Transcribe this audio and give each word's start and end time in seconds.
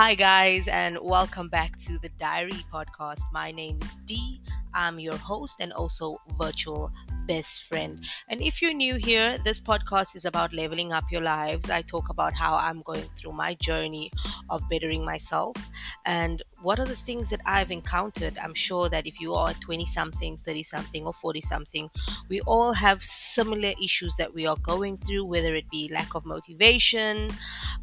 Hi, 0.00 0.14
guys, 0.14 0.68
and 0.68 0.96
welcome 1.02 1.48
back 1.48 1.76
to 1.78 1.98
the 1.98 2.08
Diary 2.20 2.62
Podcast. 2.72 3.22
My 3.32 3.50
name 3.50 3.80
is 3.82 3.96
Dee. 4.06 4.40
I'm 4.72 5.00
your 5.00 5.16
host 5.16 5.58
and 5.60 5.72
also 5.72 6.20
virtual 6.38 6.92
best 7.26 7.64
friend. 7.64 7.98
And 8.28 8.40
if 8.40 8.62
you're 8.62 8.72
new 8.72 8.94
here, 8.94 9.38
this 9.38 9.58
podcast 9.58 10.14
is 10.14 10.24
about 10.24 10.52
leveling 10.52 10.92
up 10.92 11.02
your 11.10 11.22
lives. 11.22 11.68
I 11.68 11.82
talk 11.82 12.10
about 12.10 12.32
how 12.32 12.54
I'm 12.54 12.80
going 12.82 13.08
through 13.16 13.32
my 13.32 13.54
journey 13.54 14.12
of 14.48 14.62
bettering 14.70 15.04
myself 15.04 15.56
and 16.08 16.42
what 16.62 16.80
are 16.80 16.86
the 16.86 16.96
things 16.96 17.28
that 17.28 17.42
I've 17.44 17.70
encountered. 17.70 18.38
I'm 18.42 18.54
sure 18.54 18.88
that 18.88 19.06
if 19.06 19.20
you 19.20 19.34
are 19.34 19.52
20 19.52 19.84
something, 19.84 20.38
30 20.38 20.62
something, 20.62 21.04
or 21.04 21.12
40 21.12 21.42
something, 21.42 21.90
we 22.30 22.40
all 22.40 22.72
have 22.72 23.04
similar 23.04 23.74
issues 23.80 24.16
that 24.16 24.32
we 24.32 24.46
are 24.46 24.56
going 24.62 24.96
through, 24.96 25.26
whether 25.26 25.54
it 25.54 25.68
be 25.70 25.90
lack 25.92 26.14
of 26.14 26.24
motivation, 26.24 27.28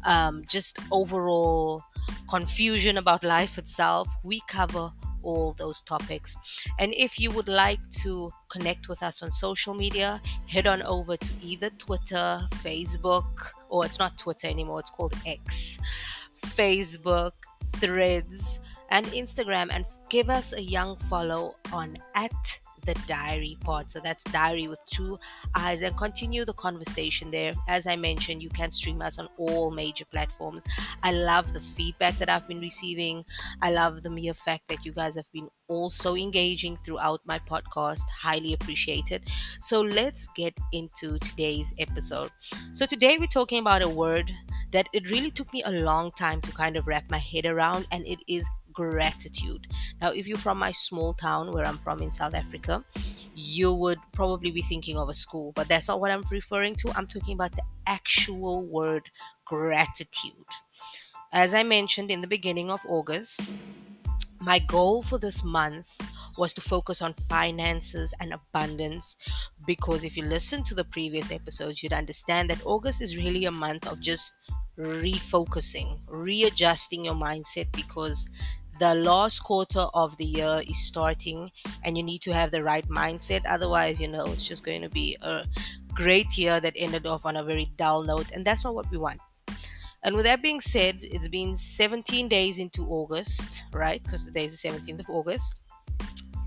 um, 0.04 0.42
just 0.48 0.80
overall 0.90 1.84
confusion 2.28 2.96
about 2.98 3.22
life 3.22 3.58
itself. 3.58 4.08
We 4.24 4.42
cover 4.48 4.90
all 5.22 5.54
those 5.56 5.80
topics. 5.80 6.36
And 6.80 6.92
if 6.94 7.20
you 7.20 7.30
would 7.30 7.48
like 7.48 7.80
to 8.02 8.30
connect 8.50 8.88
with 8.88 9.04
us 9.04 9.22
on 9.22 9.30
social 9.30 9.74
media, 9.74 10.20
head 10.48 10.66
on 10.66 10.82
over 10.82 11.16
to 11.16 11.32
either 11.40 11.70
Twitter, 11.70 12.42
Facebook, 12.54 13.52
or 13.68 13.84
it's 13.84 14.00
not 14.00 14.18
Twitter 14.18 14.48
anymore, 14.48 14.80
it's 14.80 14.90
called 14.90 15.14
X, 15.24 15.78
Facebook, 16.44 17.32
Threads, 17.76 18.60
and 18.90 19.06
Instagram, 19.06 19.68
and 19.70 19.84
give 20.08 20.30
us 20.30 20.52
a 20.52 20.62
young 20.62 20.96
follow 21.08 21.56
on 21.72 21.98
at 22.14 22.60
the 22.86 22.94
diary 23.06 23.56
pod. 23.60 23.90
So 23.90 24.00
that's 24.00 24.24
diary 24.24 24.68
with 24.68 24.84
two 24.86 25.18
eyes 25.54 25.82
and 25.82 25.96
continue 25.96 26.44
the 26.44 26.54
conversation 26.54 27.30
there. 27.30 27.52
As 27.68 27.86
I 27.86 27.96
mentioned, 27.96 28.42
you 28.42 28.48
can 28.48 28.70
stream 28.70 29.02
us 29.02 29.18
on 29.18 29.28
all 29.36 29.70
major 29.70 30.04
platforms. 30.06 30.64
I 31.02 31.12
love 31.12 31.52
the 31.52 31.60
feedback 31.60 32.14
that 32.18 32.28
I've 32.28 32.48
been 32.48 32.60
receiving. 32.60 33.24
I 33.60 33.72
love 33.72 34.02
the 34.02 34.10
mere 34.10 34.34
fact 34.34 34.68
that 34.68 34.84
you 34.84 34.92
guys 34.92 35.16
have 35.16 35.30
been 35.32 35.48
also 35.68 36.14
engaging 36.14 36.76
throughout 36.76 37.20
my 37.26 37.38
podcast. 37.40 38.02
Highly 38.22 38.52
appreciated. 38.52 39.24
So 39.60 39.80
let's 39.80 40.28
get 40.28 40.56
into 40.72 41.18
today's 41.18 41.74
episode. 41.78 42.30
So 42.72 42.86
today 42.86 43.16
we're 43.18 43.26
talking 43.26 43.58
about 43.58 43.82
a 43.82 43.88
word 43.88 44.32
that 44.72 44.88
it 44.92 45.10
really 45.10 45.30
took 45.30 45.52
me 45.52 45.62
a 45.64 45.70
long 45.70 46.10
time 46.12 46.40
to 46.40 46.52
kind 46.52 46.76
of 46.76 46.86
wrap 46.86 47.04
my 47.10 47.18
head 47.18 47.46
around, 47.46 47.86
and 47.90 48.06
it 48.06 48.20
is 48.28 48.48
gratitude. 48.76 49.66
Now, 50.00 50.10
if 50.10 50.28
you're 50.28 50.38
from 50.38 50.58
my 50.58 50.70
small 50.70 51.14
town 51.14 51.50
where 51.50 51.66
I'm 51.66 51.78
from 51.78 52.02
in 52.02 52.12
South 52.12 52.34
Africa, 52.34 52.84
you 53.34 53.72
would 53.74 53.98
probably 54.12 54.52
be 54.52 54.62
thinking 54.62 54.96
of 54.96 55.08
a 55.08 55.14
school, 55.14 55.52
but 55.52 55.66
that's 55.66 55.88
not 55.88 56.00
what 56.00 56.10
I'm 56.10 56.22
referring 56.30 56.76
to. 56.76 56.92
I'm 56.94 57.06
talking 57.06 57.34
about 57.34 57.52
the 57.52 57.62
actual 57.86 58.66
word 58.66 59.02
gratitude. 59.46 60.32
As 61.32 61.54
I 61.54 61.62
mentioned 61.62 62.10
in 62.10 62.20
the 62.20 62.28
beginning 62.28 62.70
of 62.70 62.80
August, 62.88 63.40
my 64.40 64.58
goal 64.58 65.02
for 65.02 65.18
this 65.18 65.42
month 65.42 65.98
was 66.36 66.52
to 66.52 66.60
focus 66.60 67.00
on 67.00 67.14
finances 67.14 68.12
and 68.20 68.34
abundance 68.34 69.16
because 69.66 70.04
if 70.04 70.16
you 70.16 70.24
listen 70.24 70.62
to 70.64 70.74
the 70.74 70.84
previous 70.84 71.32
episodes, 71.32 71.82
you'd 71.82 71.94
understand 71.94 72.50
that 72.50 72.64
August 72.66 73.00
is 73.00 73.16
really 73.16 73.46
a 73.46 73.50
month 73.50 73.86
of 73.88 74.00
just 74.00 74.38
refocusing, 74.78 75.98
readjusting 76.08 77.04
your 77.04 77.14
mindset 77.14 77.70
because 77.72 78.28
the 78.78 78.94
last 78.94 79.40
quarter 79.40 79.86
of 79.94 80.16
the 80.16 80.24
year 80.24 80.62
is 80.66 80.78
starting 80.84 81.50
and 81.84 81.96
you 81.96 82.02
need 82.02 82.20
to 82.22 82.32
have 82.32 82.50
the 82.50 82.62
right 82.62 82.86
mindset. 82.88 83.42
Otherwise 83.46 84.00
you 84.00 84.08
know 84.08 84.24
it's 84.24 84.44
just 84.44 84.64
going 84.64 84.82
to 84.82 84.88
be 84.88 85.16
a 85.22 85.44
great 85.94 86.36
year 86.36 86.60
that 86.60 86.74
ended 86.76 87.06
off 87.06 87.24
on 87.24 87.36
a 87.36 87.44
very 87.44 87.70
dull 87.76 88.02
note 88.02 88.30
and 88.32 88.44
that's 88.44 88.64
not 88.64 88.74
what 88.74 88.90
we 88.90 88.98
want. 88.98 89.20
And 90.02 90.14
with 90.14 90.24
that 90.24 90.42
being 90.42 90.60
said 90.60 90.98
it's 91.02 91.28
been 91.28 91.56
17 91.56 92.28
days 92.28 92.58
into 92.58 92.86
august 92.86 93.64
right? 93.72 94.02
Because 94.02 94.26
today 94.26 94.44
is 94.44 94.60
the 94.60 94.68
17th 94.68 95.00
of 95.00 95.10
august. 95.10 95.56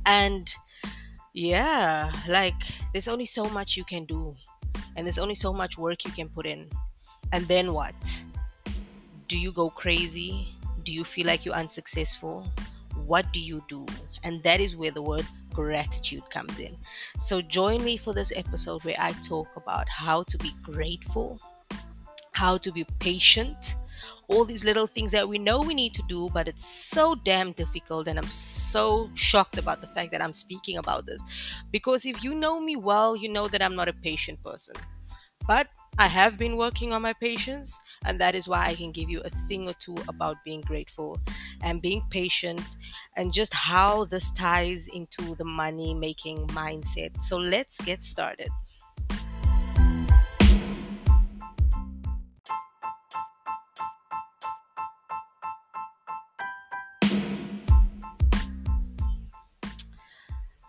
And 0.05 0.53
yeah 1.33 2.11
like 2.27 2.61
there's 2.93 3.07
only 3.07 3.25
so 3.25 3.45
much 3.49 3.77
you 3.77 3.83
can 3.85 4.05
do 4.05 4.35
and 4.95 5.05
there's 5.05 5.19
only 5.19 5.35
so 5.35 5.53
much 5.53 5.77
work 5.77 6.05
you 6.05 6.11
can 6.11 6.29
put 6.29 6.45
in. 6.45 6.67
And 7.31 7.47
then 7.47 7.73
what? 7.73 8.25
Do 9.27 9.37
you 9.37 9.51
go 9.51 9.69
crazy 9.69 10.55
do 10.89 10.95
you 10.95 11.03
feel 11.03 11.27
like 11.27 11.45
you're 11.45 11.53
unsuccessful? 11.53 12.47
What 13.05 13.31
do 13.31 13.39
you 13.39 13.63
do? 13.67 13.85
And 14.23 14.41
that 14.41 14.59
is 14.59 14.75
where 14.75 14.89
the 14.89 15.03
word 15.03 15.23
gratitude 15.53 16.27
comes 16.31 16.57
in. 16.57 16.75
So 17.19 17.41
join 17.41 17.83
me 17.83 17.95
for 17.95 18.11
this 18.11 18.33
episode 18.35 18.83
where 18.83 18.95
I 18.97 19.11
talk 19.21 19.55
about 19.55 19.87
how 19.87 20.23
to 20.23 20.37
be 20.39 20.51
grateful, 20.63 21.39
how 22.33 22.57
to 22.57 22.71
be 22.71 22.87
patient, 22.97 23.75
all 24.29 24.45
these 24.45 24.65
little 24.65 24.87
things 24.87 25.11
that 25.11 25.29
we 25.29 25.37
know 25.37 25.59
we 25.59 25.75
need 25.75 25.93
to 25.93 26.03
do, 26.09 26.27
but 26.33 26.47
it's 26.47 26.65
so 26.65 27.13
damn 27.13 27.51
difficult. 27.51 28.07
And 28.07 28.17
I'm 28.17 28.27
so 28.27 29.11
shocked 29.13 29.59
about 29.59 29.81
the 29.81 29.87
fact 29.93 30.11
that 30.13 30.23
I'm 30.23 30.33
speaking 30.33 30.77
about 30.77 31.05
this. 31.05 31.23
Because 31.69 32.07
if 32.07 32.23
you 32.23 32.33
know 32.33 32.59
me 32.59 32.77
well, 32.77 33.15
you 33.15 33.29
know 33.29 33.47
that 33.49 33.61
I'm 33.61 33.75
not 33.75 33.89
a 33.89 33.93
patient 33.93 34.41
person. 34.41 34.75
But 35.47 35.67
I 35.99 36.07
have 36.07 36.39
been 36.39 36.55
working 36.55 36.93
on 36.93 37.01
my 37.01 37.11
patience, 37.11 37.77
and 38.05 38.21
that 38.21 38.33
is 38.33 38.47
why 38.47 38.67
I 38.67 38.75
can 38.75 38.93
give 38.93 39.09
you 39.09 39.19
a 39.19 39.29
thing 39.49 39.67
or 39.67 39.73
two 39.73 39.97
about 40.07 40.37
being 40.45 40.61
grateful 40.61 41.19
and 41.61 41.81
being 41.81 42.01
patient 42.09 42.61
and 43.17 43.33
just 43.33 43.53
how 43.53 44.05
this 44.05 44.31
ties 44.31 44.87
into 44.87 45.35
the 45.35 45.43
money 45.43 45.93
making 45.93 46.47
mindset. 46.55 47.21
So 47.21 47.35
let's 47.35 47.81
get 47.81 48.05
started. 48.05 48.47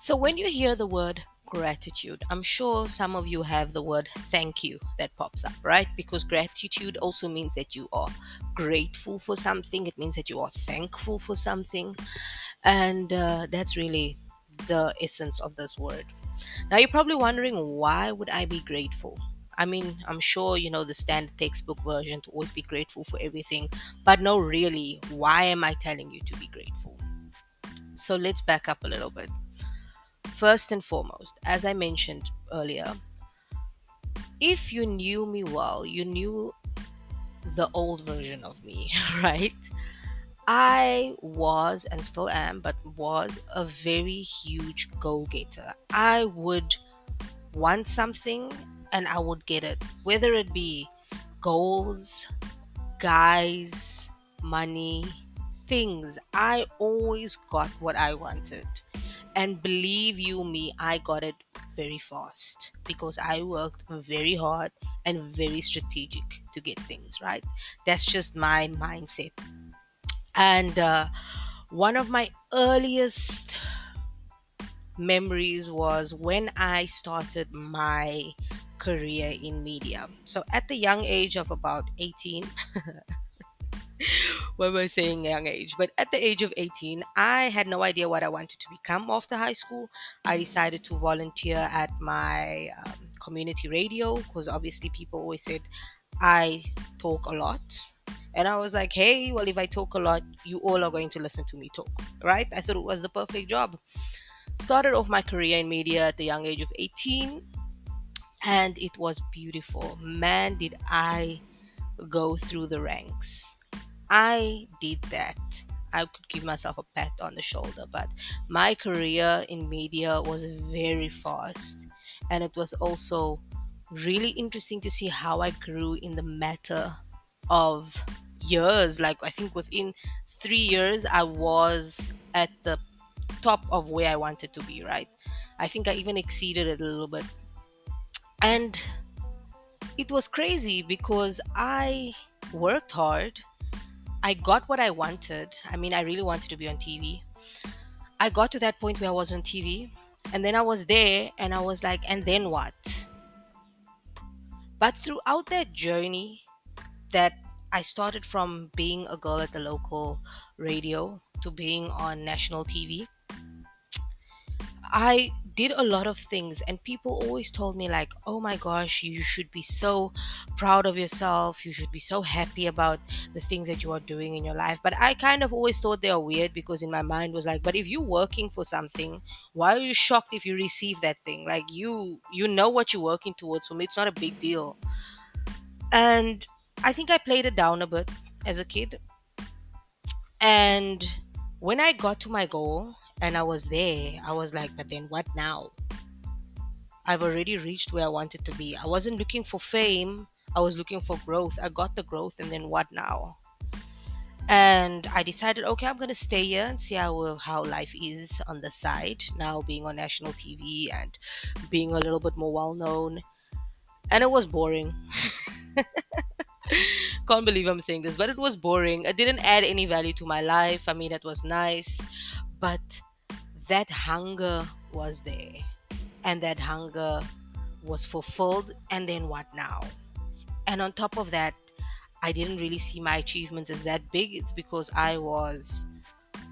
So, 0.01 0.17
when 0.17 0.37
you 0.37 0.49
hear 0.49 0.75
the 0.75 0.89
word 0.89 1.23
gratitude. 1.51 2.23
I'm 2.31 2.43
sure 2.43 2.89
some 2.89 3.15
of 3.15 3.27
you 3.27 3.43
have 3.43 3.73
the 3.73 3.83
word 3.83 4.09
thank 4.31 4.65
you 4.65 4.79
that 4.99 5.15
pops 5.17 5.45
up, 5.45 5.53
right? 5.63 5.89
Because 5.97 6.25
gratitude 6.25 6.97
also 6.99 7.29
means 7.29 7.55
that 7.57 7.77
you 7.77 7.89
are 7.93 8.09
grateful 8.55 9.19
for 9.19 9.37
something, 9.37 9.87
it 9.87 9.99
means 9.99 10.17
that 10.17 10.31
you 10.31 10.41
are 10.41 10.51
thankful 10.51 11.19
for 11.19 11.37
something. 11.37 11.95
And 12.65 13.13
uh, 13.13 13.49
that's 13.51 13.77
really 13.77 14.17
the 14.69 14.95
essence 15.03 15.41
of 15.41 15.57
this 15.57 15.79
word. 15.79 16.05
Now, 16.71 16.79
you're 16.79 16.89
probably 16.89 17.17
wondering 17.17 17.57
why 17.57 18.13
would 18.13 18.31
I 18.31 18.47
be 18.47 18.61
grateful? 18.61 19.19
I 19.59 19.67
mean, 19.67 19.95
I'm 20.07 20.21
sure 20.21 20.57
you 20.57 20.71
know 20.71 20.85
the 20.85 20.95
standard 20.95 21.37
textbook 21.37 21.83
version 21.85 22.23
to 22.23 22.31
always 22.31 22.51
be 22.51 22.63
grateful 22.63 23.05
for 23.05 23.19
everything, 23.21 23.69
but 24.07 24.23
no, 24.23 24.39
really, 24.39 25.01
why 25.11 25.45
am 25.45 25.65
I 25.65 25.75
telling 25.81 26.11
you 26.11 26.21
to 26.23 26.37
be 26.39 26.47
grateful? 26.49 26.99
So 27.95 28.17
let's 28.17 28.41
back 28.41 28.69
up 28.69 28.85
a 28.85 28.89
little 28.89 29.11
bit. 29.11 29.29
First 30.25 30.73
and 30.73 30.85
foremost, 30.85 31.39
as 31.45 31.65
I 31.65 31.73
mentioned 31.73 32.31
earlier, 32.53 32.95
if 34.41 34.73
you 34.73 34.87
knew 34.87 35.27
me 35.27 35.45
well, 35.45 35.85
you 35.85 36.05
knew 36.05 36.55
the 37.57 37.69
old 37.75 38.03
version 38.03 38.45
of 38.45 38.63
me, 38.65 38.91
right? 39.23 39.53
I 40.49 41.15
was 41.21 41.85
and 41.87 42.05
still 42.05 42.29
am, 42.29 42.61
but 42.61 42.75
was 42.97 43.41
a 43.55 43.65
very 43.65 44.23
huge 44.23 44.89
goal 44.99 45.27
getter. 45.27 45.73
I 45.91 46.25
would 46.25 46.75
want 47.55 47.87
something 47.87 48.51
and 48.93 49.07
I 49.07 49.19
would 49.19 49.47
get 49.47 49.63
it, 49.65 49.83
whether 50.03 50.33
it 50.33 50.53
be 50.53 50.89
goals, 51.41 52.27
guys, 52.99 54.11
money, 54.43 55.05
things. 55.67 56.19
I 56.35 56.67
always 56.79 57.37
got 57.37 57.69
what 57.81 57.97
I 57.97 58.15
wanted. 58.15 58.67
And 59.41 59.63
believe 59.63 60.19
you 60.19 60.45
me, 60.45 60.75
I 60.79 60.99
got 60.99 61.25
it 61.25 61.35
very 61.75 61.99
fast 61.99 62.73
because 62.85 63.17
I 63.17 63.41
worked 63.41 63.85
very 63.89 64.35
hard 64.37 64.71
and 65.07 65.35
very 65.35 65.63
strategic 65.63 66.43
to 66.53 66.61
get 66.61 66.79
things 66.81 67.23
right. 67.23 67.43
That's 67.87 68.05
just 68.05 68.37
my 68.37 68.69
mindset. 68.69 69.31
And 70.35 70.79
uh, 70.79 71.07
one 71.71 71.97
of 71.97 72.11
my 72.11 72.29
earliest 72.53 73.59
memories 74.99 75.71
was 75.71 76.13
when 76.13 76.51
I 76.59 76.85
started 76.85 77.51
my 77.51 78.35
career 78.79 79.33
in 79.43 79.65
media. 79.65 80.07
So 80.27 80.43
at 80.53 80.69
the 80.69 80.77
young 80.77 81.03
age 81.05 81.39
of 81.39 81.51
about 81.51 81.89
18, 81.99 82.45
when 84.57 84.73
we're 84.73 84.89
saying 84.89 85.25
young 85.25 85.47
age. 85.47 85.75
But 85.79 85.91
at 85.99 86.11
the 86.11 86.25
age 86.25 86.43
of 86.43 86.53
18, 86.57 87.03
I 87.17 87.45
had 87.45 87.67
no 87.67 87.83
idea 87.83 88.09
what 88.09 88.23
I 88.23 88.29
wanted 88.29 88.61
to 88.61 88.67
become 88.71 89.11
after 89.11 89.37
high 89.37 89.53
school. 89.53 89.89
I 90.25 90.37
decided 90.37 90.85
to 90.85 90.99
volunteer 90.99 91.69
at 91.71 91.91
my 92.01 92.69
um, 92.85 92.93
community 93.23 93.69
radio 93.69 94.17
because 94.17 94.49
obviously 94.49 94.91
people 94.91 95.21
always 95.21 95.43
said 95.43 95.61
I 96.21 96.63
talk 96.99 97.27
a 97.27 97.35
lot. 97.35 97.61
And 98.35 98.47
I 98.47 98.57
was 98.57 98.73
like, 98.73 98.93
hey, 98.93 99.33
well, 99.33 99.49
if 99.49 99.59
I 99.59 99.67
talk 99.67 99.95
a 99.95 99.99
lot, 99.99 100.23
you 100.45 100.59
all 100.59 100.85
are 100.85 100.91
going 100.91 101.09
to 101.11 101.21
listen 101.21 101.45
to 101.49 101.57
me 101.57 101.69
talk, 101.75 101.91
right? 102.23 102.47
I 102.55 102.61
thought 102.61 102.77
it 102.77 102.85
was 102.85 103.03
the 103.03 103.09
perfect 103.09 103.51
job. 103.51 103.77
Started 104.61 104.95
off 104.95 105.09
my 105.09 105.23
career 105.23 105.59
in 105.59 105.69
media 105.69 106.09
at 106.09 106.17
the 106.17 106.25
young 106.25 106.47
age 106.47 106.61
of 106.61 106.69
18, 106.79 107.43
and 108.45 108.79
it 108.79 108.97
was 108.99 109.21
beautiful. 109.33 109.99
Man, 110.01 110.57
did 110.59 110.77
I 110.89 111.41
go 112.09 112.37
through 112.37 112.69
the 112.69 112.81
ranks 112.81 113.60
I 114.11 114.67
did 114.81 115.01
that. 115.03 115.39
I 115.93 116.05
could 116.05 116.29
give 116.29 116.45
myself 116.45 116.79
a 116.79 116.83
pat 116.95 117.13
on 117.21 117.35
the 117.35 117.43
shoulder, 117.43 117.85
but 117.91 118.09
my 118.49 118.75
career 118.75 119.45
in 119.49 119.69
media 119.69 120.21
was 120.23 120.47
very 120.47 121.09
fast. 121.09 121.79
And 122.31 122.45
it 122.45 122.55
was 122.57 122.73
also 122.75 123.41
really 123.91 124.31
interesting 124.31 124.81
to 124.83 124.91
see 124.91 125.09
how 125.09 125.41
I 125.41 125.51
grew 125.51 125.95
in 125.95 126.15
the 126.15 126.23
matter 126.23 126.93
of 127.49 127.95
years. 128.41 129.01
Like, 129.01 129.19
I 129.23 129.31
think 129.31 129.55
within 129.55 129.93
three 130.29 130.57
years, 130.57 131.07
I 131.07 131.25
was 131.25 132.13
at 132.35 132.51
the 132.63 132.79
top 133.43 133.65
of 133.73 133.89
where 133.89 134.09
I 134.09 134.17
wanted 134.17 134.53
to 134.55 134.63
be, 134.65 134.83
right? 134.83 135.09
I 135.59 135.67
think 135.67 135.89
I 135.89 135.95
even 135.95 136.17
exceeded 136.17 136.67
it 136.67 136.81
a 136.81 136.85
little 136.85 137.09
bit. 137.09 137.25
And 138.43 138.81
it 139.99 140.11
was 140.11 140.29
crazy 140.29 140.83
because 140.83 141.41
I 141.55 142.15
worked 142.53 142.93
hard. 142.93 143.41
I 144.23 144.35
got 144.35 144.69
what 144.69 144.81
I 144.81 144.91
wanted. 144.91 145.55
I 145.71 145.77
mean, 145.77 145.95
I 145.95 146.01
really 146.03 146.23
wanted 146.23 146.51
to 146.51 146.57
be 146.57 146.69
on 146.69 146.77
TV. 146.77 147.23
I 148.19 148.29
got 148.29 148.53
to 148.53 148.59
that 148.61 148.79
point 148.79 149.01
where 149.01 149.11
I 149.11 149.13
was 149.13 149.33
on 149.33 149.43
TV, 149.43 149.91
and 150.33 150.45
then 150.45 150.55
I 150.55 150.63
was 150.63 150.85
there, 150.85 151.31
and 151.39 151.55
I 151.55 151.61
was 151.61 151.83
like, 151.83 152.01
and 152.07 152.25
then 152.25 152.51
what? 152.51 153.09
But 154.79 154.97
throughout 154.97 155.47
that 155.47 155.73
journey, 155.73 156.43
that 157.13 157.39
I 157.73 157.83
started 157.83 158.27
from 158.27 158.71
being 158.77 159.07
a 159.09 159.17
girl 159.17 159.41
at 159.41 159.53
the 159.53 159.61
local 159.61 160.21
radio 160.59 161.21
to 161.43 161.51
being 161.51 161.91
on 161.91 162.25
national 162.25 162.65
TV, 162.65 163.07
I 164.85 165.31
did 165.61 165.73
a 165.77 165.85
lot 165.85 166.07
of 166.07 166.17
things 166.17 166.63
and 166.67 166.83
people 166.85 167.21
always 167.23 167.51
told 167.51 167.77
me 167.77 167.87
like 167.87 168.11
oh 168.27 168.41
my 168.41 168.57
gosh 168.57 169.03
you 169.03 169.23
should 169.23 169.51
be 169.51 169.61
so 169.61 170.11
proud 170.57 170.87
of 170.87 170.97
yourself. 170.97 171.67
You 171.67 171.73
should 171.73 171.91
be 171.93 171.99
so 171.99 172.23
happy 172.23 172.67
about 172.67 172.99
the 173.35 173.41
things 173.41 173.69
that 173.69 173.83
you 173.85 173.93
are 173.93 174.01
doing 174.01 174.37
in 174.37 174.45
your 174.45 174.55
life. 174.55 174.79
But 174.83 174.95
i 174.99 175.13
kind 175.13 175.43
of 175.43 175.53
always 175.53 175.79
thought 175.79 176.01
they 176.01 176.15
are 176.17 176.29
weird 176.33 176.55
because 176.55 176.83
in 176.83 176.91
my 176.91 177.03
mind 177.03 177.35
was 177.35 177.45
like 177.45 177.63
but 177.63 177.75
if 177.75 177.87
you're 177.87 178.15
working 178.21 178.49
for 178.49 178.65
something 178.65 179.21
why 179.53 179.75
are 179.75 179.85
you 179.89 179.93
shocked 179.93 180.33
if 180.33 180.47
you 180.47 180.55
receive 180.55 180.99
that 181.03 181.19
thing? 181.27 181.45
Like 181.47 181.69
you 181.71 182.21
you 182.33 182.49
know 182.49 182.71
what 182.71 182.95
you're 182.95 183.03
working 183.03 183.35
towards. 183.35 183.67
For 183.67 183.75
me 183.75 183.85
it's 183.85 183.99
not 183.99 184.09
a 184.09 184.21
big 184.25 184.41
deal. 184.41 184.79
And 185.93 186.47
i 186.85 186.95
think 186.95 187.11
i 187.11 187.19
played 187.19 187.45
it 187.45 187.57
down 187.57 187.83
a 187.83 187.87
bit 187.87 188.11
as 188.47 188.61
a 188.61 188.65
kid. 188.65 188.99
And 190.41 191.05
when 191.59 191.81
i 191.81 191.93
got 191.93 192.19
to 192.21 192.31
my 192.39 192.47
goal 192.47 192.95
and 193.21 193.37
I 193.37 193.43
was 193.43 193.65
there, 193.67 194.13
I 194.25 194.33
was 194.33 194.55
like, 194.55 194.71
but 194.77 194.89
then 194.89 195.07
what 195.09 195.27
now? 195.37 195.71
I've 197.07 197.23
already 197.23 197.57
reached 197.57 197.93
where 197.93 198.05
I 198.05 198.09
wanted 198.09 198.45
to 198.45 198.53
be. 198.53 198.77
I 198.77 198.87
wasn't 198.87 199.19
looking 199.19 199.45
for 199.45 199.59
fame, 199.59 200.27
I 200.57 200.61
was 200.61 200.77
looking 200.77 201.01
for 201.01 201.19
growth. 201.25 201.59
I 201.63 201.69
got 201.69 201.95
the 201.95 202.03
growth, 202.03 202.35
and 202.41 202.51
then 202.51 202.69
what 202.69 202.91
now? 202.91 203.37
And 204.49 205.07
I 205.15 205.23
decided, 205.23 205.65
okay, 205.65 205.87
I'm 205.87 205.97
gonna 205.97 206.15
stay 206.15 206.45
here 206.45 206.65
and 206.65 206.79
see 206.79 206.97
how 206.97 207.37
how 207.37 207.63
life 207.63 207.95
is 207.95 208.43
on 208.49 208.61
the 208.61 208.71
side 208.71 209.23
now, 209.39 209.63
being 209.63 209.87
on 209.87 209.97
national 209.97 210.33
TV 210.33 210.93
and 210.93 211.17
being 211.71 211.93
a 211.95 212.01
little 212.01 212.19
bit 212.19 212.37
more 212.37 212.53
well 212.53 212.75
known. 212.75 213.21
And 214.11 214.25
it 214.25 214.31
was 214.31 214.45
boring. 214.45 214.93
Can't 217.29 217.47
believe 217.47 217.69
I'm 217.69 217.81
saying 217.81 218.03
this, 218.03 218.17
but 218.17 218.29
it 218.29 218.39
was 218.39 218.57
boring. 218.57 219.05
It 219.05 219.17
didn't 219.17 219.45
add 219.45 219.63
any 219.63 219.87
value 219.87 220.13
to 220.15 220.27
my 220.27 220.41
life. 220.41 220.89
I 220.89 220.95
mean, 220.95 221.13
it 221.13 221.23
was 221.23 221.45
nice, 221.45 222.01
but 222.59 222.81
that 223.71 223.89
hunger 223.89 224.67
was 224.93 225.21
there 225.21 225.53
and 226.25 226.43
that 226.43 226.59
hunger 226.59 227.21
was 227.85 228.05
fulfilled 228.05 228.73
and 228.91 229.09
then 229.09 229.29
what 229.29 229.47
now? 229.55 229.81
And 230.67 230.83
on 230.83 230.93
top 230.93 231.17
of 231.17 231.31
that 231.31 231.55
i 232.23 232.33
didn't 232.33 232.59
really 232.59 232.79
see 232.79 233.01
my 233.01 233.17
achievements 233.17 233.71
as 233.71 233.85
that 233.85 234.03
big. 234.13 234.35
It's 234.35 234.53
because 234.53 234.91
i 234.95 235.17
was 235.17 235.87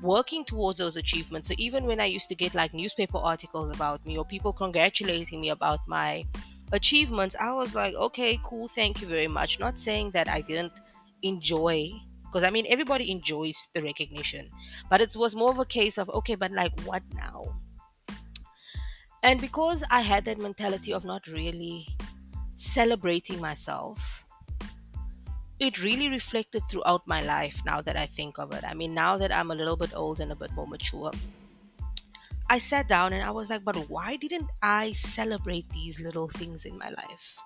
working 0.00 0.44
towards 0.44 0.78
those 0.78 0.96
achievements. 0.96 1.48
So 1.48 1.54
even 1.58 1.84
when 1.84 2.00
i 2.00 2.04
used 2.04 2.28
to 2.28 2.36
get 2.36 2.54
like 2.54 2.72
newspaper 2.72 3.18
articles 3.18 3.74
about 3.74 4.06
me 4.06 4.16
or 4.16 4.24
people 4.24 4.52
congratulating 4.52 5.40
me 5.40 5.50
about 5.50 5.80
my 5.88 6.24
achievements 6.72 7.34
i 7.40 7.50
was 7.50 7.74
like 7.74 7.94
okay 7.94 8.38
cool 8.44 8.68
thank 8.68 9.00
you 9.00 9.08
very 9.08 9.28
much. 9.28 9.58
Not 9.58 9.78
saying 9.78 10.12
that 10.12 10.28
i 10.28 10.40
didn't 10.40 10.76
enjoy 11.22 11.90
because 12.28 12.44
i 12.46 12.50
mean 12.50 12.66
everybody 12.68 13.10
enjoys 13.10 13.68
the 13.74 13.82
recognition 13.82 14.48
but 14.90 15.00
it 15.00 15.14
was 15.16 15.34
more 15.34 15.50
of 15.50 15.58
a 15.58 15.64
case 15.64 15.98
of 15.98 16.08
okay 16.10 16.34
but 16.34 16.50
like 16.52 16.78
what 16.82 17.02
now? 17.14 17.44
And 19.22 19.40
because 19.40 19.82
i 19.90 20.00
had 20.00 20.24
that 20.26 20.38
mentality 20.38 20.92
of 20.92 21.04
not 21.04 21.26
really 21.26 21.86
celebrating 22.54 23.40
myself 23.40 24.24
it 25.58 25.82
really 25.82 26.08
reflected 26.08 26.62
throughout 26.70 27.06
my 27.06 27.20
life 27.22 27.60
now 27.66 27.80
that 27.80 27.96
i 27.96 28.06
think 28.06 28.38
of 28.38 28.52
it. 28.54 28.62
I 28.64 28.74
mean 28.74 28.94
now 28.94 29.16
that 29.18 29.32
i'm 29.32 29.50
a 29.50 29.56
little 29.56 29.76
bit 29.76 29.94
old 29.94 30.20
and 30.20 30.30
a 30.30 30.36
bit 30.36 30.52
more 30.52 30.68
mature 30.68 31.10
i 32.48 32.58
sat 32.58 32.86
down 32.86 33.12
and 33.12 33.24
i 33.24 33.30
was 33.30 33.50
like 33.50 33.64
but 33.64 33.76
why 33.90 34.16
didn't 34.16 34.48
i 34.62 34.92
celebrate 34.92 35.68
these 35.70 36.00
little 36.00 36.28
things 36.28 36.64
in 36.64 36.78
my 36.78 36.90
life? 36.90 37.38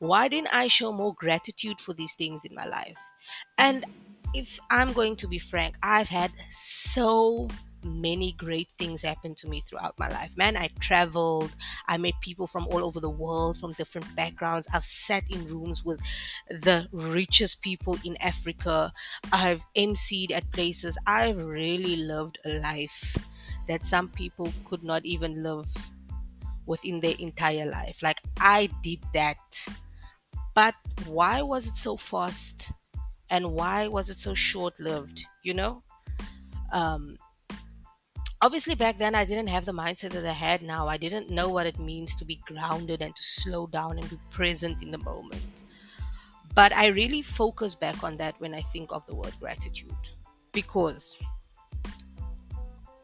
Why 0.00 0.28
didn't 0.28 0.48
I 0.54 0.66
show 0.66 0.92
more 0.92 1.14
gratitude 1.14 1.78
for 1.78 1.92
these 1.92 2.14
things 2.14 2.46
in 2.46 2.54
my 2.54 2.64
life? 2.64 2.98
And 3.58 3.84
if 4.34 4.60
I'm 4.70 4.92
going 4.92 5.16
to 5.16 5.28
be 5.28 5.38
frank, 5.38 5.76
I've 5.82 6.08
had 6.08 6.30
so 6.50 7.48
many 7.82 8.32
great 8.32 8.68
things 8.78 9.00
happen 9.02 9.34
to 9.34 9.48
me 9.48 9.62
throughout 9.62 9.98
my 9.98 10.08
life. 10.08 10.36
Man, 10.36 10.56
I 10.56 10.68
traveled, 10.80 11.50
I 11.88 11.96
met 11.96 12.14
people 12.20 12.46
from 12.46 12.66
all 12.68 12.84
over 12.84 13.00
the 13.00 13.10
world, 13.10 13.58
from 13.58 13.72
different 13.72 14.14
backgrounds. 14.14 14.68
I've 14.72 14.84
sat 14.84 15.24
in 15.30 15.46
rooms 15.46 15.84
with 15.84 16.00
the 16.48 16.88
richest 16.92 17.62
people 17.62 17.98
in 18.04 18.16
Africa. 18.18 18.92
I've 19.32 19.64
emceed 19.76 20.30
at 20.30 20.50
places. 20.52 20.98
I've 21.06 21.38
really 21.38 21.96
lived 21.96 22.38
a 22.44 22.60
life 22.60 23.16
that 23.66 23.86
some 23.86 24.08
people 24.08 24.52
could 24.64 24.82
not 24.82 25.04
even 25.04 25.42
live 25.42 25.66
within 26.66 27.00
their 27.00 27.14
entire 27.18 27.66
life. 27.66 28.02
Like, 28.02 28.20
I 28.38 28.68
did 28.82 29.00
that. 29.14 29.66
But 30.54 30.74
why 31.06 31.40
was 31.42 31.66
it 31.66 31.76
so 31.76 31.96
fast? 31.96 32.72
And 33.30 33.52
why 33.52 33.86
was 33.88 34.10
it 34.10 34.18
so 34.18 34.34
short 34.34 34.78
lived 34.80 35.24
you 35.42 35.54
know 35.54 35.82
um, 36.72 37.16
obviously 38.42 38.74
back 38.74 38.98
then 38.98 39.14
i 39.14 39.24
didn't 39.24 39.46
have 39.46 39.64
the 39.64 39.72
mindset 39.72 40.10
that 40.10 40.26
i 40.26 40.32
had 40.32 40.62
now 40.62 40.86
i 40.88 40.96
didn't 40.96 41.30
know 41.30 41.48
what 41.48 41.66
it 41.66 41.78
means 41.78 42.14
to 42.14 42.24
be 42.24 42.40
grounded 42.46 43.02
and 43.02 43.14
to 43.16 43.22
slow 43.22 43.66
down 43.66 43.98
and 43.98 44.10
be 44.10 44.18
present 44.30 44.82
in 44.82 44.90
the 44.90 44.98
moment 44.98 45.62
but 46.54 46.72
i 46.72 46.86
really 46.86 47.22
focus 47.22 47.74
back 47.74 48.02
on 48.02 48.16
that 48.16 48.34
when 48.40 48.54
i 48.54 48.62
think 48.72 48.90
of 48.92 49.06
the 49.06 49.14
word 49.14 49.32
gratitude 49.40 50.10
because 50.52 51.16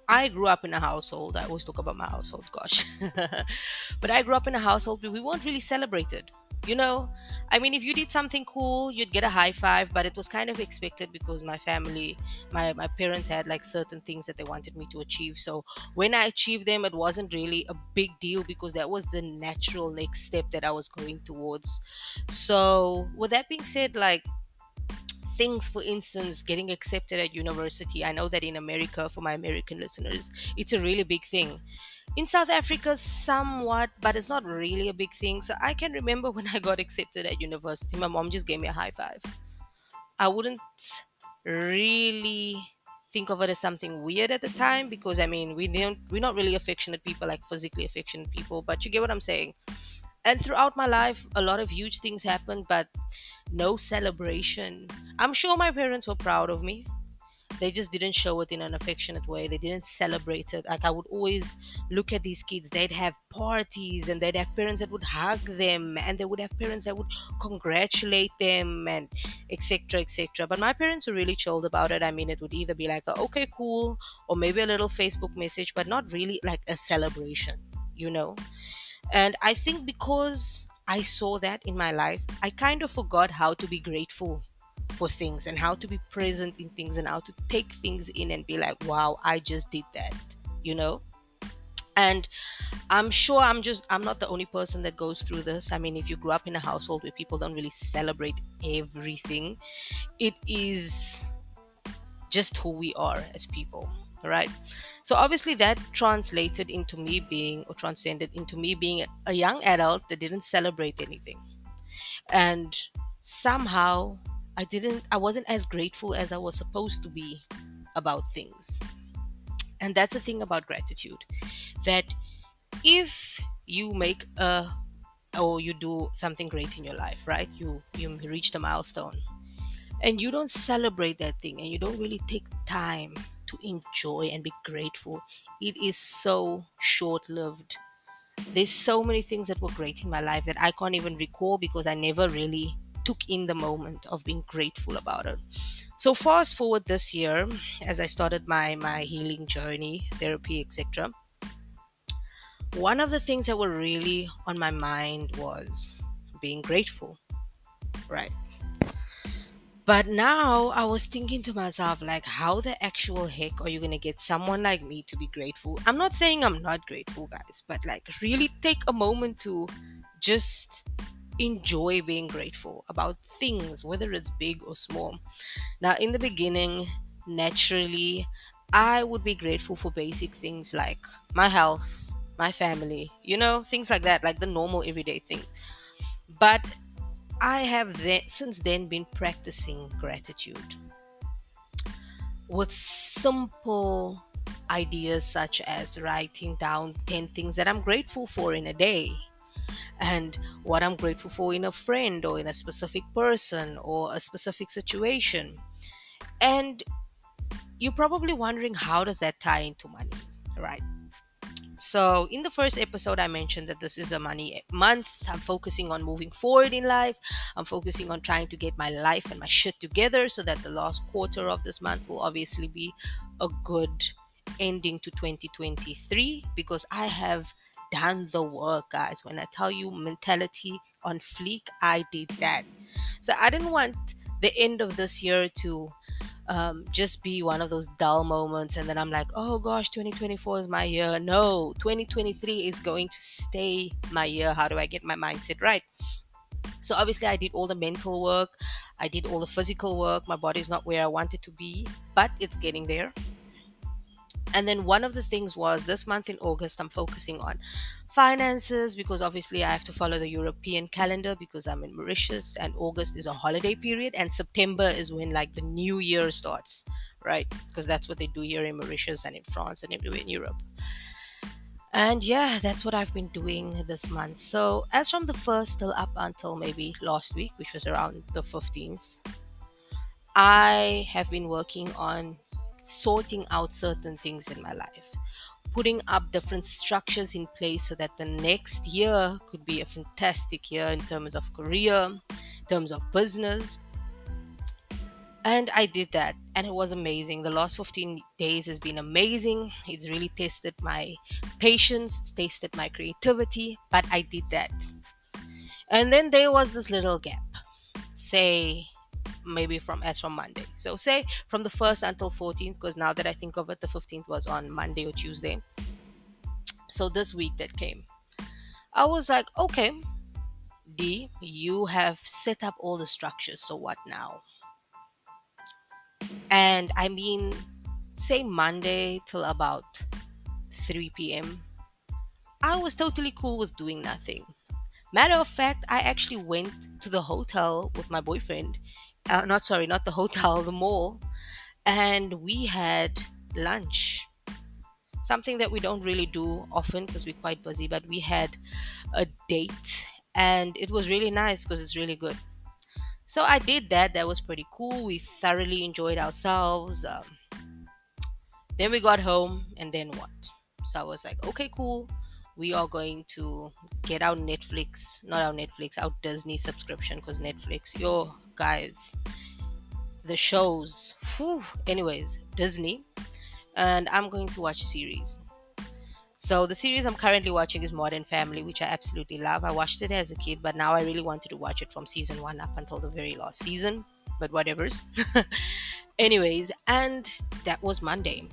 I 0.08 0.28
grew 0.28 0.46
up 0.46 0.64
in 0.64 0.72
a 0.72 0.78
household. 0.78 1.36
I 1.36 1.44
always 1.46 1.64
talk 1.64 1.78
about 1.78 1.96
my 1.96 2.06
household, 2.06 2.48
gosh. 2.52 2.84
but 4.00 4.10
I 4.10 4.22
grew 4.22 4.34
up 4.34 4.46
in 4.46 4.54
a 4.54 4.58
household 4.60 5.02
where 5.02 5.10
we 5.10 5.20
weren't 5.20 5.44
really 5.44 5.60
celebrated 5.60 6.30
you 6.66 6.74
know 6.74 7.08
i 7.50 7.58
mean 7.58 7.74
if 7.74 7.82
you 7.82 7.94
did 7.94 8.10
something 8.10 8.44
cool 8.44 8.90
you'd 8.90 9.12
get 9.12 9.24
a 9.24 9.28
high 9.28 9.52
five 9.52 9.92
but 9.92 10.06
it 10.06 10.16
was 10.16 10.28
kind 10.28 10.50
of 10.50 10.58
expected 10.60 11.10
because 11.12 11.42
my 11.44 11.56
family 11.58 12.16
my, 12.52 12.72
my 12.72 12.88
parents 12.98 13.28
had 13.28 13.46
like 13.46 13.64
certain 13.64 14.00
things 14.02 14.26
that 14.26 14.36
they 14.36 14.44
wanted 14.44 14.76
me 14.76 14.86
to 14.90 15.00
achieve. 15.00 15.38
So 15.38 15.62
when 15.94 16.14
i 16.14 16.24
achieved 16.24 16.66
them 16.66 16.84
it 16.84 16.94
wasn't 16.94 17.32
really 17.32 17.66
a 17.68 17.74
big 17.94 18.10
deal 18.20 18.42
because 18.44 18.72
that 18.74 18.88
was 18.90 19.04
the 19.06 19.22
natural 19.22 19.90
next 19.90 20.22
step 20.22 20.50
that 20.50 20.64
i 20.64 20.70
was 20.70 20.88
going 20.88 21.20
towards. 21.24 21.80
So 22.30 23.08
with 23.16 23.30
that 23.30 23.48
being 23.48 23.64
said 23.64 23.96
like 23.96 24.24
things 25.36 25.68
for 25.68 25.82
instance 25.82 26.42
getting 26.42 26.70
accepted 26.70 27.20
at 27.20 27.34
university. 27.34 28.04
I 28.04 28.12
know 28.12 28.28
that 28.28 28.42
in 28.42 28.56
america 28.56 29.08
for 29.10 29.20
my 29.20 29.34
american 29.34 29.78
listeners 29.80 30.30
it's 30.56 30.72
a 30.72 30.80
really 30.80 31.02
big 31.02 31.24
thing 31.24 31.60
in 32.16 32.26
South 32.26 32.50
Africa, 32.50 32.96
somewhat, 32.96 33.90
but 34.00 34.16
it's 34.16 34.28
not 34.28 34.44
really 34.44 34.88
a 34.88 34.94
big 34.94 35.12
thing. 35.14 35.42
So 35.42 35.54
I 35.60 35.74
can 35.74 35.92
remember 35.92 36.30
when 36.36 36.46
I 36.48 36.58
got 36.58 36.80
accepted 36.80 37.26
at 37.26 37.40
university, 37.40 37.96
my 37.96 38.06
mom 38.06 38.30
just 38.30 38.46
gave 38.46 38.60
me 38.60 38.68
a 38.68 38.72
high 38.72 38.92
five. 38.92 39.20
I 40.18 40.28
wouldn't 40.28 40.60
really 41.44 42.62
think 43.12 43.30
of 43.30 43.40
it 43.42 43.50
as 43.50 43.58
something 43.58 44.02
weird 44.02 44.30
at 44.30 44.40
the 44.40 44.48
time 44.48 44.88
because 44.88 45.18
I 45.20 45.26
mean 45.26 45.54
we 45.54 45.68
don't 45.68 45.98
we're 46.10 46.20
not 46.20 46.34
really 46.34 46.54
affectionate 46.56 47.04
people 47.04 47.28
like 47.28 47.40
physically 47.48 47.84
affectionate 47.84 48.30
people, 48.30 48.62
but 48.62 48.84
you 48.84 48.90
get 48.90 49.00
what 49.00 49.10
I'm 49.10 49.20
saying. 49.20 49.54
And 50.24 50.40
throughout 50.44 50.76
my 50.76 50.86
life, 50.86 51.24
a 51.36 51.42
lot 51.42 51.60
of 51.60 51.70
huge 51.70 52.00
things 52.00 52.22
happened, 52.24 52.66
but 52.68 52.88
no 53.52 53.76
celebration. 53.76 54.88
I'm 55.20 55.32
sure 55.32 55.56
my 55.56 55.70
parents 55.70 56.08
were 56.08 56.16
proud 56.16 56.50
of 56.50 56.64
me 56.64 56.84
they 57.60 57.70
just 57.70 57.92
didn't 57.92 58.14
show 58.14 58.40
it 58.40 58.52
in 58.52 58.62
an 58.62 58.74
affectionate 58.74 59.26
way. 59.26 59.48
They 59.48 59.58
didn't 59.58 59.86
celebrate 59.86 60.52
it. 60.52 60.66
Like 60.68 60.84
i 60.84 60.90
would 60.90 61.06
always 61.06 61.56
look 61.90 62.12
at 62.12 62.22
these 62.22 62.42
kids. 62.42 62.68
They'd 62.68 62.92
have 62.92 63.14
parties 63.32 64.08
and 64.08 64.20
they'd 64.20 64.36
have 64.36 64.54
parents 64.54 64.80
that 64.80 64.90
would 64.90 65.04
hug 65.04 65.40
them 65.40 65.96
and 65.98 66.18
they 66.18 66.24
would 66.24 66.40
have 66.40 66.58
parents 66.58 66.84
that 66.84 66.96
would 66.96 67.06
congratulate 67.40 68.32
them 68.38 68.88
and 68.88 69.08
etc 69.50 70.00
etc 70.00 70.46
but 70.46 70.58
my 70.58 70.72
parents 70.72 71.06
were 71.06 71.14
really 71.14 71.36
chilled 71.36 71.64
about 71.64 71.90
it. 71.90 72.02
I 72.02 72.10
mean 72.10 72.30
it 72.30 72.40
would 72.40 72.54
either 72.54 72.74
be 72.74 72.88
like 72.88 73.04
a, 73.06 73.18
okay 73.20 73.48
cool 73.56 73.98
or 74.28 74.36
maybe 74.36 74.60
a 74.60 74.66
little 74.66 74.88
facebook 74.88 75.36
message 75.36 75.74
but 75.74 75.86
not 75.86 76.12
really 76.12 76.40
like 76.44 76.60
a 76.68 76.76
celebration 76.76 77.58
you 77.94 78.10
know? 78.10 78.36
And 79.12 79.36
i 79.40 79.54
think 79.54 79.86
because 79.86 80.66
i 80.88 81.00
saw 81.00 81.38
that 81.38 81.62
in 81.64 81.76
my 81.76 81.92
life 81.92 82.22
i 82.42 82.50
kind 82.50 82.82
of 82.82 82.90
forgot 82.90 83.30
how 83.30 83.54
to 83.54 83.66
be 83.68 83.78
grateful 83.78 84.42
for 84.96 85.08
things 85.08 85.46
and 85.46 85.58
how 85.58 85.74
to 85.74 85.86
be 85.86 86.00
present 86.10 86.54
in 86.58 86.68
things 86.70 86.96
and 86.98 87.06
how 87.06 87.20
to 87.20 87.32
take 87.48 87.72
things 87.74 88.08
in 88.10 88.30
and 88.30 88.46
be 88.46 88.56
like, 88.58 88.76
wow, 88.86 89.18
I 89.24 89.38
just 89.38 89.70
did 89.70 89.84
that, 89.94 90.14
you 90.62 90.74
know? 90.74 91.02
And 91.96 92.28
I'm 92.90 93.10
sure 93.10 93.40
I'm 93.40 93.62
just, 93.62 93.86
I'm 93.88 94.02
not 94.02 94.20
the 94.20 94.28
only 94.28 94.46
person 94.46 94.82
that 94.82 94.96
goes 94.96 95.22
through 95.22 95.42
this. 95.42 95.72
I 95.72 95.78
mean, 95.78 95.96
if 95.96 96.10
you 96.10 96.16
grew 96.16 96.30
up 96.30 96.46
in 96.46 96.54
a 96.56 96.58
household 96.58 97.02
where 97.02 97.12
people 97.12 97.38
don't 97.38 97.54
really 97.54 97.70
celebrate 97.70 98.34
everything, 98.62 99.56
it 100.18 100.34
is 100.46 101.24
just 102.30 102.56
who 102.58 102.70
we 102.70 102.92
are 102.94 103.22
as 103.34 103.46
people, 103.46 103.88
right? 104.22 104.50
So 105.04 105.14
obviously 105.14 105.54
that 105.54 105.78
translated 105.92 106.68
into 106.68 106.98
me 106.98 107.20
being 107.20 107.64
or 107.68 107.74
transcended 107.74 108.30
into 108.34 108.56
me 108.56 108.74
being 108.74 109.06
a 109.26 109.32
young 109.32 109.62
adult 109.64 110.08
that 110.08 110.20
didn't 110.20 110.42
celebrate 110.42 111.00
anything. 111.00 111.38
And 112.30 112.76
somehow 113.22 114.18
I 114.56 114.64
didn't 114.64 115.04
I 115.12 115.16
wasn't 115.16 115.48
as 115.48 115.66
grateful 115.66 116.14
as 116.14 116.32
I 116.32 116.36
was 116.36 116.56
supposed 116.56 117.02
to 117.02 117.08
be 117.08 117.40
about 117.94 118.22
things. 118.32 118.80
And 119.80 119.94
that's 119.94 120.14
the 120.14 120.20
thing 120.20 120.42
about 120.42 120.66
gratitude 120.66 121.24
that 121.84 122.14
if 122.84 123.38
you 123.66 123.92
make 123.92 124.24
a 124.38 124.68
or 125.38 125.60
you 125.60 125.74
do 125.74 126.08
something 126.14 126.48
great 126.48 126.78
in 126.78 126.84
your 126.84 126.94
life, 126.94 127.20
right? 127.26 127.52
You 127.58 127.82
you 127.96 128.16
reach 128.24 128.52
the 128.52 128.58
milestone 128.58 129.20
and 130.02 130.20
you 130.20 130.30
don't 130.30 130.50
celebrate 130.50 131.18
that 131.18 131.40
thing 131.40 131.60
and 131.60 131.68
you 131.68 131.78
don't 131.78 131.98
really 131.98 132.20
take 132.26 132.44
time 132.66 133.14
to 133.46 133.58
enjoy 133.62 134.28
and 134.32 134.42
be 134.42 134.52
grateful, 134.64 135.20
it 135.60 135.76
is 135.82 135.96
so 135.96 136.64
short 136.80 137.28
lived. 137.28 137.76
There's 138.52 138.70
so 138.70 139.02
many 139.02 139.22
things 139.22 139.48
that 139.48 139.60
were 139.60 139.70
great 139.70 140.02
in 140.04 140.10
my 140.10 140.20
life 140.20 140.44
that 140.44 140.60
I 140.60 140.72
can't 140.72 140.94
even 140.94 141.16
recall 141.16 141.58
because 141.58 141.86
I 141.86 141.94
never 141.94 142.28
really 142.28 142.74
took 143.06 143.22
in 143.28 143.46
the 143.46 143.54
moment 143.54 144.04
of 144.06 144.24
being 144.24 144.42
grateful 144.46 144.96
about 144.98 145.26
it. 145.26 145.38
So 145.96 146.12
fast 146.12 146.56
forward 146.56 146.84
this 146.84 147.14
year, 147.14 147.48
as 147.86 148.00
I 148.00 148.06
started 148.06 148.46
my 148.46 148.74
my 148.74 149.02
healing 149.02 149.46
journey, 149.46 150.02
therapy, 150.14 150.60
etc. 150.60 151.10
One 152.74 153.00
of 153.00 153.10
the 153.10 153.20
things 153.20 153.46
that 153.46 153.56
were 153.56 153.70
really 153.70 154.28
on 154.46 154.58
my 154.58 154.70
mind 154.70 155.34
was 155.36 156.02
being 156.42 156.60
grateful, 156.60 157.16
right? 158.10 158.32
But 159.86 160.08
now 160.08 160.70
I 160.74 160.84
was 160.84 161.06
thinking 161.06 161.42
to 161.44 161.54
myself, 161.54 162.02
like, 162.02 162.26
how 162.26 162.60
the 162.60 162.74
actual 162.84 163.28
heck 163.28 163.60
are 163.60 163.68
you 163.68 163.78
gonna 163.78 163.98
get 163.98 164.20
someone 164.20 164.64
like 164.64 164.82
me 164.82 165.02
to 165.06 165.16
be 165.16 165.28
grateful? 165.28 165.78
I'm 165.86 165.96
not 165.96 166.12
saying 166.12 166.42
I'm 166.42 166.60
not 166.60 166.84
grateful, 166.86 167.28
guys, 167.28 167.62
but 167.68 167.78
like, 167.86 168.02
really 168.20 168.50
take 168.62 168.82
a 168.88 168.92
moment 168.92 169.38
to 169.46 169.68
just 170.20 170.88
enjoy 171.38 172.02
being 172.02 172.26
grateful 172.26 172.84
about 172.88 173.16
things, 173.38 173.84
whether 173.84 174.12
it's 174.12 174.30
big 174.30 174.62
or 174.64 174.76
small. 174.76 175.18
Now, 175.80 175.96
in 176.00 176.12
the 176.12 176.18
beginning, 176.18 176.86
naturally, 177.26 178.26
I 178.72 179.04
would 179.04 179.22
be 179.22 179.34
grateful 179.34 179.76
for 179.76 179.90
basic 179.92 180.34
things 180.34 180.74
like 180.74 180.98
my 181.34 181.48
health, 181.48 182.12
my 182.38 182.52
family, 182.52 183.10
you 183.22 183.36
know, 183.36 183.62
things 183.62 183.90
like 183.90 184.02
that, 184.02 184.24
like 184.24 184.40
the 184.40 184.46
normal 184.46 184.82
everyday 184.86 185.20
thing. 185.20 185.42
But 186.40 186.64
I 187.40 187.62
have 187.62 188.02
then, 188.02 188.22
since 188.26 188.58
then 188.58 188.88
been 188.88 189.06
practicing 189.14 189.90
gratitude 190.00 190.74
with 192.48 192.72
simple 192.72 194.22
ideas 194.70 195.24
such 195.24 195.60
as 195.62 196.00
writing 196.00 196.56
down 196.56 196.94
10 197.06 197.28
things 197.28 197.56
that 197.56 197.68
I'm 197.68 197.80
grateful 197.80 198.26
for 198.26 198.54
in 198.54 198.68
a 198.68 198.72
day 198.72 199.12
and 200.00 200.38
what 200.62 200.82
I'm 200.82 200.96
grateful 200.96 201.30
for 201.30 201.54
in 201.54 201.64
a 201.64 201.72
friend 201.72 202.24
or 202.24 202.38
in 202.38 202.46
a 202.46 202.54
specific 202.54 203.02
person 203.14 203.78
or 203.82 204.14
a 204.14 204.20
specific 204.20 204.70
situation. 204.70 205.56
And 206.40 206.82
you're 207.78 207.92
probably 207.92 208.32
wondering 208.32 208.74
how 208.74 209.04
does 209.04 209.18
that 209.18 209.40
tie 209.40 209.60
into 209.60 209.88
money, 209.88 210.10
right? 210.58 210.82
So, 211.78 212.26
in 212.30 212.40
the 212.40 212.48
first 212.48 212.78
episode, 212.78 213.20
I 213.20 213.26
mentioned 213.26 213.68
that 213.68 213.80
this 213.80 213.98
is 213.98 214.12
a 214.12 214.18
money 214.18 214.62
month. 214.72 215.08
I'm 215.28 215.38
focusing 215.38 215.92
on 215.92 216.02
moving 216.02 216.30
forward 216.30 216.72
in 216.72 216.84
life. 216.84 217.18
I'm 217.54 217.66
focusing 217.66 218.10
on 218.10 218.22
trying 218.22 218.46
to 218.48 218.56
get 218.56 218.78
my 218.78 218.88
life 218.90 219.30
and 219.30 219.38
my 219.38 219.46
shit 219.46 219.78
together 219.78 220.30
so 220.30 220.42
that 220.42 220.62
the 220.62 220.70
last 220.70 221.06
quarter 221.08 221.50
of 221.50 221.62
this 221.64 221.82
month 221.82 222.08
will 222.08 222.20
obviously 222.20 222.68
be 222.68 222.94
a 223.42 223.48
good 223.62 224.08
ending 224.58 224.98
to 225.00 225.10
2023 225.10 226.44
because 226.54 226.86
I 226.90 227.06
have 227.06 227.52
done 227.90 228.28
the 228.32 228.42
work, 228.42 228.90
guys. 228.90 229.20
When 229.24 229.38
I 229.38 229.46
tell 229.52 229.70
you 229.70 229.90
mentality 229.90 230.78
on 231.04 231.18
fleek, 231.18 231.62
I 231.82 232.04
did 232.12 232.28
that. 232.40 232.62
So, 233.20 233.32
I 233.40 233.50
didn't 233.50 233.70
want 233.70 233.96
the 234.42 234.56
end 234.56 234.80
of 234.80 234.96
this 234.96 235.22
year 235.22 235.48
to 235.62 235.88
um, 236.48 236.84
just 236.92 237.22
be 237.22 237.42
one 237.42 237.60
of 237.60 237.70
those 237.70 237.88
dull 237.98 238.22
moments 238.22 238.76
and 238.76 238.88
then 238.88 238.98
i'm 238.98 239.10
like 239.10 239.26
oh 239.34 239.58
gosh 239.58 239.90
2024 239.90 240.60
is 240.60 240.68
my 240.68 240.84
year. 240.84 241.18
No 241.18 241.74
2023 241.80 242.68
is 242.68 242.80
going 242.80 243.08
to 243.08 243.18
stay 243.18 243.90
my 244.12 244.24
year. 244.24 244.52
How 244.52 244.68
do 244.68 244.78
i 244.78 244.86
get 244.86 245.02
my 245.02 245.16
mindset 245.16 245.60
right? 245.60 245.82
So 246.82 246.94
obviously 246.94 247.28
i 247.28 247.36
did 247.36 247.50
all 247.52 247.66
the 247.66 247.74
mental 247.74 248.22
work. 248.22 248.50
I 248.98 249.08
did 249.08 249.26
all 249.26 249.40
the 249.40 249.46
physical 249.46 249.98
work. 249.98 250.28
My 250.28 250.36
body's 250.36 250.68
not 250.68 250.86
where 250.86 251.02
i 251.02 251.06
want 251.06 251.34
it 251.34 251.42
to 251.42 251.50
be 251.52 251.86
but 252.14 252.30
it's 252.40 252.56
getting 252.56 252.86
there 252.86 253.12
and 254.56 254.66
then 254.66 254.84
one 254.84 255.04
of 255.04 255.14
the 255.14 255.22
things 255.22 255.56
was 255.56 255.84
this 255.84 256.06
month 256.06 256.28
in 256.28 256.38
august 256.38 256.80
i'm 256.80 256.88
focusing 256.88 257.38
on 257.40 257.58
finances 258.16 258.96
because 258.96 259.20
obviously 259.20 259.62
I 259.62 259.70
have 259.70 259.84
to 259.84 259.92
follow 259.92 260.18
the 260.18 260.28
European 260.28 260.88
calendar 260.88 261.36
because 261.38 261.66
I'm 261.66 261.84
in 261.84 261.94
Mauritius 261.94 262.56
and 262.56 262.72
August 262.78 263.14
is 263.14 263.26
a 263.26 263.32
holiday 263.32 263.74
period 263.74 264.14
and 264.16 264.32
September 264.32 264.88
is 264.88 265.12
when 265.12 265.28
like 265.30 265.52
the 265.52 265.60
new 265.60 265.98
year 265.98 266.30
starts, 266.30 266.86
right? 267.26 267.46
Because 267.68 267.86
that's 267.86 268.08
what 268.08 268.16
they 268.18 268.28
do 268.28 268.40
here 268.40 268.64
in 268.64 268.78
Mauritius 268.78 269.26
and 269.26 269.36
in 269.36 269.42
France 269.52 269.82
and 269.82 269.92
everywhere 269.92 270.20
in 270.20 270.28
Europe. 270.28 270.56
And 271.92 272.24
yeah, 272.24 272.58
that's 272.62 272.86
what 272.86 272.94
I've 272.94 273.12
been 273.12 273.28
doing 273.28 273.84
this 273.86 274.10
month. 274.10 274.40
So, 274.40 274.84
as 274.92 275.10
from 275.10 275.26
the 275.26 275.32
1st 275.32 275.78
till 275.78 275.92
up 275.92 276.12
until 276.16 276.56
maybe 276.56 276.94
last 277.02 277.34
week, 277.34 277.52
which 277.56 277.74
was 277.74 277.86
around 277.86 278.22
the 278.32 278.42
15th, 278.42 279.18
I 280.34 281.06
have 281.10 281.30
been 281.30 281.48
working 281.48 281.92
on 281.96 282.36
sorting 282.86 283.46
out 283.50 283.74
certain 283.74 284.16
things 284.18 284.48
in 284.48 284.62
my 284.62 284.72
life 284.72 285.16
putting 285.76 286.00
up 286.08 286.32
different 286.32 286.64
structures 286.64 287.34
in 287.34 287.46
place 287.48 287.86
so 287.86 287.94
that 287.94 288.10
the 288.16 288.24
next 288.24 288.86
year 288.88 289.38
could 289.46 289.64
be 289.66 289.82
a 289.82 289.84
fantastic 289.84 290.72
year 290.72 290.86
in 290.86 291.00
terms 291.00 291.34
of 291.34 291.52
career, 291.52 292.08
in 292.08 292.66
terms 292.66 292.90
of 292.90 293.02
business. 293.12 293.78
And 295.44 295.68
I 295.76 295.84
did 295.84 296.10
that, 296.12 296.34
and 296.56 296.66
it 296.66 296.72
was 296.72 296.92
amazing. 296.92 297.42
The 297.42 297.50
last 297.50 297.76
15 297.76 298.18
days 298.38 298.64
has 298.66 298.78
been 298.78 298.96
amazing. 298.98 299.70
It's 299.86 300.08
really 300.08 300.30
tested 300.30 300.74
my 300.80 301.14
patience, 301.58 302.20
it's 302.22 302.30
tested 302.30 302.74
my 302.74 302.88
creativity, 302.88 303.78
but 303.92 304.06
I 304.10 304.22
did 304.22 304.44
that. 304.50 304.72
And 305.90 306.10
then 306.10 306.30
there 306.30 306.50
was 306.50 306.72
this 306.72 306.90
little 306.90 307.18
gap, 307.18 307.44
say 308.14 308.86
maybe 309.46 309.78
from 309.78 310.02
as 310.02 310.20
from 310.20 310.32
Monday. 310.32 310.64
So 310.76 310.96
say 310.96 311.24
from 311.48 311.62
the 311.62 311.70
1st 311.70 312.08
until 312.08 312.30
14th, 312.30 312.74
because 312.74 312.96
now 312.96 313.12
that 313.12 313.26
I 313.26 313.32
think 313.32 313.56
of 313.56 313.70
it, 313.70 313.80
the 313.80 313.86
15th 313.86 314.28
was 314.28 314.46
on 314.46 314.70
Monday 314.70 315.06
or 315.06 315.12
Tuesday. 315.12 315.60
So 316.88 317.08
this 317.08 317.34
week 317.34 317.52
that 317.58 317.76
came, 317.76 318.04
I 318.94 319.04
was 319.04 319.28
like, 319.28 319.46
okay, 319.58 319.92
Dee, 320.94 321.30
you 321.40 321.86
have 321.86 322.18
set 322.20 322.62
up 322.62 322.74
all 322.78 322.96
the 322.96 323.06
structures. 323.06 323.62
So 323.62 323.76
what 323.76 323.98
now? 324.06 324.40
And 326.50 326.90
I 326.96 327.08
mean, 327.08 327.52
say 328.14 328.42
Monday 328.42 329.20
till 329.26 329.44
about 329.44 329.84
3 330.86 331.10
p.m. 331.16 331.60
I 332.62 332.76
was 332.76 332.94
totally 332.94 333.32
cool 333.36 333.58
with 333.58 333.76
doing 333.76 334.00
nothing. 334.00 334.46
Matter 335.12 335.34
of 335.34 335.48
fact, 335.48 335.84
I 335.88 336.00
actually 336.00 336.42
went 336.42 336.88
to 337.00 337.08
the 337.08 337.22
hotel 337.22 337.90
with 337.96 338.10
my 338.10 338.20
boyfriend 338.20 338.78
uh, 339.30 339.44
not 339.44 339.64
sorry, 339.64 339.86
not 339.86 340.04
the 340.04 340.10
hotel, 340.10 340.62
the 340.62 340.72
mall, 340.72 341.20
and 341.84 342.32
we 342.34 342.66
had 342.66 343.20
lunch. 343.54 344.26
Something 345.22 345.58
that 345.58 345.70
we 345.70 345.80
don't 345.80 346.02
really 346.02 346.26
do 346.26 346.66
often 346.70 347.06
because 347.06 347.26
we're 347.26 347.34
quite 347.34 347.62
busy, 347.64 347.88
but 347.88 348.06
we 348.06 348.20
had 348.20 348.56
a 349.14 349.26
date 349.48 350.06
and 350.36 350.76
it 350.76 350.90
was 350.90 351.08
really 351.08 351.30
nice 351.30 351.64
because 351.64 351.82
it's 351.82 351.96
really 351.96 352.14
good. 352.14 352.36
So 353.26 353.42
I 353.42 353.58
did 353.58 353.90
that. 353.90 354.12
That 354.14 354.28
was 354.28 354.40
pretty 354.40 354.66
cool. 354.72 355.04
We 355.04 355.18
thoroughly 355.18 355.84
enjoyed 355.84 356.18
ourselves. 356.18 357.04
Um, 357.04 357.24
then 358.78 358.90
we 358.92 359.00
got 359.00 359.18
home, 359.18 359.64
and 359.78 359.90
then 359.90 360.10
what? 360.12 360.30
So 360.84 361.00
I 361.00 361.02
was 361.02 361.24
like, 361.24 361.44
okay, 361.46 361.70
cool. 361.74 362.08
We 362.56 362.72
are 362.72 362.86
going 362.86 363.24
to 363.28 363.72
get 364.02 364.22
our 364.22 364.36
Netflix, 364.36 365.24
not 365.26 365.42
our 365.42 365.52
Netflix, 365.52 366.00
our 366.00 366.14
Disney 366.22 366.56
subscription 366.56 367.18
because 367.18 367.38
Netflix, 367.38 367.98
yo, 367.98 368.34
guys 368.56 369.16
the 370.24 370.36
shows 370.36 371.14
Whew. 371.36 371.62
anyways 371.86 372.40
disney 372.54 373.04
and 373.76 374.08
i'm 374.08 374.28
going 374.28 374.48
to 374.48 374.60
watch 374.60 374.82
series 374.82 375.38
so 376.36 376.66
the 376.66 376.74
series 376.74 377.06
i'm 377.06 377.14
currently 377.14 377.50
watching 377.50 377.82
is 377.82 377.92
modern 377.92 378.24
family 378.24 378.62
which 378.62 378.82
i 378.82 378.86
absolutely 378.86 379.38
love 379.38 379.64
i 379.64 379.70
watched 379.70 380.02
it 380.02 380.10
as 380.10 380.30
a 380.30 380.36
kid 380.36 380.58
but 380.62 380.76
now 380.76 380.92
i 380.92 381.02
really 381.02 381.22
wanted 381.22 381.48
to 381.48 381.56
watch 381.56 381.82
it 381.82 381.92
from 381.92 382.06
season 382.06 382.40
one 382.42 382.60
up 382.60 382.76
until 382.76 382.98
the 382.98 383.08
very 383.08 383.36
last 383.36 383.62
season 383.62 384.04
but 384.38 384.52
whatever's. 384.52 385.02
Anyways, 386.18 386.72
and 386.86 387.30
that 387.64 387.82
was 387.82 388.02
Monday. 388.02 388.48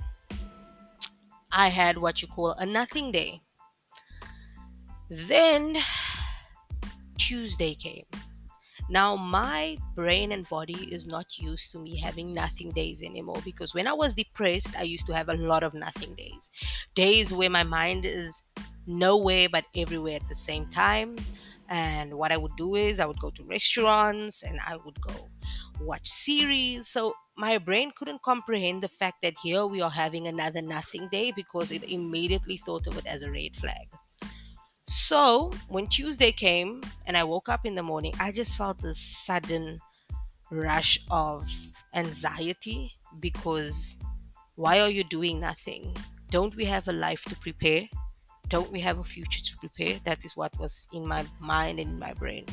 I 1.52 1.68
had 1.68 1.98
what 1.98 2.20
you 2.20 2.28
call 2.28 2.52
a 2.52 2.66
nothing 2.66 3.12
day. 3.12 3.40
Then 5.08 5.76
Tuesday 7.16 7.74
came. 7.74 8.04
Now, 8.88 9.16
my 9.16 9.78
brain 9.94 10.32
and 10.32 10.48
body 10.48 10.92
is 10.92 11.06
not 11.06 11.38
used 11.38 11.72
to 11.72 11.78
me 11.78 11.96
having 11.96 12.32
nothing 12.32 12.70
days 12.70 13.02
anymore 13.02 13.40
because 13.44 13.74
when 13.74 13.86
I 13.86 13.92
was 13.92 14.14
depressed, 14.14 14.76
I 14.76 14.82
used 14.82 15.06
to 15.06 15.14
have 15.14 15.28
a 15.28 15.34
lot 15.34 15.62
of 15.62 15.74
nothing 15.74 16.14
days. 16.14 16.50
Days 16.94 17.32
where 17.32 17.50
my 17.50 17.62
mind 17.64 18.04
is 18.04 18.42
nowhere 18.86 19.48
but 19.48 19.64
everywhere 19.74 20.16
at 20.16 20.28
the 20.28 20.36
same 20.36 20.68
time. 20.68 21.16
And 21.68 22.14
what 22.14 22.30
I 22.30 22.36
would 22.36 22.54
do 22.56 22.74
is 22.74 23.00
I 23.00 23.06
would 23.06 23.20
go 23.20 23.30
to 23.30 23.44
restaurants 23.44 24.42
and 24.42 24.60
I 24.66 24.76
would 24.76 25.00
go 25.00 25.30
watch 25.80 26.06
series. 26.06 26.88
So 26.88 27.14
my 27.36 27.56
brain 27.58 27.90
couldn't 27.96 28.22
comprehend 28.22 28.82
the 28.82 28.88
fact 28.88 29.22
that 29.22 29.34
here 29.42 29.66
we 29.66 29.80
are 29.80 29.90
having 29.90 30.26
another 30.28 30.60
nothing 30.60 31.08
day 31.10 31.32
because 31.32 31.72
it 31.72 31.82
immediately 31.84 32.58
thought 32.58 32.86
of 32.86 32.98
it 32.98 33.06
as 33.06 33.22
a 33.22 33.30
red 33.30 33.56
flag. 33.56 33.88
So 34.86 35.50
when 35.68 35.88
Tuesday 35.88 36.32
came 36.32 36.82
and 37.06 37.16
I 37.16 37.24
woke 37.24 37.48
up 37.48 37.64
in 37.64 37.74
the 37.74 37.82
morning, 37.82 38.12
I 38.20 38.32
just 38.32 38.56
felt 38.56 38.80
this 38.80 38.98
sudden 38.98 39.78
rush 40.50 40.98
of 41.10 41.48
anxiety 41.94 42.92
because 43.20 43.98
why 44.56 44.80
are 44.80 44.90
you 44.90 45.04
doing 45.04 45.40
nothing? 45.40 45.96
Don't 46.30 46.54
we 46.54 46.64
have 46.66 46.88
a 46.88 46.92
life 46.92 47.22
to 47.24 47.36
prepare? 47.36 47.88
Don't 48.48 48.70
we 48.70 48.80
have 48.80 48.98
a 48.98 49.04
future 49.04 49.42
to 49.42 49.56
prepare? 49.58 49.98
That 50.04 50.24
is 50.24 50.36
what 50.36 50.56
was 50.58 50.86
in 50.92 51.06
my 51.06 51.24
mind 51.40 51.80
and 51.80 51.90
in 51.90 51.98
my 51.98 52.12
brain. 52.12 52.44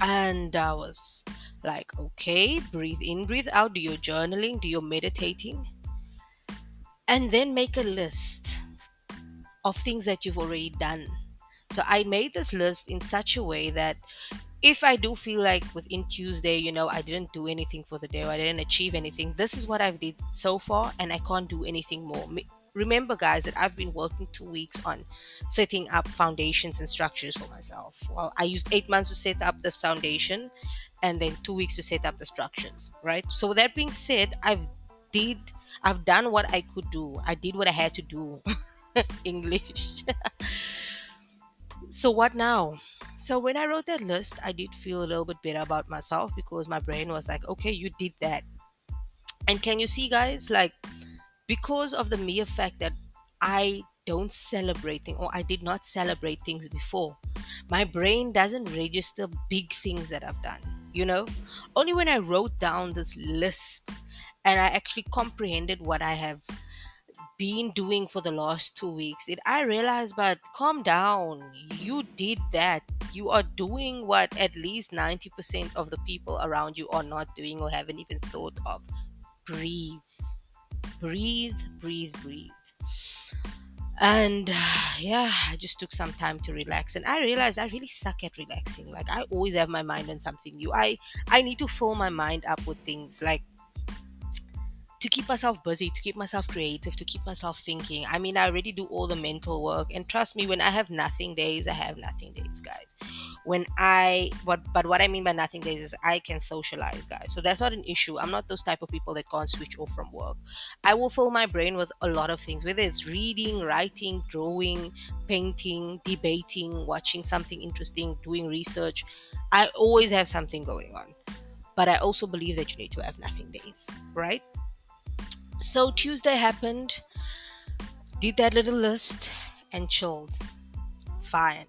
And 0.00 0.54
I 0.54 0.72
was 0.72 1.24
like, 1.64 1.90
okay, 1.98 2.60
breathe 2.70 3.02
in, 3.02 3.24
breathe 3.26 3.48
out, 3.52 3.74
do 3.74 3.80
your 3.80 3.96
journaling, 3.96 4.60
do 4.60 4.68
your 4.68 4.82
meditating, 4.82 5.66
and 7.08 7.30
then 7.30 7.54
make 7.54 7.76
a 7.76 7.82
list 7.82 8.62
of 9.64 9.76
things 9.76 10.04
that 10.04 10.24
you've 10.24 10.38
already 10.38 10.70
done. 10.70 11.06
So 11.70 11.82
I 11.86 12.04
made 12.04 12.34
this 12.34 12.52
list 12.52 12.90
in 12.90 13.00
such 13.00 13.36
a 13.36 13.42
way 13.42 13.70
that 13.70 13.96
if 14.60 14.84
I 14.84 14.96
do 14.96 15.16
feel 15.16 15.40
like 15.40 15.64
within 15.74 16.04
Tuesday, 16.08 16.58
you 16.58 16.70
know, 16.70 16.88
I 16.88 17.02
didn't 17.02 17.32
do 17.32 17.48
anything 17.48 17.84
for 17.88 17.98
the 17.98 18.08
day 18.08 18.22
or 18.22 18.30
I 18.30 18.36
didn't 18.36 18.60
achieve 18.60 18.94
anything, 18.94 19.34
this 19.36 19.54
is 19.54 19.66
what 19.66 19.80
I've 19.80 19.98
did 19.98 20.14
so 20.32 20.58
far 20.58 20.92
and 21.00 21.12
I 21.12 21.18
can't 21.18 21.48
do 21.48 21.64
anything 21.64 22.04
more. 22.04 22.28
Remember 22.74 23.16
guys 23.16 23.44
that 23.44 23.56
I've 23.56 23.76
been 23.76 23.92
working 23.92 24.28
2 24.32 24.48
weeks 24.48 24.84
on 24.86 25.04
setting 25.50 25.90
up 25.90 26.08
foundations 26.08 26.80
and 26.80 26.88
structures 26.88 27.36
for 27.36 27.48
myself. 27.48 27.98
Well, 28.10 28.32
I 28.38 28.44
used 28.44 28.72
8 28.72 28.88
months 28.88 29.10
to 29.10 29.16
set 29.16 29.42
up 29.42 29.60
the 29.60 29.72
foundation 29.72 30.50
and 31.02 31.20
then 31.20 31.36
2 31.42 31.52
weeks 31.52 31.76
to 31.76 31.82
set 31.82 32.06
up 32.06 32.18
the 32.18 32.26
structures, 32.26 32.90
right? 33.02 33.24
So 33.30 33.48
with 33.48 33.58
that 33.58 33.74
being 33.74 33.90
said, 33.90 34.34
I've 34.42 34.60
did 35.12 35.38
I've 35.82 36.04
done 36.04 36.30
what 36.32 36.50
I 36.52 36.62
could 36.74 36.90
do. 36.90 37.20
I 37.26 37.34
did 37.34 37.54
what 37.54 37.68
I 37.68 37.72
had 37.72 37.94
to 37.94 38.02
do. 38.02 38.40
English. 39.24 40.04
so, 41.90 42.10
what 42.10 42.34
now? 42.34 42.80
So, 43.18 43.38
when 43.38 43.56
I 43.56 43.66
wrote 43.66 43.86
that 43.86 44.00
list, 44.00 44.38
I 44.44 44.52
did 44.52 44.74
feel 44.74 45.02
a 45.02 45.08
little 45.08 45.24
bit 45.24 45.42
better 45.42 45.60
about 45.60 45.88
myself 45.88 46.32
because 46.36 46.68
my 46.68 46.80
brain 46.80 47.08
was 47.08 47.28
like, 47.28 47.46
okay, 47.48 47.70
you 47.70 47.90
did 47.98 48.12
that. 48.20 48.44
And 49.48 49.62
can 49.62 49.78
you 49.80 49.86
see, 49.86 50.08
guys, 50.08 50.50
like, 50.50 50.72
because 51.46 51.94
of 51.94 52.10
the 52.10 52.16
mere 52.16 52.46
fact 52.46 52.78
that 52.78 52.92
I 53.40 53.82
don't 54.06 54.32
celebrate 54.32 55.04
things 55.04 55.18
or 55.20 55.30
I 55.32 55.42
did 55.42 55.62
not 55.62 55.84
celebrate 55.84 56.40
things 56.44 56.68
before, 56.68 57.16
my 57.68 57.84
brain 57.84 58.32
doesn't 58.32 58.76
register 58.76 59.28
big 59.50 59.72
things 59.72 60.10
that 60.10 60.24
I've 60.24 60.40
done. 60.42 60.60
You 60.92 61.06
know, 61.06 61.26
only 61.74 61.94
when 61.94 62.08
I 62.08 62.18
wrote 62.18 62.58
down 62.58 62.92
this 62.92 63.16
list 63.16 63.90
and 64.44 64.60
I 64.60 64.66
actually 64.66 65.04
comprehended 65.10 65.80
what 65.80 66.02
I 66.02 66.12
have 66.12 66.42
been 67.42 67.72
doing 67.72 68.06
for 68.06 68.22
the 68.22 68.30
last 68.30 68.76
two 68.76 68.92
weeks 69.02 69.26
did 69.26 69.40
i 69.46 69.62
realize 69.62 70.12
but 70.12 70.38
calm 70.54 70.82
down 70.82 71.42
you 71.92 72.02
did 72.16 72.38
that. 72.52 72.82
You 73.12 73.28
are 73.30 73.42
doing 73.42 74.06
what 74.06 74.36
at 74.38 74.54
least 74.56 74.92
90% 74.92 75.74
of 75.76 75.90
the 75.90 75.98
people 76.06 76.38
around 76.42 76.78
you 76.78 76.88
are 76.90 77.02
not 77.02 77.34
doing 77.34 77.60
or 77.60 77.68
haven't 77.68 77.98
even 77.98 78.18
thought 78.20 78.56
of. 78.66 78.80
Breathe. 79.46 80.00
Breathe 81.00 81.58
breathe 81.80 82.14
breathe. 82.22 82.50
And 84.00 84.48
yeah 84.98 85.30
i 85.50 85.56
just 85.56 85.80
took 85.80 85.92
some 85.92 86.12
time 86.14 86.38
to 86.40 86.52
relax 86.52 86.96
and 86.96 87.04
i 87.06 87.18
realized 87.20 87.58
i 87.58 87.66
really 87.66 87.86
suck 87.88 88.24
at 88.24 88.38
relaxing. 88.38 88.90
Like 88.90 89.10
i 89.10 89.22
always 89.30 89.54
have 89.54 89.68
my 89.68 89.82
mind 89.82 90.08
on 90.08 90.20
something 90.20 90.56
new. 90.56 90.72
I 90.72 90.96
i 91.28 91.42
need 91.42 91.58
to 91.58 91.68
fill 91.68 91.94
my 91.94 92.08
mind 92.08 92.44
up 92.46 92.64
with 92.66 92.78
things 92.78 93.20
like 93.20 93.42
to 95.02 95.08
keep 95.08 95.28
myself 95.28 95.60
busy, 95.64 95.90
to 95.90 96.00
keep 96.00 96.14
myself 96.14 96.46
creative, 96.46 96.94
to 96.94 97.04
keep 97.04 97.26
myself 97.26 97.58
thinking. 97.58 98.04
I 98.08 98.20
mean, 98.20 98.36
I 98.36 98.46
already 98.46 98.70
do 98.70 98.84
all 98.84 99.08
the 99.08 99.16
mental 99.16 99.64
work, 99.64 99.88
and 99.92 100.08
trust 100.08 100.36
me, 100.36 100.46
when 100.46 100.60
I 100.60 100.70
have 100.70 100.90
nothing 100.90 101.34
days, 101.34 101.66
I 101.66 101.72
have 101.72 101.96
nothing 101.96 102.32
days, 102.34 102.60
guys. 102.60 102.94
When 103.44 103.66
I, 103.76 104.30
but 104.46 104.60
but 104.72 104.86
what 104.86 105.02
I 105.02 105.08
mean 105.08 105.24
by 105.24 105.32
nothing 105.32 105.60
days 105.60 105.82
is 105.82 105.94
I 106.04 106.20
can 106.20 106.38
socialize, 106.38 107.04
guys. 107.06 107.34
So 107.34 107.40
that's 107.40 107.60
not 107.60 107.72
an 107.72 107.82
issue. 107.82 108.16
I'm 108.20 108.30
not 108.30 108.46
those 108.46 108.62
type 108.62 108.80
of 108.80 108.90
people 108.90 109.12
that 109.14 109.28
can't 109.28 109.50
switch 109.50 109.76
off 109.76 109.90
from 109.90 110.12
work. 110.12 110.36
I 110.84 110.94
will 110.94 111.10
fill 111.10 111.32
my 111.32 111.46
brain 111.46 111.74
with 111.74 111.90
a 112.02 112.08
lot 112.08 112.30
of 112.30 112.38
things, 112.38 112.64
whether 112.64 112.82
it's 112.82 113.04
reading, 113.04 113.58
writing, 113.58 114.22
drawing, 114.28 114.92
painting, 115.26 116.00
debating, 116.04 116.86
watching 116.86 117.24
something 117.24 117.60
interesting, 117.60 118.16
doing 118.22 118.46
research. 118.46 119.04
I 119.50 119.66
always 119.74 120.12
have 120.12 120.28
something 120.28 120.62
going 120.62 120.94
on. 120.94 121.12
But 121.74 121.88
I 121.88 121.96
also 121.96 122.26
believe 122.26 122.56
that 122.56 122.70
you 122.70 122.78
need 122.78 122.92
to 122.92 123.02
have 123.02 123.18
nothing 123.18 123.50
days, 123.50 123.90
right? 124.14 124.42
So 125.62 125.92
Tuesday 125.92 126.34
happened, 126.34 127.00
did 128.20 128.36
that 128.38 128.52
little 128.52 128.74
list, 128.74 129.30
and 129.70 129.88
chilled. 129.88 130.36
Fine. 131.22 131.66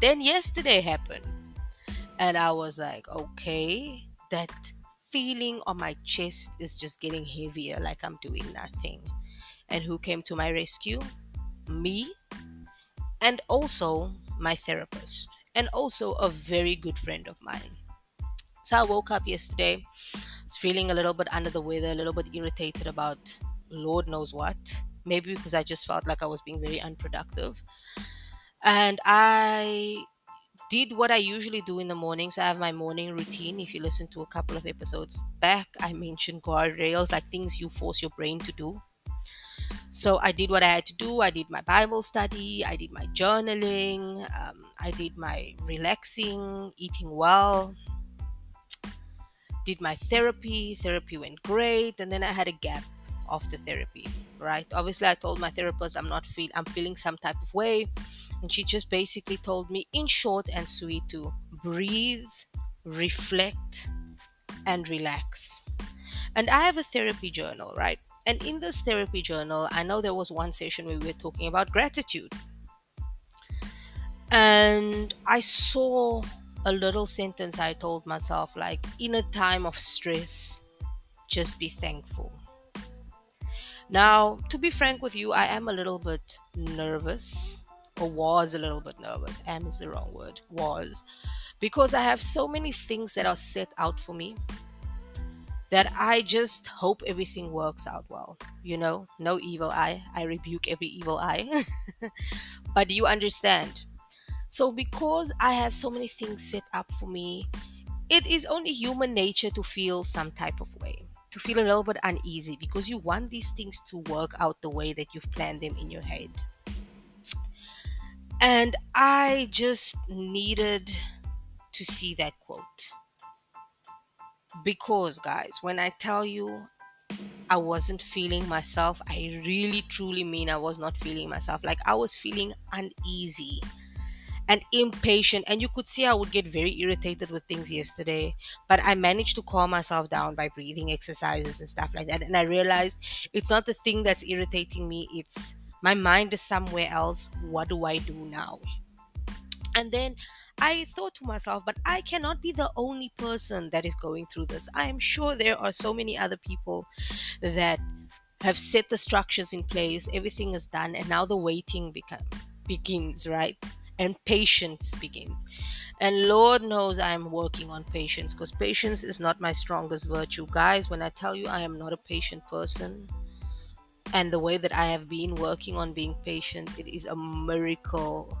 Then 0.00 0.20
yesterday 0.20 0.80
happened, 0.80 1.26
and 2.20 2.38
I 2.38 2.52
was 2.52 2.78
like, 2.78 3.08
okay, 3.08 4.04
that 4.30 4.52
feeling 5.10 5.60
on 5.66 5.78
my 5.78 5.96
chest 6.04 6.52
is 6.60 6.76
just 6.76 7.00
getting 7.00 7.24
heavier, 7.26 7.78
like 7.80 7.98
I'm 8.04 8.18
doing 8.22 8.44
nothing. 8.54 9.02
And 9.68 9.82
who 9.82 9.98
came 9.98 10.22
to 10.22 10.36
my 10.36 10.52
rescue? 10.52 11.00
Me, 11.68 12.14
and 13.20 13.40
also 13.48 14.12
my 14.38 14.54
therapist, 14.54 15.28
and 15.56 15.68
also 15.74 16.12
a 16.12 16.28
very 16.28 16.76
good 16.76 16.96
friend 16.96 17.26
of 17.26 17.36
mine. 17.42 17.76
So 18.62 18.76
I 18.76 18.84
woke 18.84 19.10
up 19.10 19.22
yesterday 19.26 19.82
was 20.48 20.56
feeling 20.56 20.90
a 20.90 20.94
little 20.94 21.12
bit 21.12 21.28
under 21.30 21.50
the 21.50 21.60
weather, 21.60 21.88
a 21.88 21.94
little 21.94 22.14
bit 22.14 22.28
irritated 22.32 22.86
about 22.86 23.18
Lord 23.70 24.08
knows 24.08 24.32
what. 24.32 24.56
Maybe 25.04 25.34
because 25.34 25.52
I 25.52 25.62
just 25.62 25.86
felt 25.86 26.06
like 26.06 26.22
I 26.22 26.26
was 26.26 26.40
being 26.40 26.60
very 26.60 26.80
unproductive. 26.80 27.62
And 28.64 28.98
I 29.04 30.02
did 30.70 30.96
what 30.96 31.10
I 31.10 31.16
usually 31.16 31.60
do 31.62 31.80
in 31.80 31.88
the 31.88 31.94
mornings. 31.94 32.38
I 32.38 32.44
have 32.44 32.58
my 32.58 32.72
morning 32.72 33.10
routine. 33.12 33.60
If 33.60 33.74
you 33.74 33.82
listen 33.82 34.08
to 34.08 34.22
a 34.22 34.26
couple 34.26 34.56
of 34.56 34.66
episodes 34.66 35.20
back, 35.38 35.66
I 35.80 35.92
mentioned 35.92 36.42
guardrails, 36.42 37.12
like 37.12 37.30
things 37.30 37.60
you 37.60 37.68
force 37.68 38.00
your 38.00 38.10
brain 38.16 38.38
to 38.40 38.52
do. 38.52 38.80
So 39.90 40.18
I 40.22 40.32
did 40.32 40.48
what 40.48 40.62
I 40.62 40.68
had 40.68 40.86
to 40.86 40.94
do. 40.94 41.20
I 41.20 41.30
did 41.30 41.50
my 41.50 41.60
Bible 41.60 42.00
study, 42.00 42.64
I 42.64 42.76
did 42.76 42.90
my 42.90 43.04
journaling, 43.14 44.24
um, 44.40 44.64
I 44.80 44.92
did 44.92 45.16
my 45.18 45.54
relaxing, 45.64 46.72
eating 46.78 47.10
well, 47.10 47.74
did 49.68 49.80
my 49.82 49.96
therapy. 50.08 50.74
Therapy 50.76 51.18
went 51.18 51.42
great, 51.42 52.00
and 52.00 52.10
then 52.10 52.22
I 52.22 52.32
had 52.32 52.48
a 52.48 52.58
gap 52.66 52.84
of 53.28 53.42
the 53.50 53.58
therapy. 53.58 54.08
Right? 54.38 54.66
Obviously, 54.72 55.08
I 55.08 55.14
told 55.14 55.38
my 55.40 55.50
therapist 55.50 55.94
I'm 55.94 56.08
not 56.08 56.24
feel 56.24 56.48
I'm 56.54 56.64
feeling 56.64 56.96
some 56.96 57.18
type 57.18 57.36
of 57.42 57.52
way, 57.52 57.86
and 58.40 58.50
she 58.50 58.64
just 58.64 58.88
basically 58.88 59.36
told 59.36 59.68
me, 59.68 59.86
in 59.92 60.06
short 60.06 60.46
and 60.54 60.66
sweet, 60.70 61.02
to 61.10 61.30
breathe, 61.62 62.34
reflect, 62.84 63.88
and 64.64 64.88
relax. 64.88 65.60
And 66.34 66.48
I 66.48 66.64
have 66.64 66.78
a 66.78 66.90
therapy 66.94 67.30
journal, 67.30 67.74
right? 67.76 67.98
And 68.26 68.42
in 68.44 68.60
this 68.60 68.80
therapy 68.80 69.20
journal, 69.20 69.68
I 69.70 69.82
know 69.82 70.00
there 70.00 70.14
was 70.14 70.30
one 70.30 70.52
session 70.52 70.86
where 70.86 70.98
we 70.98 71.08
were 71.08 71.24
talking 71.24 71.48
about 71.48 71.70
gratitude. 71.70 72.32
And 74.30 75.14
I 75.26 75.40
saw 75.40 76.22
a 76.66 76.72
little 76.72 77.06
sentence 77.06 77.58
I 77.58 77.72
told 77.72 78.06
myself 78.06 78.56
like, 78.56 78.84
in 78.98 79.14
a 79.14 79.22
time 79.30 79.66
of 79.66 79.78
stress, 79.78 80.62
just 81.28 81.58
be 81.58 81.68
thankful. 81.68 82.32
Now, 83.90 84.38
to 84.50 84.58
be 84.58 84.70
frank 84.70 85.02
with 85.02 85.16
you, 85.16 85.32
I 85.32 85.44
am 85.44 85.68
a 85.68 85.72
little 85.72 85.98
bit 85.98 86.38
nervous, 86.54 87.64
or 88.00 88.10
was 88.10 88.54
a 88.54 88.58
little 88.58 88.80
bit 88.80 89.00
nervous. 89.00 89.42
Am 89.46 89.66
is 89.66 89.78
the 89.78 89.88
wrong 89.88 90.12
word, 90.12 90.40
was, 90.50 91.04
because 91.58 91.94
I 91.94 92.02
have 92.02 92.20
so 92.20 92.46
many 92.46 92.70
things 92.70 93.14
that 93.14 93.24
are 93.24 93.36
set 93.36 93.68
out 93.78 93.98
for 93.98 94.14
me 94.14 94.36
that 95.70 95.92
I 95.96 96.22
just 96.22 96.66
hope 96.66 97.02
everything 97.06 97.52
works 97.52 97.86
out 97.86 98.04
well. 98.08 98.38
You 98.62 98.78
know, 98.78 99.06
no 99.18 99.38
evil 99.40 99.70
eye. 99.70 100.02
I 100.14 100.24
rebuke 100.24 100.68
every 100.68 100.86
evil 100.86 101.18
eye. 101.18 101.64
but 102.74 102.90
you 102.90 103.06
understand? 103.06 103.84
So, 104.48 104.72
because 104.72 105.30
I 105.40 105.52
have 105.52 105.74
so 105.74 105.90
many 105.90 106.08
things 106.08 106.42
set 106.42 106.64
up 106.72 106.90
for 106.98 107.06
me, 107.06 107.48
it 108.08 108.26
is 108.26 108.46
only 108.46 108.72
human 108.72 109.12
nature 109.12 109.50
to 109.50 109.62
feel 109.62 110.04
some 110.04 110.30
type 110.32 110.60
of 110.60 110.74
way, 110.80 111.06
to 111.30 111.38
feel 111.38 111.58
a 111.58 111.60
little 111.60 111.84
bit 111.84 111.98
uneasy 112.02 112.56
because 112.58 112.88
you 112.88 112.98
want 112.98 113.28
these 113.28 113.50
things 113.50 113.80
to 113.88 113.98
work 114.10 114.32
out 114.40 114.60
the 114.62 114.70
way 114.70 114.94
that 114.94 115.14
you've 115.14 115.30
planned 115.32 115.60
them 115.60 115.76
in 115.78 115.90
your 115.90 116.00
head. 116.00 116.28
And 118.40 118.74
I 118.94 119.48
just 119.50 119.96
needed 120.08 120.90
to 121.72 121.84
see 121.84 122.14
that 122.14 122.32
quote. 122.46 122.62
Because, 124.64 125.18
guys, 125.18 125.58
when 125.60 125.78
I 125.78 125.90
tell 125.98 126.24
you 126.24 126.66
I 127.50 127.58
wasn't 127.58 128.00
feeling 128.00 128.48
myself, 128.48 129.00
I 129.08 129.42
really 129.44 129.82
truly 129.88 130.24
mean 130.24 130.48
I 130.48 130.56
was 130.56 130.78
not 130.78 130.96
feeling 130.96 131.28
myself. 131.28 131.62
Like 131.64 131.78
I 131.84 131.94
was 131.94 132.14
feeling 132.14 132.54
uneasy 132.72 133.60
and 134.48 134.62
impatient 134.72 135.44
and 135.48 135.60
you 135.60 135.68
could 135.68 135.86
see 135.86 136.06
i 136.06 136.14
would 136.14 136.30
get 136.30 136.46
very 136.46 136.78
irritated 136.80 137.30
with 137.30 137.44
things 137.44 137.70
yesterday 137.70 138.34
but 138.68 138.80
i 138.84 138.94
managed 138.94 139.34
to 139.36 139.42
calm 139.42 139.70
myself 139.70 140.08
down 140.08 140.34
by 140.34 140.48
breathing 140.54 140.90
exercises 140.90 141.60
and 141.60 141.70
stuff 141.70 141.90
like 141.94 142.08
that 142.08 142.22
and 142.22 142.36
i 142.36 142.42
realized 142.42 142.98
it's 143.32 143.50
not 143.50 143.66
the 143.66 143.74
thing 143.74 144.02
that's 144.02 144.24
irritating 144.24 144.88
me 144.88 145.08
it's 145.12 145.54
my 145.82 145.94
mind 145.94 146.32
is 146.32 146.42
somewhere 146.42 146.88
else 146.90 147.30
what 147.50 147.68
do 147.68 147.84
i 147.84 147.98
do 147.98 148.14
now 148.26 148.58
and 149.76 149.90
then 149.92 150.14
I 150.60 150.86
thought 150.96 151.14
to 151.16 151.24
myself, 151.24 151.62
but 151.64 151.76
I 151.86 152.00
cannot 152.00 152.42
be 152.42 152.50
the 152.50 152.70
only 152.76 153.12
person 153.16 153.70
that 153.70 153.84
is 153.84 153.94
going 153.94 154.26
through 154.26 154.46
this. 154.46 154.68
I 154.74 154.88
am 154.88 154.98
sure 154.98 155.36
there 155.36 155.56
are 155.56 155.70
so 155.70 155.94
many 155.94 156.18
other 156.18 156.36
people 156.36 156.84
that 157.42 157.78
have 158.40 158.58
set 158.58 158.88
the 158.88 158.96
structures 158.96 159.52
in 159.52 159.62
place, 159.62 160.08
everything 160.12 160.54
is 160.54 160.66
done, 160.66 160.96
and 160.96 161.08
now 161.08 161.24
the 161.24 161.36
waiting 161.36 161.92
become, 161.92 162.24
begins, 162.66 163.28
right? 163.28 163.56
And 163.98 164.16
patience 164.24 164.94
begins. 164.96 165.44
And 166.00 166.28
Lord 166.28 166.62
knows 166.62 166.98
I 166.98 167.10
am 167.10 167.30
working 167.30 167.70
on 167.70 167.82
patience 167.84 168.34
because 168.34 168.52
patience 168.52 169.02
is 169.02 169.18
not 169.18 169.40
my 169.40 169.52
strongest 169.52 170.08
virtue. 170.08 170.46
Guys, 170.50 170.90
when 170.90 171.02
I 171.02 171.08
tell 171.08 171.34
you 171.34 171.48
I 171.48 171.60
am 171.60 171.76
not 171.76 171.92
a 171.92 171.96
patient 171.96 172.44
person, 172.48 173.08
and 174.14 174.32
the 174.32 174.38
way 174.38 174.56
that 174.56 174.74
I 174.74 174.86
have 174.86 175.08
been 175.08 175.34
working 175.34 175.76
on 175.76 175.92
being 175.92 176.14
patient, 176.24 176.70
it 176.78 176.86
is 176.86 177.04
a 177.04 177.16
miracle. 177.16 178.38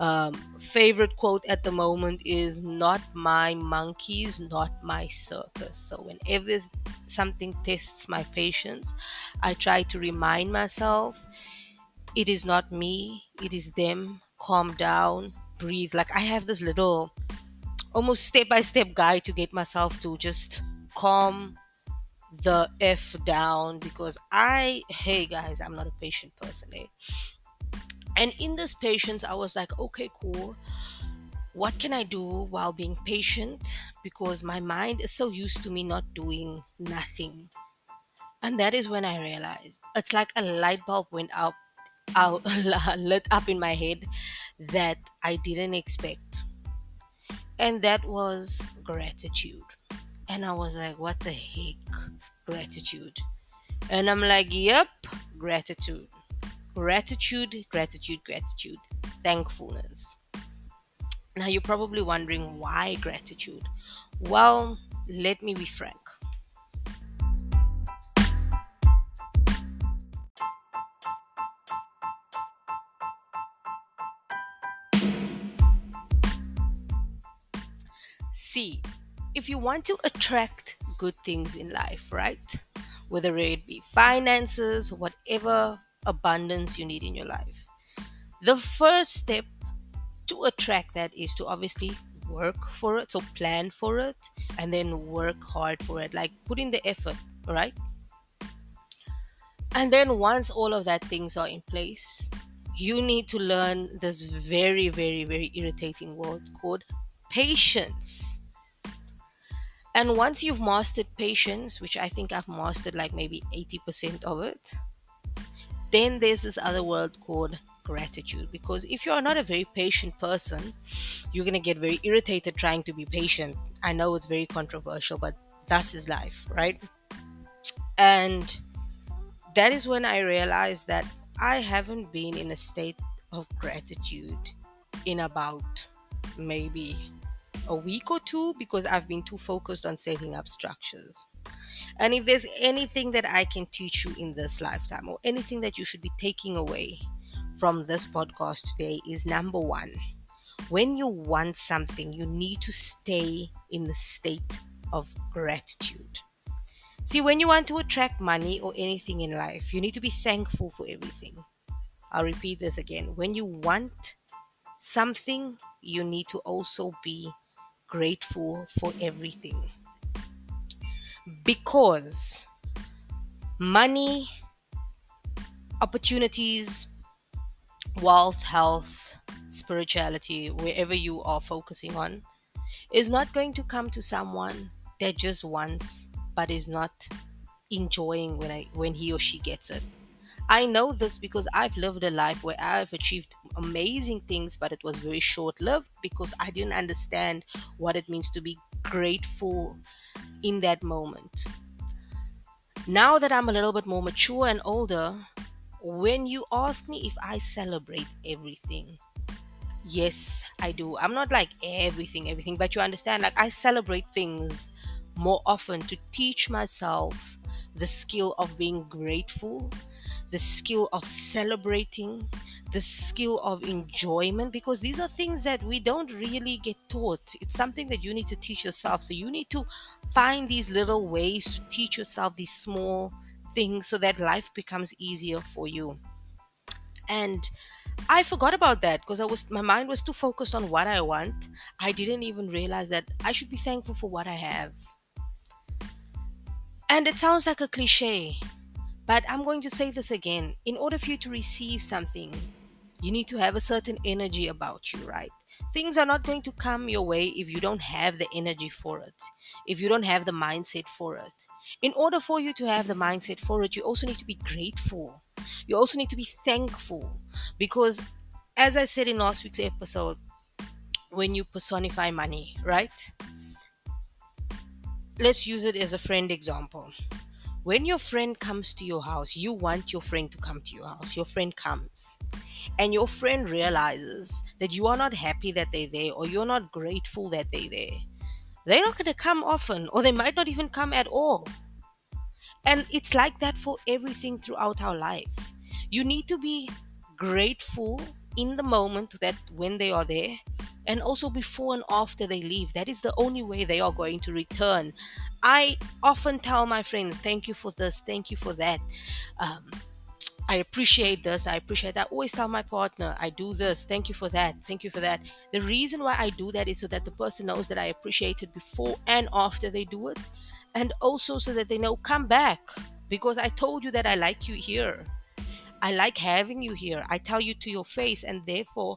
Um, 0.00 0.34
favorite 0.58 1.16
quote 1.16 1.44
at 1.48 1.62
the 1.62 1.70
moment 1.70 2.22
is 2.24 2.62
not 2.64 3.00
my 3.14 3.54
monkeys, 3.54 4.40
not 4.40 4.72
my 4.82 5.06
circus. 5.06 5.76
So, 5.76 5.96
whenever 6.02 6.58
something 7.06 7.54
tests 7.64 8.08
my 8.08 8.24
patience, 8.34 8.94
I 9.42 9.54
try 9.54 9.82
to 9.84 9.98
remind 9.98 10.50
myself 10.52 11.16
it 12.16 12.28
is 12.28 12.44
not 12.44 12.72
me, 12.72 13.22
it 13.42 13.54
is 13.54 13.72
them 13.72 14.20
calm 14.44 14.74
down, 14.74 15.32
breathe. 15.58 15.94
Like 15.94 16.14
I 16.14 16.20
have 16.20 16.46
this 16.46 16.60
little 16.60 17.12
almost 17.94 18.26
step 18.26 18.48
by 18.48 18.60
step 18.60 18.92
guide 18.94 19.24
to 19.24 19.32
get 19.32 19.52
myself 19.52 20.00
to 20.00 20.18
just 20.18 20.62
calm 20.94 21.56
the 22.42 22.68
F 22.80 23.16
down 23.24 23.78
because 23.78 24.18
I, 24.30 24.82
hey 24.88 25.26
guys, 25.26 25.60
I'm 25.60 25.74
not 25.74 25.86
a 25.86 26.00
patient 26.00 26.32
person. 26.40 26.68
Eh? 26.74 26.86
And 28.16 28.34
in 28.38 28.54
this 28.54 28.74
patience, 28.74 29.24
I 29.24 29.34
was 29.34 29.56
like, 29.56 29.76
okay, 29.78 30.10
cool. 30.20 30.56
What 31.54 31.78
can 31.78 31.92
I 31.92 32.02
do 32.02 32.46
while 32.50 32.72
being 32.72 32.96
patient? 33.06 33.76
Because 34.02 34.42
my 34.42 34.60
mind 34.60 35.00
is 35.00 35.12
so 35.12 35.30
used 35.30 35.62
to 35.62 35.70
me 35.70 35.84
not 35.84 36.04
doing 36.14 36.62
nothing. 36.80 37.48
And 38.42 38.58
that 38.60 38.74
is 38.74 38.88
when 38.88 39.04
I 39.04 39.22
realized 39.22 39.80
it's 39.96 40.12
like 40.12 40.30
a 40.36 40.42
light 40.42 40.80
bulb 40.86 41.06
went 41.10 41.30
up 41.34 41.54
out 42.16 42.42
lit 42.98 43.26
up 43.30 43.48
in 43.48 43.58
my 43.58 43.74
head 43.74 44.04
that 44.58 44.98
I 45.22 45.36
didn't 45.44 45.74
expect. 45.74 46.44
And 47.58 47.80
that 47.82 48.04
was 48.04 48.62
gratitude. 48.82 49.62
And 50.28 50.44
I 50.44 50.52
was 50.52 50.76
like, 50.76 50.98
what 50.98 51.18
the 51.20 51.32
heck? 51.32 51.76
Gratitude. 52.46 53.18
And 53.90 54.08
I'm 54.08 54.20
like, 54.20 54.48
yep, 54.50 54.88
gratitude. 55.38 56.08
Gratitude, 56.74 57.54
gratitude, 57.70 58.20
gratitude. 58.24 58.78
Thankfulness. 59.22 60.16
Now 61.36 61.46
you're 61.46 61.60
probably 61.60 62.02
wondering 62.02 62.58
why 62.58 62.96
gratitude? 63.00 63.62
Well, 64.20 64.78
let 65.08 65.42
me 65.42 65.54
be 65.54 65.66
frank. 65.66 65.96
See 78.54 78.80
if 79.34 79.48
you 79.48 79.58
want 79.58 79.84
to 79.84 79.96
attract 80.04 80.76
good 80.96 81.14
things 81.24 81.56
in 81.56 81.70
life, 81.70 82.04
right? 82.12 82.54
Whether 83.08 83.36
it 83.36 83.66
be 83.66 83.82
finances, 83.92 84.92
whatever 84.92 85.78
abundance 86.06 86.78
you 86.78 86.86
need 86.86 87.02
in 87.02 87.14
your 87.14 87.26
life. 87.26 87.58
The 88.42 88.56
first 88.56 89.14
step 89.14 89.44
to 90.28 90.44
attract 90.44 90.94
that 90.94 91.12
is 91.14 91.34
to 91.34 91.46
obviously 91.46 91.92
work 92.30 92.56
for 92.78 92.98
it, 92.98 93.10
so 93.10 93.20
plan 93.34 93.70
for 93.70 93.98
it, 93.98 94.16
and 94.58 94.72
then 94.72 95.06
work 95.06 95.42
hard 95.42 95.82
for 95.82 96.00
it, 96.00 96.14
like 96.14 96.30
put 96.44 96.58
in 96.58 96.70
the 96.70 96.86
effort, 96.86 97.16
right? 97.48 97.74
And 99.74 99.92
then 99.92 100.18
once 100.18 100.50
all 100.50 100.72
of 100.72 100.84
that 100.84 101.04
things 101.04 101.36
are 101.36 101.48
in 101.48 101.60
place, 101.62 102.30
you 102.76 103.02
need 103.02 103.26
to 103.28 103.38
learn 103.38 103.98
this 104.00 104.22
very, 104.22 104.88
very, 104.88 105.24
very 105.24 105.50
irritating 105.54 106.16
word 106.16 106.42
called 106.60 106.84
patience. 107.30 108.40
And 109.94 110.16
once 110.16 110.42
you've 110.42 110.60
mastered 110.60 111.06
patience, 111.16 111.80
which 111.80 111.96
I 111.96 112.08
think 112.08 112.32
I've 112.32 112.48
mastered 112.48 112.94
like 112.94 113.14
maybe 113.14 113.42
80% 113.54 114.24
of 114.24 114.42
it, 114.42 114.74
then 115.92 116.18
there's 116.18 116.42
this 116.42 116.58
other 116.60 116.82
word 116.82 117.16
called 117.20 117.56
gratitude. 117.84 118.50
Because 118.50 118.84
if 118.86 119.06
you're 119.06 119.22
not 119.22 119.36
a 119.36 119.42
very 119.42 119.64
patient 119.74 120.18
person, 120.18 120.72
you're 121.32 121.44
going 121.44 121.54
to 121.54 121.60
get 121.60 121.78
very 121.78 122.00
irritated 122.02 122.56
trying 122.56 122.82
to 122.84 122.92
be 122.92 123.04
patient. 123.04 123.56
I 123.84 123.92
know 123.92 124.14
it's 124.16 124.26
very 124.26 124.46
controversial, 124.46 125.18
but 125.18 125.34
that's 125.68 125.94
is 125.94 126.08
life, 126.08 126.44
right? 126.50 126.82
And 127.96 128.60
that 129.54 129.70
is 129.72 129.86
when 129.86 130.04
I 130.04 130.18
realized 130.20 130.88
that 130.88 131.04
I 131.40 131.58
haven't 131.58 132.12
been 132.12 132.36
in 132.36 132.50
a 132.50 132.56
state 132.56 132.96
of 133.30 133.46
gratitude 133.58 134.50
in 135.06 135.20
about 135.20 135.86
maybe 136.36 136.96
a 137.68 137.74
week 137.74 138.10
or 138.10 138.20
two 138.20 138.54
because 138.58 138.86
I've 138.86 139.08
been 139.08 139.22
too 139.22 139.38
focused 139.38 139.86
on 139.86 139.96
setting 139.96 140.34
up 140.34 140.48
structures. 140.48 141.26
And 141.98 142.12
if 142.12 142.24
there's 142.24 142.46
anything 142.58 143.10
that 143.12 143.28
I 143.28 143.44
can 143.44 143.66
teach 143.66 144.04
you 144.04 144.14
in 144.18 144.34
this 144.34 144.60
lifetime 144.60 145.08
or 145.08 145.18
anything 145.24 145.60
that 145.60 145.78
you 145.78 145.84
should 145.84 146.02
be 146.02 146.10
taking 146.18 146.56
away 146.56 146.98
from 147.58 147.86
this 147.86 148.06
podcast 148.06 148.62
today 148.76 149.00
is 149.08 149.26
number 149.26 149.60
one, 149.60 149.92
when 150.68 150.96
you 150.96 151.06
want 151.06 151.56
something, 151.56 152.12
you 152.12 152.26
need 152.26 152.60
to 152.62 152.72
stay 152.72 153.48
in 153.70 153.84
the 153.84 153.94
state 153.94 154.60
of 154.92 155.08
gratitude. 155.32 156.18
See, 157.04 157.20
when 157.20 157.38
you 157.38 157.48
want 157.48 157.66
to 157.68 157.78
attract 157.78 158.20
money 158.20 158.60
or 158.60 158.72
anything 158.76 159.20
in 159.20 159.32
life, 159.32 159.74
you 159.74 159.80
need 159.80 159.94
to 159.94 160.00
be 160.00 160.10
thankful 160.10 160.70
for 160.70 160.86
everything. 160.88 161.36
I'll 162.12 162.24
repeat 162.24 162.60
this 162.60 162.78
again. 162.78 163.14
When 163.14 163.34
you 163.34 163.44
want 163.44 164.14
something, 164.78 165.56
you 165.82 166.02
need 166.02 166.28
to 166.28 166.38
also 166.38 166.92
be 167.02 167.30
grateful 167.94 168.66
for 168.80 168.92
everything. 169.00 169.70
Because 171.44 172.44
money, 173.60 174.26
opportunities, 175.80 176.88
wealth, 178.02 178.42
health, 178.42 179.14
spirituality, 179.48 180.50
wherever 180.50 180.92
you 180.92 181.22
are 181.22 181.40
focusing 181.40 181.94
on, 181.94 182.20
is 182.92 183.10
not 183.10 183.32
going 183.32 183.52
to 183.54 183.62
come 183.62 183.88
to 183.90 184.02
someone 184.02 184.70
that 184.98 185.16
just 185.16 185.44
wants 185.44 186.08
but 186.34 186.50
is 186.50 186.66
not 186.66 186.90
enjoying 187.70 188.38
when 188.38 188.50
I, 188.50 188.66
when 188.74 188.92
he 188.92 189.12
or 189.12 189.20
she 189.20 189.38
gets 189.38 189.70
it. 189.70 189.84
I 190.48 190.66
know 190.66 190.92
this 190.92 191.18
because 191.18 191.48
I've 191.54 191.76
lived 191.76 192.04
a 192.04 192.10
life 192.10 192.44
where 192.44 192.60
I've 192.60 192.92
achieved 192.92 193.34
amazing 193.56 194.20
things, 194.22 194.56
but 194.56 194.72
it 194.72 194.84
was 194.84 194.96
very 194.96 195.20
short 195.20 195.60
lived 195.60 195.88
because 196.02 196.34
I 196.38 196.50
didn't 196.50 196.74
understand 196.74 197.44
what 197.78 197.96
it 197.96 198.08
means 198.08 198.30
to 198.30 198.40
be 198.40 198.58
grateful 198.82 199.76
in 200.42 200.60
that 200.60 200.82
moment. 200.82 201.44
Now 202.86 203.18
that 203.18 203.32
I'm 203.32 203.48
a 203.48 203.52
little 203.52 203.72
bit 203.72 203.86
more 203.86 204.02
mature 204.02 204.48
and 204.48 204.60
older, 204.64 205.14
when 205.82 206.26
you 206.26 206.44
ask 206.52 206.88
me 206.88 207.06
if 207.06 207.14
I 207.22 207.38
celebrate 207.38 208.08
everything, 208.26 208.98
yes, 209.84 210.44
I 210.60 210.72
do. 210.72 210.98
I'm 210.98 211.14
not 211.14 211.32
like 211.32 211.50
everything, 211.62 212.30
everything, 212.30 212.56
but 212.56 212.74
you 212.74 212.82
understand, 212.82 213.22
like 213.22 213.38
I 213.38 213.48
celebrate 213.48 214.04
things 214.12 214.70
more 215.16 215.40
often 215.46 215.80
to 215.80 215.96
teach 216.12 216.50
myself 216.50 217.38
the 217.76 217.86
skill 217.86 218.34
of 218.38 218.58
being 218.58 218.84
grateful 218.88 219.70
the 220.34 220.38
skill 220.38 220.88
of 220.92 221.04
celebrating, 221.04 222.28
the 222.72 222.80
skill 222.80 223.38
of 223.44 223.62
enjoyment, 223.62 224.50
because 224.50 224.80
these 224.80 224.98
are 224.98 225.06
things 225.06 225.44
that 225.44 225.62
we 225.62 225.78
don't 225.78 226.12
really 226.12 226.56
get 226.56 226.76
taught. 226.88 227.36
It's 227.40 227.54
something 227.54 227.88
that 227.90 228.02
you 228.02 228.12
need 228.12 228.26
to 228.26 228.34
teach 228.34 228.64
yourself. 228.64 229.04
So 229.04 229.14
you 229.14 229.30
need 229.30 229.48
to 229.50 229.64
find 230.12 230.48
these 230.48 230.72
little 230.72 231.08
ways 231.08 231.44
to 231.54 231.60
teach 231.70 231.96
yourself 231.96 232.34
these 232.34 232.50
small 232.50 233.12
things 233.54 233.86
so 233.86 233.96
that 233.98 234.18
life 234.18 234.50
becomes 234.54 234.92
easier 234.98 235.38
for 235.54 235.68
you. 235.68 235.96
And 237.08 237.48
I 238.08 238.24
forgot 238.24 238.54
about 238.54 238.82
that 238.82 239.02
because 239.02 239.20
I 239.20 239.26
was 239.26 239.48
my 239.52 239.60
mind 239.60 239.88
was 239.88 240.02
too 240.02 240.12
focused 240.12 240.56
on 240.56 240.68
what 240.68 240.88
I 240.88 241.00
want. 241.00 241.46
I 241.78 241.92
didn't 241.92 242.24
even 242.24 242.48
realize 242.48 242.88
that 242.88 243.04
I 243.24 243.30
should 243.30 243.50
be 243.50 243.56
thankful 243.56 243.94
for 243.94 244.10
what 244.10 244.26
I 244.26 244.34
have. 244.34 244.72
And 246.90 247.06
it 247.06 247.18
sounds 247.18 247.46
like 247.46 247.60
a 247.60 247.68
cliche, 247.68 248.34
but 249.06 249.24
I'm 249.28 249.44
going 249.44 249.60
to 249.62 249.70
say 249.70 249.90
this 249.90 250.10
again. 250.10 250.54
In 250.64 250.76
order 250.76 250.98
for 250.98 251.10
you 251.10 251.16
to 251.18 251.30
receive 251.30 251.82
something, 251.82 252.32
you 253.02 253.12
need 253.12 253.28
to 253.28 253.36
have 253.36 253.54
a 253.54 253.60
certain 253.60 253.98
energy 254.04 254.48
about 254.48 254.92
you, 254.92 255.00
right? 255.06 255.30
Things 255.72 255.98
are 255.98 256.06
not 256.06 256.22
going 256.22 256.42
to 256.42 256.52
come 256.52 256.88
your 256.88 257.06
way 257.06 257.26
if 257.26 257.48
you 257.48 257.60
don't 257.60 257.82
have 257.82 258.18
the 258.18 258.26
energy 258.34 258.68
for 258.68 259.00
it, 259.00 259.14
if 259.66 259.80
you 259.80 259.88
don't 259.88 260.02
have 260.04 260.24
the 260.24 260.32
mindset 260.32 260.88
for 260.88 261.16
it. 261.16 261.32
In 261.82 261.92
order 261.96 262.18
for 262.18 262.40
you 262.40 262.52
to 262.54 262.66
have 262.66 262.86
the 262.86 262.94
mindset 262.94 263.40
for 263.40 263.62
it, 263.62 263.76
you 263.76 263.82
also 263.82 264.06
need 264.06 264.18
to 264.18 264.24
be 264.24 264.38
grateful. 264.44 265.22
You 265.66 265.76
also 265.76 265.98
need 265.98 266.10
to 266.10 266.16
be 266.16 266.26
thankful 266.44 267.20
because, 267.58 268.00
as 268.56 268.76
I 268.76 268.84
said 268.84 269.06
in 269.06 269.18
last 269.18 269.44
week's 269.44 269.60
episode, 269.60 270.16
when 271.10 271.34
you 271.34 271.44
personify 271.44 272.10
money, 272.10 272.56
right? 272.64 273.12
Let's 275.18 275.46
use 275.46 275.64
it 275.64 275.76
as 275.76 275.92
a 275.92 275.98
friend 275.98 276.32
example 276.32 276.92
when 277.64 277.86
your 277.86 277.98
friend 277.98 278.38
comes 278.38 278.74
to 278.74 278.84
your 278.84 279.02
house, 279.02 279.34
you 279.34 279.52
want 279.52 279.92
your 279.92 280.02
friend 280.02 280.30
to 280.30 280.38
come 280.38 280.60
to 280.60 280.74
your 280.76 280.86
house. 280.86 281.16
Your 281.16 281.24
friend 281.24 281.54
comes, 281.56 282.18
and 282.78 282.92
your 282.92 283.08
friend 283.08 283.48
realizes 283.48 284.42
that 284.60 284.72
you 284.72 284.86
are 284.86 284.96
not 284.96 285.14
happy 285.14 285.50
that 285.52 285.68
they're 285.72 285.88
there 285.92 286.12
or 286.12 286.26
you're 286.26 286.46
not 286.46 286.70
grateful 286.72 287.30
that 287.30 287.46
they're 287.52 287.70
there. 287.70 287.98
They're 288.66 288.84
not 288.84 288.96
going 288.96 289.06
to 289.06 289.14
come 289.14 289.42
often, 289.42 289.88
or 289.92 290.02
they 290.02 290.12
might 290.12 290.36
not 290.36 290.48
even 290.48 290.68
come 290.68 290.92
at 290.92 291.06
all. 291.06 291.46
And 292.66 292.86
it's 292.90 293.14
like 293.14 293.38
that 293.40 293.56
for 293.56 293.76
everything 293.86 294.38
throughout 294.38 294.82
our 294.82 294.96
life. 294.96 295.52
You 295.90 296.04
need 296.04 296.28
to 296.28 296.38
be 296.38 296.70
grateful 297.16 298.00
in 298.36 298.56
the 298.56 298.62
moment 298.62 299.14
that 299.20 299.36
when 299.54 299.78
they 299.78 299.90
are 299.90 300.04
there 300.04 300.36
and 300.86 301.00
also 301.00 301.30
before 301.30 301.74
and 301.74 301.84
after 301.90 302.26
they 302.26 302.42
leave. 302.42 302.72
That 302.72 302.88
is 302.88 303.00
the 303.00 303.14
only 303.16 303.42
way 303.42 303.64
they 303.64 303.80
are 303.80 303.92
going 303.92 304.20
to 304.20 304.32
return. 304.32 304.92
I 305.44 305.76
often 306.02 306.38
tell 306.38 306.64
my 306.64 306.82
friends, 306.82 307.18
thank 307.18 307.46
you 307.46 307.54
for 307.54 307.70
this, 307.72 308.00
thank 308.00 308.30
you 308.30 308.36
for 308.38 308.54
that. 308.54 308.80
Um, 309.38 309.70
I 310.48 310.56
appreciate 310.56 311.22
this, 311.22 311.46
I 311.46 311.56
appreciate 311.56 311.94
that. 311.94 312.06
I 312.06 312.10
always 312.10 312.32
tell 312.32 312.48
my 312.48 312.62
partner, 312.62 313.14
I 313.20 313.28
do 313.28 313.52
this, 313.52 313.84
thank 313.84 314.08
you 314.08 314.14
for 314.14 314.30
that, 314.30 314.56
thank 314.66 314.82
you 314.84 314.90
for 314.90 315.00
that. 315.00 315.20
The 315.52 315.60
reason 315.60 316.02
why 316.02 316.16
I 316.18 316.30
do 316.30 316.50
that 316.52 316.66
is 316.66 316.80
so 316.80 316.86
that 316.86 317.04
the 317.04 317.10
person 317.10 317.46
knows 317.46 317.68
that 317.68 317.76
I 317.76 317.86
appreciate 317.86 318.42
it 318.42 318.54
before 318.54 318.96
and 319.06 319.28
after 319.34 319.68
they 319.68 319.84
do 319.84 320.08
it, 320.08 320.18
and 320.74 320.94
also 321.02 321.36
so 321.36 321.52
that 321.52 321.68
they 321.68 321.78
know, 321.78 321.96
come 321.96 322.26
back 322.26 322.60
because 323.10 323.36
I 323.36 323.48
told 323.48 323.84
you 323.84 323.90
that 323.90 324.06
I 324.06 324.14
like 324.14 324.48
you 324.48 324.54
here. 324.54 325.04
I 325.82 325.92
like 325.92 326.16
having 326.16 326.62
you 326.62 326.72
here. 326.72 327.04
I 327.10 327.18
tell 327.18 327.42
you 327.42 327.52
to 327.52 327.70
your 327.70 327.84
face, 327.84 328.24
and 328.24 328.40
therefore 328.46 328.96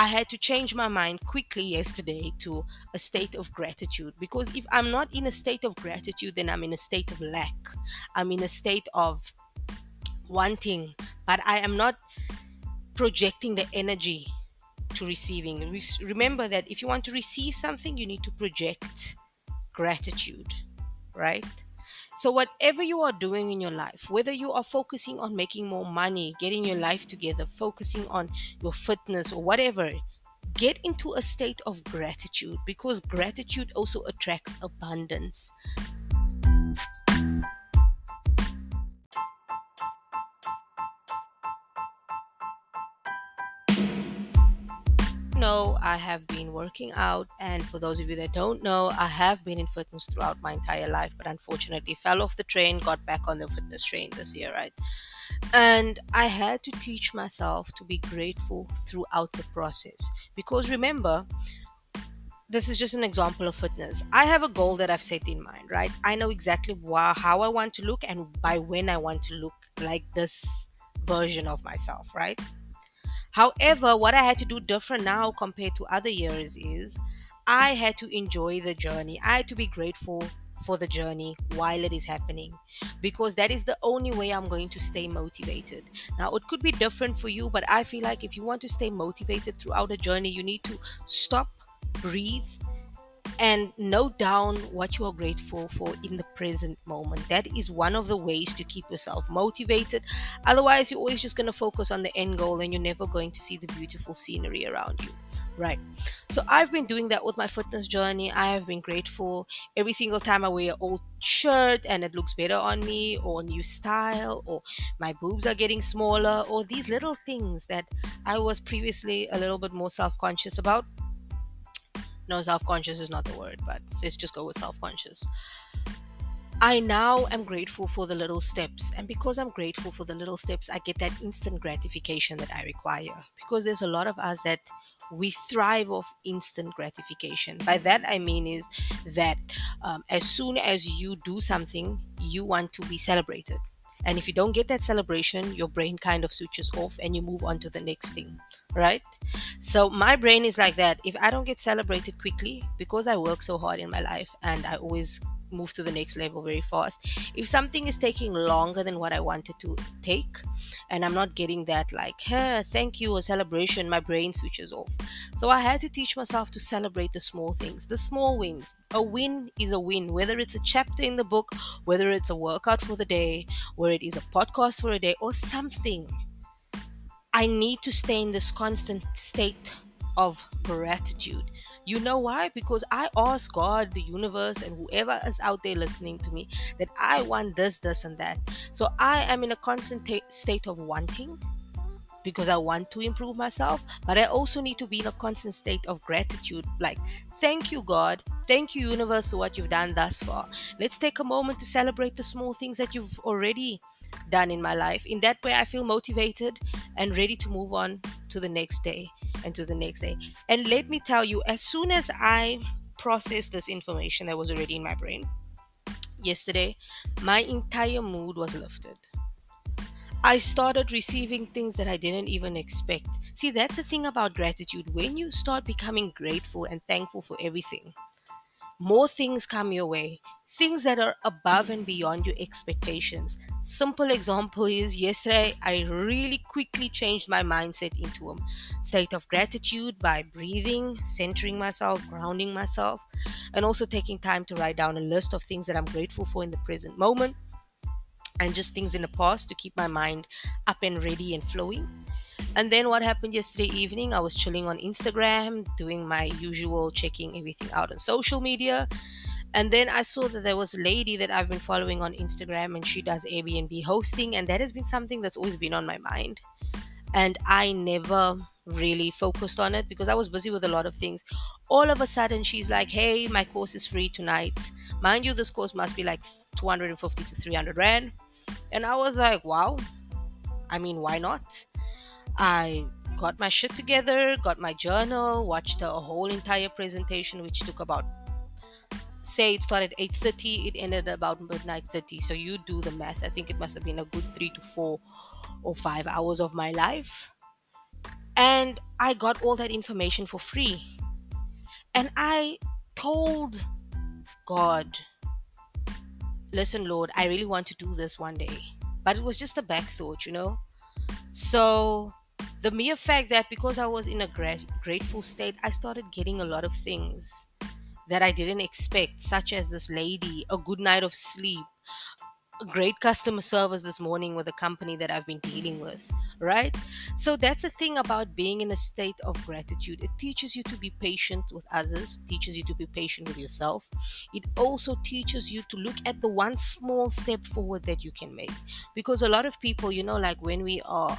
I 0.00 0.06
had 0.06 0.30
to 0.30 0.38
change 0.38 0.74
my 0.74 0.88
mind 0.88 1.20
quickly 1.26 1.62
yesterday 1.62 2.32
to 2.38 2.64
a 2.94 2.98
state 2.98 3.34
of 3.34 3.52
gratitude 3.52 4.14
because 4.18 4.56
if 4.56 4.64
I'm 4.72 4.90
not 4.90 5.12
in 5.12 5.26
a 5.26 5.30
state 5.30 5.62
of 5.62 5.74
gratitude, 5.74 6.36
then 6.36 6.48
I'm 6.48 6.64
in 6.64 6.72
a 6.72 6.78
state 6.78 7.10
of 7.10 7.20
lack. 7.20 7.54
I'm 8.16 8.32
in 8.32 8.42
a 8.42 8.48
state 8.48 8.88
of 8.94 9.20
wanting, 10.26 10.94
but 11.26 11.40
I 11.44 11.58
am 11.58 11.76
not 11.76 11.96
projecting 12.94 13.54
the 13.54 13.66
energy 13.74 14.26
to 14.94 15.04
receiving. 15.04 15.70
Remember 16.02 16.48
that 16.48 16.70
if 16.70 16.80
you 16.80 16.88
want 16.88 17.04
to 17.04 17.12
receive 17.12 17.54
something, 17.54 17.98
you 17.98 18.06
need 18.06 18.22
to 18.22 18.30
project 18.30 19.16
gratitude, 19.74 20.50
right? 21.14 21.44
So, 22.20 22.30
whatever 22.30 22.82
you 22.82 23.00
are 23.00 23.12
doing 23.12 23.50
in 23.50 23.62
your 23.62 23.70
life, 23.70 24.10
whether 24.10 24.30
you 24.30 24.52
are 24.52 24.62
focusing 24.62 25.18
on 25.18 25.34
making 25.34 25.66
more 25.66 25.86
money, 25.86 26.34
getting 26.38 26.66
your 26.66 26.76
life 26.76 27.06
together, 27.08 27.46
focusing 27.46 28.06
on 28.08 28.28
your 28.60 28.74
fitness, 28.74 29.32
or 29.32 29.42
whatever, 29.42 29.90
get 30.52 30.78
into 30.84 31.14
a 31.14 31.22
state 31.22 31.62
of 31.64 31.82
gratitude 31.84 32.58
because 32.66 33.00
gratitude 33.00 33.72
also 33.74 34.02
attracts 34.04 34.56
abundance. 34.60 35.50
I 45.82 45.96
have 45.96 46.26
been 46.26 46.52
working 46.52 46.92
out, 46.92 47.28
and 47.40 47.64
for 47.64 47.78
those 47.78 48.00
of 48.00 48.08
you 48.08 48.16
that 48.16 48.32
don't 48.32 48.62
know, 48.62 48.90
I 48.98 49.06
have 49.06 49.44
been 49.44 49.58
in 49.58 49.66
fitness 49.66 50.06
throughout 50.06 50.40
my 50.42 50.52
entire 50.52 50.88
life, 50.88 51.12
but 51.16 51.26
unfortunately 51.26 51.94
fell 51.94 52.22
off 52.22 52.36
the 52.36 52.44
train, 52.44 52.78
got 52.78 53.04
back 53.06 53.20
on 53.26 53.38
the 53.38 53.48
fitness 53.48 53.84
train 53.84 54.10
this 54.16 54.36
year, 54.36 54.52
right? 54.52 54.72
And 55.52 55.98
I 56.12 56.26
had 56.26 56.62
to 56.64 56.70
teach 56.72 57.14
myself 57.14 57.70
to 57.76 57.84
be 57.84 57.98
grateful 57.98 58.66
throughout 58.86 59.32
the 59.32 59.44
process 59.54 60.10
because 60.36 60.70
remember, 60.70 61.24
this 62.48 62.68
is 62.68 62.76
just 62.76 62.94
an 62.94 63.04
example 63.04 63.46
of 63.46 63.54
fitness. 63.54 64.02
I 64.12 64.24
have 64.26 64.42
a 64.42 64.48
goal 64.48 64.76
that 64.78 64.90
I've 64.90 65.02
set 65.02 65.28
in 65.28 65.42
mind, 65.42 65.70
right? 65.70 65.90
I 66.04 66.16
know 66.16 66.30
exactly 66.30 66.76
how 66.84 67.40
I 67.40 67.48
want 67.48 67.74
to 67.74 67.84
look 67.84 68.02
and 68.06 68.26
by 68.42 68.58
when 68.58 68.88
I 68.88 68.96
want 68.96 69.22
to 69.24 69.34
look 69.34 69.54
like 69.80 70.04
this 70.14 70.68
version 71.04 71.46
of 71.46 71.64
myself, 71.64 72.08
right? 72.14 72.40
However, 73.32 73.96
what 73.96 74.14
I 74.14 74.22
had 74.22 74.38
to 74.38 74.44
do 74.44 74.60
different 74.60 75.04
now 75.04 75.32
compared 75.32 75.74
to 75.76 75.84
other 75.86 76.08
years 76.08 76.56
is 76.56 76.98
I 77.46 77.74
had 77.74 77.96
to 77.98 78.16
enjoy 78.16 78.60
the 78.60 78.74
journey. 78.74 79.20
I 79.24 79.36
had 79.38 79.48
to 79.48 79.54
be 79.54 79.66
grateful 79.66 80.22
for 80.64 80.76
the 80.76 80.86
journey 80.86 81.36
while 81.54 81.82
it 81.82 81.92
is 81.92 82.04
happening 82.04 82.52
because 83.00 83.34
that 83.36 83.50
is 83.50 83.64
the 83.64 83.78
only 83.82 84.10
way 84.12 84.30
I'm 84.30 84.48
going 84.48 84.68
to 84.70 84.80
stay 84.80 85.08
motivated. 85.08 85.84
Now, 86.18 86.32
it 86.32 86.46
could 86.48 86.60
be 86.60 86.72
different 86.72 87.18
for 87.18 87.28
you, 87.28 87.48
but 87.48 87.64
I 87.68 87.82
feel 87.84 88.02
like 88.02 88.24
if 88.24 88.36
you 88.36 88.42
want 88.42 88.60
to 88.62 88.68
stay 88.68 88.90
motivated 88.90 89.58
throughout 89.58 89.90
a 89.90 89.96
journey, 89.96 90.28
you 90.28 90.42
need 90.42 90.62
to 90.64 90.78
stop, 91.06 91.50
breathe, 92.02 92.44
and 93.38 93.72
note 93.78 94.18
down 94.18 94.56
what 94.72 94.98
you 94.98 95.06
are 95.06 95.12
grateful 95.12 95.68
for 95.68 95.94
in 96.04 96.16
the 96.16 96.24
present 96.34 96.78
moment. 96.86 97.26
That 97.28 97.46
is 97.56 97.70
one 97.70 97.94
of 97.94 98.08
the 98.08 98.16
ways 98.16 98.54
to 98.54 98.64
keep 98.64 98.90
yourself 98.90 99.24
motivated. 99.28 100.02
Otherwise, 100.46 100.90
you're 100.90 100.98
always 100.98 101.22
just 101.22 101.36
going 101.36 101.46
to 101.46 101.52
focus 101.52 101.90
on 101.90 102.02
the 102.02 102.16
end 102.16 102.38
goal 102.38 102.60
and 102.60 102.72
you're 102.72 102.82
never 102.82 103.06
going 103.06 103.30
to 103.32 103.40
see 103.40 103.56
the 103.56 103.66
beautiful 103.68 104.14
scenery 104.14 104.66
around 104.66 105.00
you. 105.02 105.10
Right. 105.56 105.78
So 106.30 106.42
I've 106.48 106.72
been 106.72 106.86
doing 106.86 107.08
that 107.08 107.22
with 107.22 107.36
my 107.36 107.46
fitness 107.46 107.86
journey. 107.86 108.32
I 108.32 108.54
have 108.54 108.66
been 108.66 108.80
grateful 108.80 109.46
every 109.76 109.92
single 109.92 110.20
time 110.20 110.42
I 110.42 110.48
wear 110.48 110.72
an 110.72 110.78
old 110.80 111.02
shirt 111.18 111.84
and 111.86 112.02
it 112.02 112.14
looks 112.14 112.32
better 112.32 112.54
on 112.54 112.80
me, 112.80 113.18
or 113.18 113.42
new 113.42 113.62
style, 113.62 114.42
or 114.46 114.62
my 114.98 115.12
boobs 115.20 115.46
are 115.46 115.54
getting 115.54 115.82
smaller, 115.82 116.44
or 116.48 116.64
these 116.64 116.88
little 116.88 117.14
things 117.26 117.66
that 117.66 117.84
I 118.24 118.38
was 118.38 118.58
previously 118.58 119.28
a 119.32 119.38
little 119.38 119.58
bit 119.58 119.72
more 119.72 119.90
self 119.90 120.16
conscious 120.18 120.56
about 120.56 120.86
no 122.30 122.40
self-conscious 122.40 123.00
is 123.00 123.10
not 123.10 123.24
the 123.24 123.38
word 123.38 123.60
but 123.66 123.82
let's 124.02 124.16
just 124.16 124.34
go 124.34 124.44
with 124.46 124.58
self-conscious 124.58 125.26
I 126.62 126.78
now 126.78 127.26
am 127.30 127.44
grateful 127.44 127.86
for 127.86 128.06
the 128.06 128.14
little 128.14 128.40
steps, 128.42 128.92
and 128.94 129.08
because 129.08 129.38
I'm 129.38 129.48
grateful 129.48 129.90
for 129.90 130.04
the 130.04 130.14
little 130.14 130.36
steps, 130.36 130.68
I 130.68 130.78
get 130.80 130.98
that 130.98 131.22
instant 131.22 131.58
gratification 131.58 132.36
that 132.36 132.54
I 132.54 132.64
require. 132.64 133.16
Because 133.38 133.64
there's 133.64 133.80
a 133.80 133.86
lot 133.86 134.06
of 134.06 134.18
us 134.18 134.42
that 134.42 134.60
we 135.10 135.30
thrive 135.30 135.90
off 135.90 136.12
instant 136.26 136.74
gratification. 136.74 137.56
By 137.64 137.78
that, 137.78 138.02
I 138.06 138.18
mean 138.18 138.46
is 138.46 138.68
that 139.14 139.38
um, 139.82 140.02
as 140.10 140.28
soon 140.28 140.58
as 140.58 140.86
you 140.86 141.16
do 141.24 141.40
something, 141.40 141.98
you 142.20 142.44
want 142.44 142.74
to 142.74 142.82
be 142.82 142.98
celebrated. 142.98 143.56
And 144.04 144.18
if 144.18 144.26
you 144.26 144.34
don't 144.34 144.52
get 144.52 144.68
that 144.68 144.82
celebration, 144.82 145.54
your 145.54 145.68
brain 145.68 145.98
kind 145.98 146.24
of 146.24 146.32
switches 146.32 146.70
off 146.76 146.98
and 147.02 147.14
you 147.14 147.22
move 147.22 147.44
on 147.44 147.58
to 147.60 147.70
the 147.70 147.80
next 147.80 148.12
thing, 148.12 148.40
right? 148.74 149.02
So 149.60 149.90
my 149.90 150.16
brain 150.16 150.44
is 150.44 150.58
like 150.58 150.76
that. 150.76 151.00
If 151.04 151.16
I 151.20 151.30
don't 151.30 151.44
get 151.44 151.60
celebrated 151.60 152.18
quickly, 152.20 152.64
because 152.78 153.06
I 153.06 153.16
work 153.16 153.42
so 153.42 153.58
hard 153.58 153.80
in 153.80 153.90
my 153.90 154.00
life 154.00 154.30
and 154.42 154.64
I 154.66 154.76
always 154.76 155.20
move 155.52 155.72
to 155.74 155.82
the 155.82 155.92
next 155.92 156.16
level 156.16 156.42
very 156.42 156.60
fast, 156.62 157.08
if 157.34 157.48
something 157.48 157.86
is 157.86 157.96
taking 157.96 158.32
longer 158.32 158.82
than 158.82 158.98
what 158.98 159.12
I 159.12 159.20
wanted 159.20 159.56
to 159.60 159.76
take, 160.02 160.38
and 160.90 161.04
I'm 161.04 161.14
not 161.14 161.34
getting 161.34 161.64
that 161.66 161.92
like, 161.92 162.20
hey, 162.20 162.62
thank 162.72 163.00
you, 163.00 163.16
a 163.16 163.22
celebration, 163.22 163.88
my 163.88 164.00
brain 164.00 164.32
switches 164.32 164.72
off. 164.72 164.92
So 165.36 165.48
I 165.48 165.60
had 165.60 165.80
to 165.82 165.88
teach 165.88 166.16
myself 166.16 166.50
to 166.52 166.60
celebrate 166.60 167.12
the 167.12 167.20
small 167.20 167.54
things, 167.54 167.86
the 167.86 167.98
small 167.98 168.38
wins. 168.38 168.74
A 168.94 169.02
win 169.02 169.50
is 169.58 169.72
a 169.72 169.80
win, 169.80 170.12
whether 170.12 170.38
it's 170.38 170.54
a 170.54 170.62
chapter 170.64 171.02
in 171.02 171.16
the 171.16 171.24
book, 171.24 171.50
whether 171.84 172.10
it's 172.10 172.30
a 172.30 172.36
workout 172.36 172.82
for 172.82 172.96
the 172.96 173.04
day, 173.04 173.46
whether 173.76 173.94
it 173.94 174.02
is 174.02 174.16
a 174.16 174.20
podcast 174.20 174.80
for 174.80 174.92
a 174.92 174.98
day, 174.98 175.14
or 175.20 175.32
something. 175.32 176.08
I 177.32 177.46
need 177.46 177.80
to 177.82 177.92
stay 177.92 178.20
in 178.20 178.32
this 178.32 178.50
constant 178.50 179.04
state 179.14 179.72
of 180.16 180.44
gratitude 180.64 181.44
You 181.86 181.98
know 182.00 182.18
why? 182.18 182.50
Because 182.54 182.84
I 182.90 183.08
ask 183.16 183.52
God, 183.52 183.92
the 183.92 184.02
universe, 184.02 184.62
and 184.62 184.76
whoever 184.76 185.18
is 185.26 185.40
out 185.40 185.62
there 185.62 185.74
listening 185.74 186.18
to 186.18 186.30
me 186.30 186.48
that 186.78 186.88
I 186.98 187.22
want 187.22 187.56
this, 187.56 187.78
this, 187.78 188.04
and 188.04 188.16
that. 188.18 188.38
So 188.70 188.88
I 188.98 189.22
am 189.22 189.42
in 189.44 189.52
a 189.52 189.56
constant 189.56 190.04
t- 190.04 190.22
state 190.28 190.66
of 190.66 190.78
wanting 190.78 191.38
because 192.22 192.48
I 192.48 192.56
want 192.56 192.90
to 192.90 193.00
improve 193.00 193.36
myself, 193.36 193.82
but 194.06 194.18
I 194.18 194.24
also 194.24 194.60
need 194.60 194.78
to 194.78 194.86
be 194.86 195.00
in 195.00 195.06
a 195.06 195.12
constant 195.12 195.54
state 195.54 195.80
of 195.88 196.02
gratitude. 196.02 196.66
Like, 196.78 196.98
thank 197.40 197.72
you, 197.72 197.82
God. 197.82 198.22
Thank 198.46 198.74
you, 198.74 198.90
universe, 198.90 199.30
for 199.30 199.38
what 199.38 199.56
you've 199.56 199.70
done 199.70 199.94
thus 199.94 200.22
far. 200.22 200.48
Let's 200.78 200.98
take 200.98 201.18
a 201.18 201.24
moment 201.24 201.58
to 201.60 201.64
celebrate 201.64 202.16
the 202.16 202.22
small 202.22 202.52
things 202.52 202.76
that 202.76 202.94
you've 202.94 203.18
already 203.20 203.80
done 204.30 204.50
in 204.50 204.60
my 204.60 204.74
life. 204.74 205.06
In 205.06 205.20
that 205.20 205.42
way, 205.42 205.54
I 205.54 205.64
feel 205.64 205.84
motivated 205.84 206.60
and 206.96 207.16
ready 207.16 207.36
to 207.36 207.48
move 207.48 207.72
on 207.72 208.00
to 208.28 208.38
the 208.38 208.48
next 208.48 208.84
day 208.84 209.08
and 209.44 209.54
to 209.54 209.64
the 209.64 209.74
next 209.74 210.00
day. 210.00 210.16
And 210.48 210.66
let 210.66 210.88
me 210.88 211.00
tell 211.00 211.24
you, 211.24 211.42
as 211.46 211.60
soon 211.60 211.90
as 211.90 212.10
I 212.14 212.60
processed 212.98 213.52
this 213.52 213.68
information 213.68 214.26
that 214.26 214.36
was 214.36 214.50
already 214.50 214.76
in 214.76 214.82
my 214.82 214.94
brain 214.94 215.28
yesterday, 216.22 216.76
my 217.22 217.40
entire 217.40 218.02
mood 218.02 218.36
was 218.36 218.54
lifted. 218.54 218.98
I 220.22 220.36
started 220.36 220.92
receiving 220.92 221.46
things 221.46 221.76
that 221.76 221.88
I 221.88 221.96
didn't 221.96 222.28
even 222.28 222.56
expect. 222.56 223.08
See, 223.34 223.50
that's 223.50 223.76
the 223.76 223.82
thing 223.82 224.04
about 224.04 224.34
gratitude. 224.34 224.92
When 224.94 225.16
you 225.16 225.30
start 225.30 225.64
becoming 225.64 226.12
grateful 226.14 226.66
and 226.66 226.82
thankful 226.82 227.22
for 227.22 227.38
everything, 227.40 227.94
more 228.80 229.06
things 229.06 229.46
come 229.46 229.70
your 229.70 229.86
way 229.86 230.18
things 230.58 230.82
that 230.82 230.98
are 230.98 231.14
above 231.24 231.70
and 231.70 231.86
beyond 231.86 232.26
your 232.26 232.34
expectations. 232.38 233.38
Simple 233.62 234.10
example 234.10 234.64
is 234.64 235.00
yesterday 235.00 235.54
I 235.62 235.82
really 235.88 236.38
quickly 236.38 236.88
changed 236.88 237.28
my 237.28 237.42
mindset 237.42 237.98
into 237.98 238.30
a 238.30 238.36
state 238.82 239.12
of 239.12 239.26
gratitude 239.28 239.98
by 239.98 240.24
breathing, 240.34 240.98
centering 241.04 241.58
myself, 241.58 242.06
grounding 242.08 242.52
myself, 242.52 243.00
and 243.54 243.64
also 243.64 243.86
taking 243.86 244.18
time 244.18 244.44
to 244.46 244.54
write 244.56 244.76
down 244.76 244.96
a 244.96 245.00
list 245.00 245.34
of 245.34 245.42
things 245.42 245.66
that 245.66 245.76
I'm 245.76 245.84
grateful 245.86 246.24
for 246.24 246.42
in 246.42 246.50
the 246.50 246.58
present 246.58 246.98
moment 246.98 247.36
and 248.40 248.54
just 248.54 248.74
things 248.74 248.94
in 248.94 249.02
the 249.02 249.08
past 249.08 249.48
to 249.48 249.54
keep 249.54 249.76
my 249.76 249.86
mind 249.86 250.26
up 250.66 250.78
and 250.82 251.02
ready 251.04 251.34
and 251.34 251.44
flowing. 251.44 251.88
And 252.56 252.70
then 252.70 252.88
what 252.88 253.02
happened 253.02 253.34
yesterday 253.34 253.70
evening? 253.74 254.12
I 254.12 254.20
was 254.20 254.34
chilling 254.34 254.66
on 254.66 254.78
Instagram, 254.78 255.66
doing 255.76 256.06
my 256.06 256.24
usual 256.40 256.90
checking 256.90 257.36
everything 257.38 257.70
out 257.72 257.92
on 257.92 257.98
social 257.98 258.40
media 258.40 258.88
and 259.54 259.70
then 259.70 259.88
I 259.88 260.02
saw 260.02 260.28
that 260.28 260.44
there 260.44 260.56
was 260.56 260.74
a 260.74 260.80
lady 260.80 261.16
that 261.16 261.30
I've 261.30 261.48
been 261.48 261.58
following 261.58 262.02
on 262.02 262.14
Instagram 262.14 262.76
and 262.76 262.86
she 262.86 263.02
does 263.02 263.24
Airbnb 263.24 263.84
hosting, 263.84 264.36
and 264.36 264.46
that 264.48 264.60
has 264.60 264.72
been 264.72 264.84
something 264.84 265.20
that's 265.20 265.36
always 265.36 265.56
been 265.56 265.74
on 265.74 265.86
my 265.86 265.98
mind. 265.98 266.40
And 267.14 267.36
I 267.46 267.72
never 267.72 268.36
really 268.66 269.10
focused 269.10 269.58
on 269.58 269.74
it 269.74 269.88
because 269.88 270.08
I 270.08 270.14
was 270.14 270.28
busy 270.28 270.50
with 270.50 270.62
a 270.62 270.68
lot 270.68 270.86
of 270.86 270.94
things. 270.94 271.24
All 271.68 271.90
of 271.90 272.00
a 272.00 272.06
sudden, 272.06 272.44
she's 272.44 272.70
like, 272.70 272.88
Hey, 272.88 273.26
my 273.26 273.44
course 273.44 273.74
is 273.74 273.86
free 273.86 274.08
tonight. 274.08 274.70
Mind 275.02 275.24
you, 275.24 275.34
this 275.34 275.50
course 275.50 275.74
must 275.74 275.96
be 275.96 276.04
like 276.04 276.20
250 276.56 277.24
to 277.24 277.34
300 277.34 277.76
Rand. 277.76 278.12
And 278.70 278.86
I 278.86 278.94
was 278.94 279.16
like, 279.16 279.44
Wow, 279.44 279.78
I 280.70 280.78
mean, 280.78 280.98
why 281.00 281.18
not? 281.18 281.66
I 282.40 282.86
got 283.18 283.38
my 283.38 283.50
shit 283.50 283.74
together, 283.76 284.34
got 284.42 284.58
my 284.58 284.72
journal, 284.72 285.46
watched 285.46 285.82
a 285.82 285.90
whole 285.90 286.24
entire 286.24 286.70
presentation, 286.70 287.42
which 287.42 287.60
took 287.60 287.80
about 287.80 288.06
say 289.22 289.52
it 289.54 289.62
started 289.62 289.92
8.30 289.98 290.68
it 290.68 290.78
ended 290.78 291.06
about 291.06 291.42
midnight 291.42 291.84
30 291.92 292.20
so 292.20 292.32
you 292.32 292.56
do 292.64 292.80
the 292.80 292.90
math. 292.92 293.22
I 293.22 293.28
think 293.28 293.50
it 293.50 293.58
must 293.58 293.74
have 293.74 293.84
been 293.84 293.98
a 293.98 294.06
good 294.06 294.24
three 294.34 294.50
to 294.54 294.60
four 294.74 294.98
or 295.62 295.76
five 295.76 296.06
hours 296.06 296.40
of 296.40 296.54
my 296.54 296.70
life. 296.70 297.30
And 298.38 298.80
i 298.98 299.12
got 299.12 299.42
all 299.42 299.56
that 299.56 299.70
information 299.70 300.24
for 300.24 300.40
free. 300.40 300.80
And 301.94 302.10
i 302.16 302.56
told 302.94 303.62
god 304.46 304.98
listen 306.52 306.84
lord 306.84 307.10
i 307.14 307.28
really 307.28 307.44
want 307.44 307.66
to 307.66 307.74
do 307.76 307.94
this 307.94 308.18
one 308.18 308.34
day. 308.34 308.58
But 309.04 309.16
it 309.16 309.22
was 309.22 309.36
just 309.36 309.58
a 309.58 309.62
back 309.62 309.84
thought 309.84 310.24
you 310.24 310.32
know? 310.32 310.58
So 311.32 312.14
the 312.62 312.70
mere 312.70 312.96
fact 312.96 313.28
that 313.28 313.48
because 313.50 313.78
i 313.78 313.86
was 313.86 314.08
in 314.08 314.22
a 314.22 314.28
gra- 314.28 314.58
grateful 314.82 315.22
state 315.22 315.56
i 315.64 315.70
started 315.70 316.04
getting 316.12 316.40
a 316.40 316.44
lot 316.44 316.64
of 316.64 316.72
things 316.84 317.48
that 318.08 318.22
I 318.22 318.32
didn't 318.32 318.60
expect, 318.60 319.22
such 319.22 319.52
as 319.52 319.68
this 319.68 319.88
lady, 319.88 320.44
a 320.50 320.58
good 320.58 320.80
night 320.80 321.04
of 321.04 321.14
sleep, 321.14 321.64
great 322.68 322.98
customer 323.00 323.40
service 323.40 323.82
this 323.82 324.00
morning 324.00 324.34
with 324.34 324.46
a 324.48 324.52
company 324.52 324.94
that 324.96 325.10
I've 325.10 325.24
been 325.26 325.38
dealing 325.38 325.80
with, 325.80 326.10
right? 326.40 326.76
So 327.16 327.34
that's 327.36 327.62
the 327.62 327.70
thing 327.70 327.96
about 327.96 328.36
being 328.36 328.60
in 328.60 328.70
a 328.70 328.76
state 328.76 329.18
of 329.24 329.34
gratitude. 329.46 330.02
It 330.02 330.10
teaches 330.18 330.54
you 330.54 330.62
to 330.64 330.76
be 330.76 330.90
patient 331.00 331.44
with 331.54 331.64
others, 331.72 332.18
teaches 332.28 332.58
you 332.58 332.64
to 332.64 332.74
be 332.74 332.84
patient 332.86 333.28
with 333.28 333.38
yourself. 333.38 333.88
It 334.34 334.44
also 334.58 334.96
teaches 335.04 335.50
you 335.50 335.62
to 335.70 335.76
look 335.78 335.96
at 336.04 336.20
the 336.20 336.28
one 336.28 336.58
small 336.58 337.08
step 337.08 337.46
forward 337.46 337.84
that 337.84 338.04
you 338.04 338.12
can 338.12 338.34
make. 338.34 338.52
Because 338.94 339.22
a 339.22 339.28
lot 339.28 339.46
of 339.46 339.58
people, 339.60 339.90
you 339.90 340.02
know, 340.02 340.16
like 340.16 340.42
when 340.42 340.62
we 340.62 340.82
are 340.84 341.16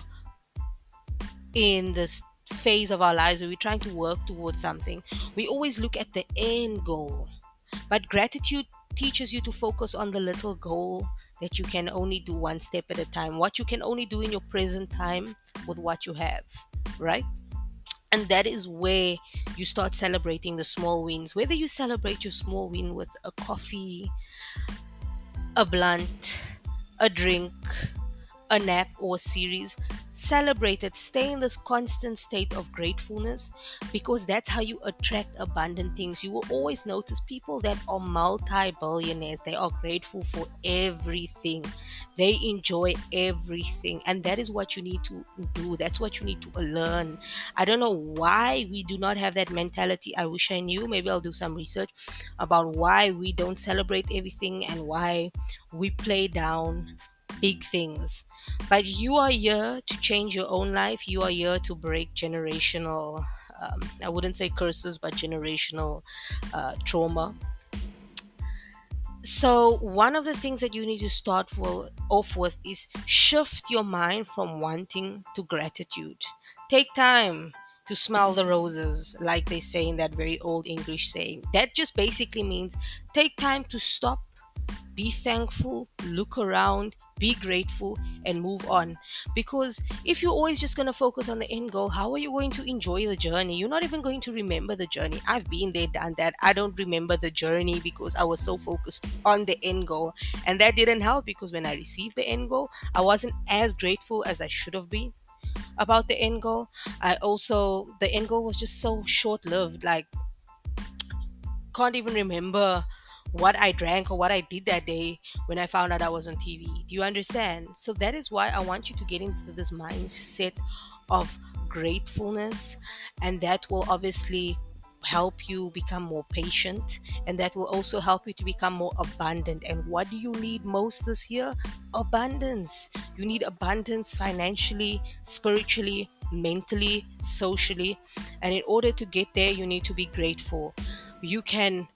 in 1.53 1.93
this 1.93 2.21
phase 2.53 2.91
of 2.91 3.01
our 3.01 3.13
lives 3.13 3.41
where 3.41 3.49
we're 3.49 3.55
trying 3.55 3.79
to 3.79 3.93
work 3.93 4.25
towards 4.25 4.61
something, 4.61 5.01
we 5.35 5.47
always 5.47 5.79
look 5.79 5.97
at 5.97 6.11
the 6.13 6.25
end 6.37 6.83
goal. 6.85 7.27
But 7.89 8.07
gratitude 8.09 8.65
teaches 8.95 9.33
you 9.33 9.41
to 9.41 9.51
focus 9.51 9.95
on 9.95 10.11
the 10.11 10.19
little 10.19 10.55
goal 10.55 11.07
that 11.41 11.57
you 11.57 11.65
can 11.65 11.89
only 11.89 12.19
do 12.19 12.35
one 12.35 12.59
step 12.59 12.85
at 12.89 12.99
a 12.99 13.09
time, 13.11 13.37
what 13.37 13.57
you 13.57 13.65
can 13.65 13.81
only 13.81 14.05
do 14.05 14.21
in 14.21 14.31
your 14.31 14.41
present 14.49 14.89
time 14.89 15.35
with 15.67 15.77
what 15.77 16.05
you 16.05 16.13
have, 16.13 16.43
right? 16.99 17.23
And 18.11 18.27
that 18.27 18.45
is 18.45 18.67
where 18.67 19.15
you 19.55 19.63
start 19.63 19.95
celebrating 19.95 20.57
the 20.57 20.65
small 20.65 21.05
wins. 21.05 21.33
Whether 21.33 21.53
you 21.53 21.67
celebrate 21.67 22.25
your 22.25 22.31
small 22.31 22.69
win 22.69 22.93
with 22.93 23.09
a 23.23 23.31
coffee, 23.31 24.11
a 25.55 25.65
blunt, 25.65 26.43
a 26.99 27.09
drink, 27.09 27.53
a 28.49 28.59
nap, 28.59 28.89
or 28.99 29.15
a 29.15 29.19
series, 29.19 29.77
celebrate 30.13 30.83
it 30.83 30.95
stay 30.95 31.31
in 31.31 31.39
this 31.39 31.57
constant 31.57 32.17
state 32.19 32.53
of 32.55 32.71
gratefulness 32.71 33.51
because 33.91 34.25
that's 34.25 34.49
how 34.49 34.61
you 34.61 34.79
attract 34.83 35.29
abundant 35.37 35.95
things. 35.95 36.23
You 36.23 36.31
will 36.31 36.45
always 36.49 36.85
notice 36.85 37.19
people 37.21 37.59
that 37.61 37.77
are 37.87 37.99
multi-billionaires. 37.99 39.41
They 39.41 39.55
are 39.55 39.71
grateful 39.81 40.23
for 40.23 40.47
everything. 40.65 41.63
They 42.17 42.37
enjoy 42.43 42.93
everything. 43.13 44.01
And 44.05 44.23
that 44.23 44.39
is 44.39 44.51
what 44.51 44.75
you 44.75 44.83
need 44.83 45.03
to 45.05 45.23
do. 45.53 45.77
That's 45.77 45.99
what 45.99 46.19
you 46.19 46.25
need 46.25 46.41
to 46.41 46.49
learn. 46.59 47.17
I 47.55 47.65
don't 47.65 47.79
know 47.79 47.95
why 47.95 48.65
we 48.69 48.83
do 48.83 48.97
not 48.97 49.17
have 49.17 49.33
that 49.35 49.51
mentality. 49.51 50.15
I 50.15 50.25
wish 50.25 50.51
i 50.51 50.59
knew. 50.59 50.87
Maybe 50.87 51.09
i'll 51.09 51.21
do 51.21 51.33
some 51.33 51.55
research 51.55 51.89
about 52.39 52.75
why 52.75 53.11
we 53.11 53.33
don't 53.33 53.59
celebrate 53.59 54.07
everything 54.11 54.65
and 54.65 54.81
why 54.83 55.31
we 55.73 55.91
play 55.91 56.27
down 56.27 56.97
big 57.39 57.63
things. 57.63 58.23
But 58.69 58.85
you 58.85 59.15
are 59.15 59.29
here 59.29 59.79
to 59.85 60.01
change 60.01 60.35
your 60.35 60.49
own 60.49 60.73
life. 60.73 61.07
You 61.07 61.21
are 61.21 61.29
here 61.29 61.59
to 61.59 61.75
break 61.75 62.13
generational, 62.13 63.23
um, 63.61 63.81
I 64.03 64.09
wouldn't 64.09 64.37
say 64.37 64.49
curses, 64.49 64.97
but 64.97 65.13
generational 65.13 66.01
uh, 66.53 66.75
trauma. 66.85 67.35
So, 69.23 69.77
one 69.81 70.15
of 70.15 70.25
the 70.25 70.33
things 70.33 70.61
that 70.61 70.73
you 70.73 70.83
need 70.83 70.97
to 70.99 71.09
start 71.09 71.51
off 72.09 72.35
with 72.35 72.57
is 72.65 72.87
shift 73.05 73.69
your 73.69 73.83
mind 73.83 74.27
from 74.27 74.59
wanting 74.59 75.23
to 75.35 75.43
gratitude. 75.43 76.17
Take 76.69 76.91
time 76.95 77.53
to 77.85 77.95
smell 77.95 78.33
the 78.33 78.45
roses, 78.45 79.15
like 79.19 79.47
they 79.47 79.59
say 79.59 79.87
in 79.87 79.97
that 79.97 80.15
very 80.15 80.39
old 80.39 80.65
English 80.65 81.11
saying. 81.11 81.43
That 81.53 81.75
just 81.75 81.95
basically 81.95 82.41
means 82.41 82.75
take 83.13 83.35
time 83.37 83.63
to 83.65 83.79
stop, 83.79 84.19
be 84.95 85.11
thankful, 85.11 85.87
look 86.05 86.39
around, 86.39 86.95
be 87.21 87.35
grateful 87.35 87.97
and 88.25 88.41
move 88.41 88.69
on. 88.69 88.97
Because 89.35 89.79
if 90.03 90.21
you're 90.21 90.33
always 90.33 90.59
just 90.59 90.75
going 90.75 90.87
to 90.87 90.93
focus 90.93 91.29
on 91.29 91.39
the 91.39 91.49
end 91.49 91.71
goal 91.71 91.87
how 91.89 92.11
are 92.11 92.17
you 92.17 92.31
going 92.31 92.51
to 92.51 92.69
enjoy 92.69 93.05
the 93.07 93.15
journey? 93.15 93.57
You're 93.57 93.69
not 93.69 93.83
even 93.83 94.01
going 94.01 94.19
to 94.21 94.33
remember 94.33 94.75
the 94.75 94.87
journey. 94.87 95.21
I've 95.27 95.49
been 95.49 95.71
there 95.71 95.87
done 95.87 96.15
that. 96.17 96.33
I 96.41 96.51
don't 96.51 96.77
remember 96.77 97.15
the 97.15 97.31
journey 97.31 97.79
because 97.79 98.15
i 98.15 98.23
was 98.23 98.41
so 98.41 98.57
focused 98.57 99.05
on 99.23 99.45
the 99.45 99.57
end 99.63 99.87
goal. 99.87 100.13
And 100.47 100.59
that 100.59 100.75
didn't 100.75 101.01
help 101.01 101.25
because 101.25 101.53
when 101.53 101.65
i 101.65 101.75
received 101.75 102.15
the 102.15 102.27
end 102.27 102.49
goal 102.49 102.69
i 102.95 103.01
wasn't 103.01 103.33
as 103.47 103.73
grateful 103.73 104.23
as 104.27 104.41
i 104.41 104.47
should 104.47 104.73
have 104.73 104.89
been 104.89 105.13
about 105.77 106.07
the 106.07 106.15
end 106.15 106.41
goal. 106.41 106.69
I 107.01 107.15
also 107.15 107.87
the 107.99 108.11
end 108.11 108.29
goal 108.29 108.43
was 108.43 108.55
just 108.55 108.81
so 108.81 109.03
short 109.05 109.45
lived 109.45 109.83
like 109.83 110.07
can't 111.73 111.95
even 111.95 112.13
remember 112.13 112.83
what 113.31 113.57
I 113.59 113.71
drank 113.71 114.11
or 114.11 114.17
what 114.17 114.31
I 114.31 114.41
did 114.41 114.65
that 114.65 114.85
day 114.85 115.19
when 115.47 115.57
I 115.57 115.67
found 115.67 115.93
out 115.93 116.01
I 116.01 116.09
was 116.09 116.27
on 116.27 116.35
TV. 116.35 116.65
Do 116.87 116.95
you 116.95 117.03
understand? 117.03 117.67
So 117.75 117.93
that 117.93 118.15
is 118.15 118.31
why 118.31 118.49
I 118.49 118.59
want 118.59 118.89
you 118.89 118.95
to 118.95 119.05
get 119.05 119.21
into 119.21 119.51
this 119.51 119.71
mindset 119.71 120.53
of 121.09 121.37
gratefulness, 121.67 122.77
and 123.21 123.39
that 123.41 123.65
will 123.69 123.85
obviously 123.89 124.57
help 125.03 125.49
you 125.49 125.71
become 125.73 126.03
more 126.03 126.23
patient 126.31 126.99
and 127.25 127.35
that 127.35 127.55
will 127.55 127.65
also 127.65 127.99
help 127.99 128.27
you 128.27 128.33
to 128.33 128.45
become 128.45 128.73
more 128.73 128.93
abundant 128.99 129.63
and 129.67 129.83
what 129.87 130.07
do 130.11 130.15
you 130.15 130.31
need 130.33 130.63
most 130.63 131.03
this 131.07 131.31
year 131.31 131.55
abundance 131.95 132.91
you 133.17 133.25
need 133.25 133.41
abundance 133.41 134.13
financially 134.13 135.01
spiritually 135.23 136.07
mentally, 136.31 137.05
socially. 137.19 137.99
And 138.41 138.53
in 138.53 138.63
order 138.65 138.91
to 138.91 139.05
get 139.05 139.27
there, 139.33 139.51
you 139.51 139.67
need 139.67 139.85
to 139.85 139.93
be 139.93 140.07
grateful. 140.07 140.73
You 141.21 141.41
can 141.41 141.87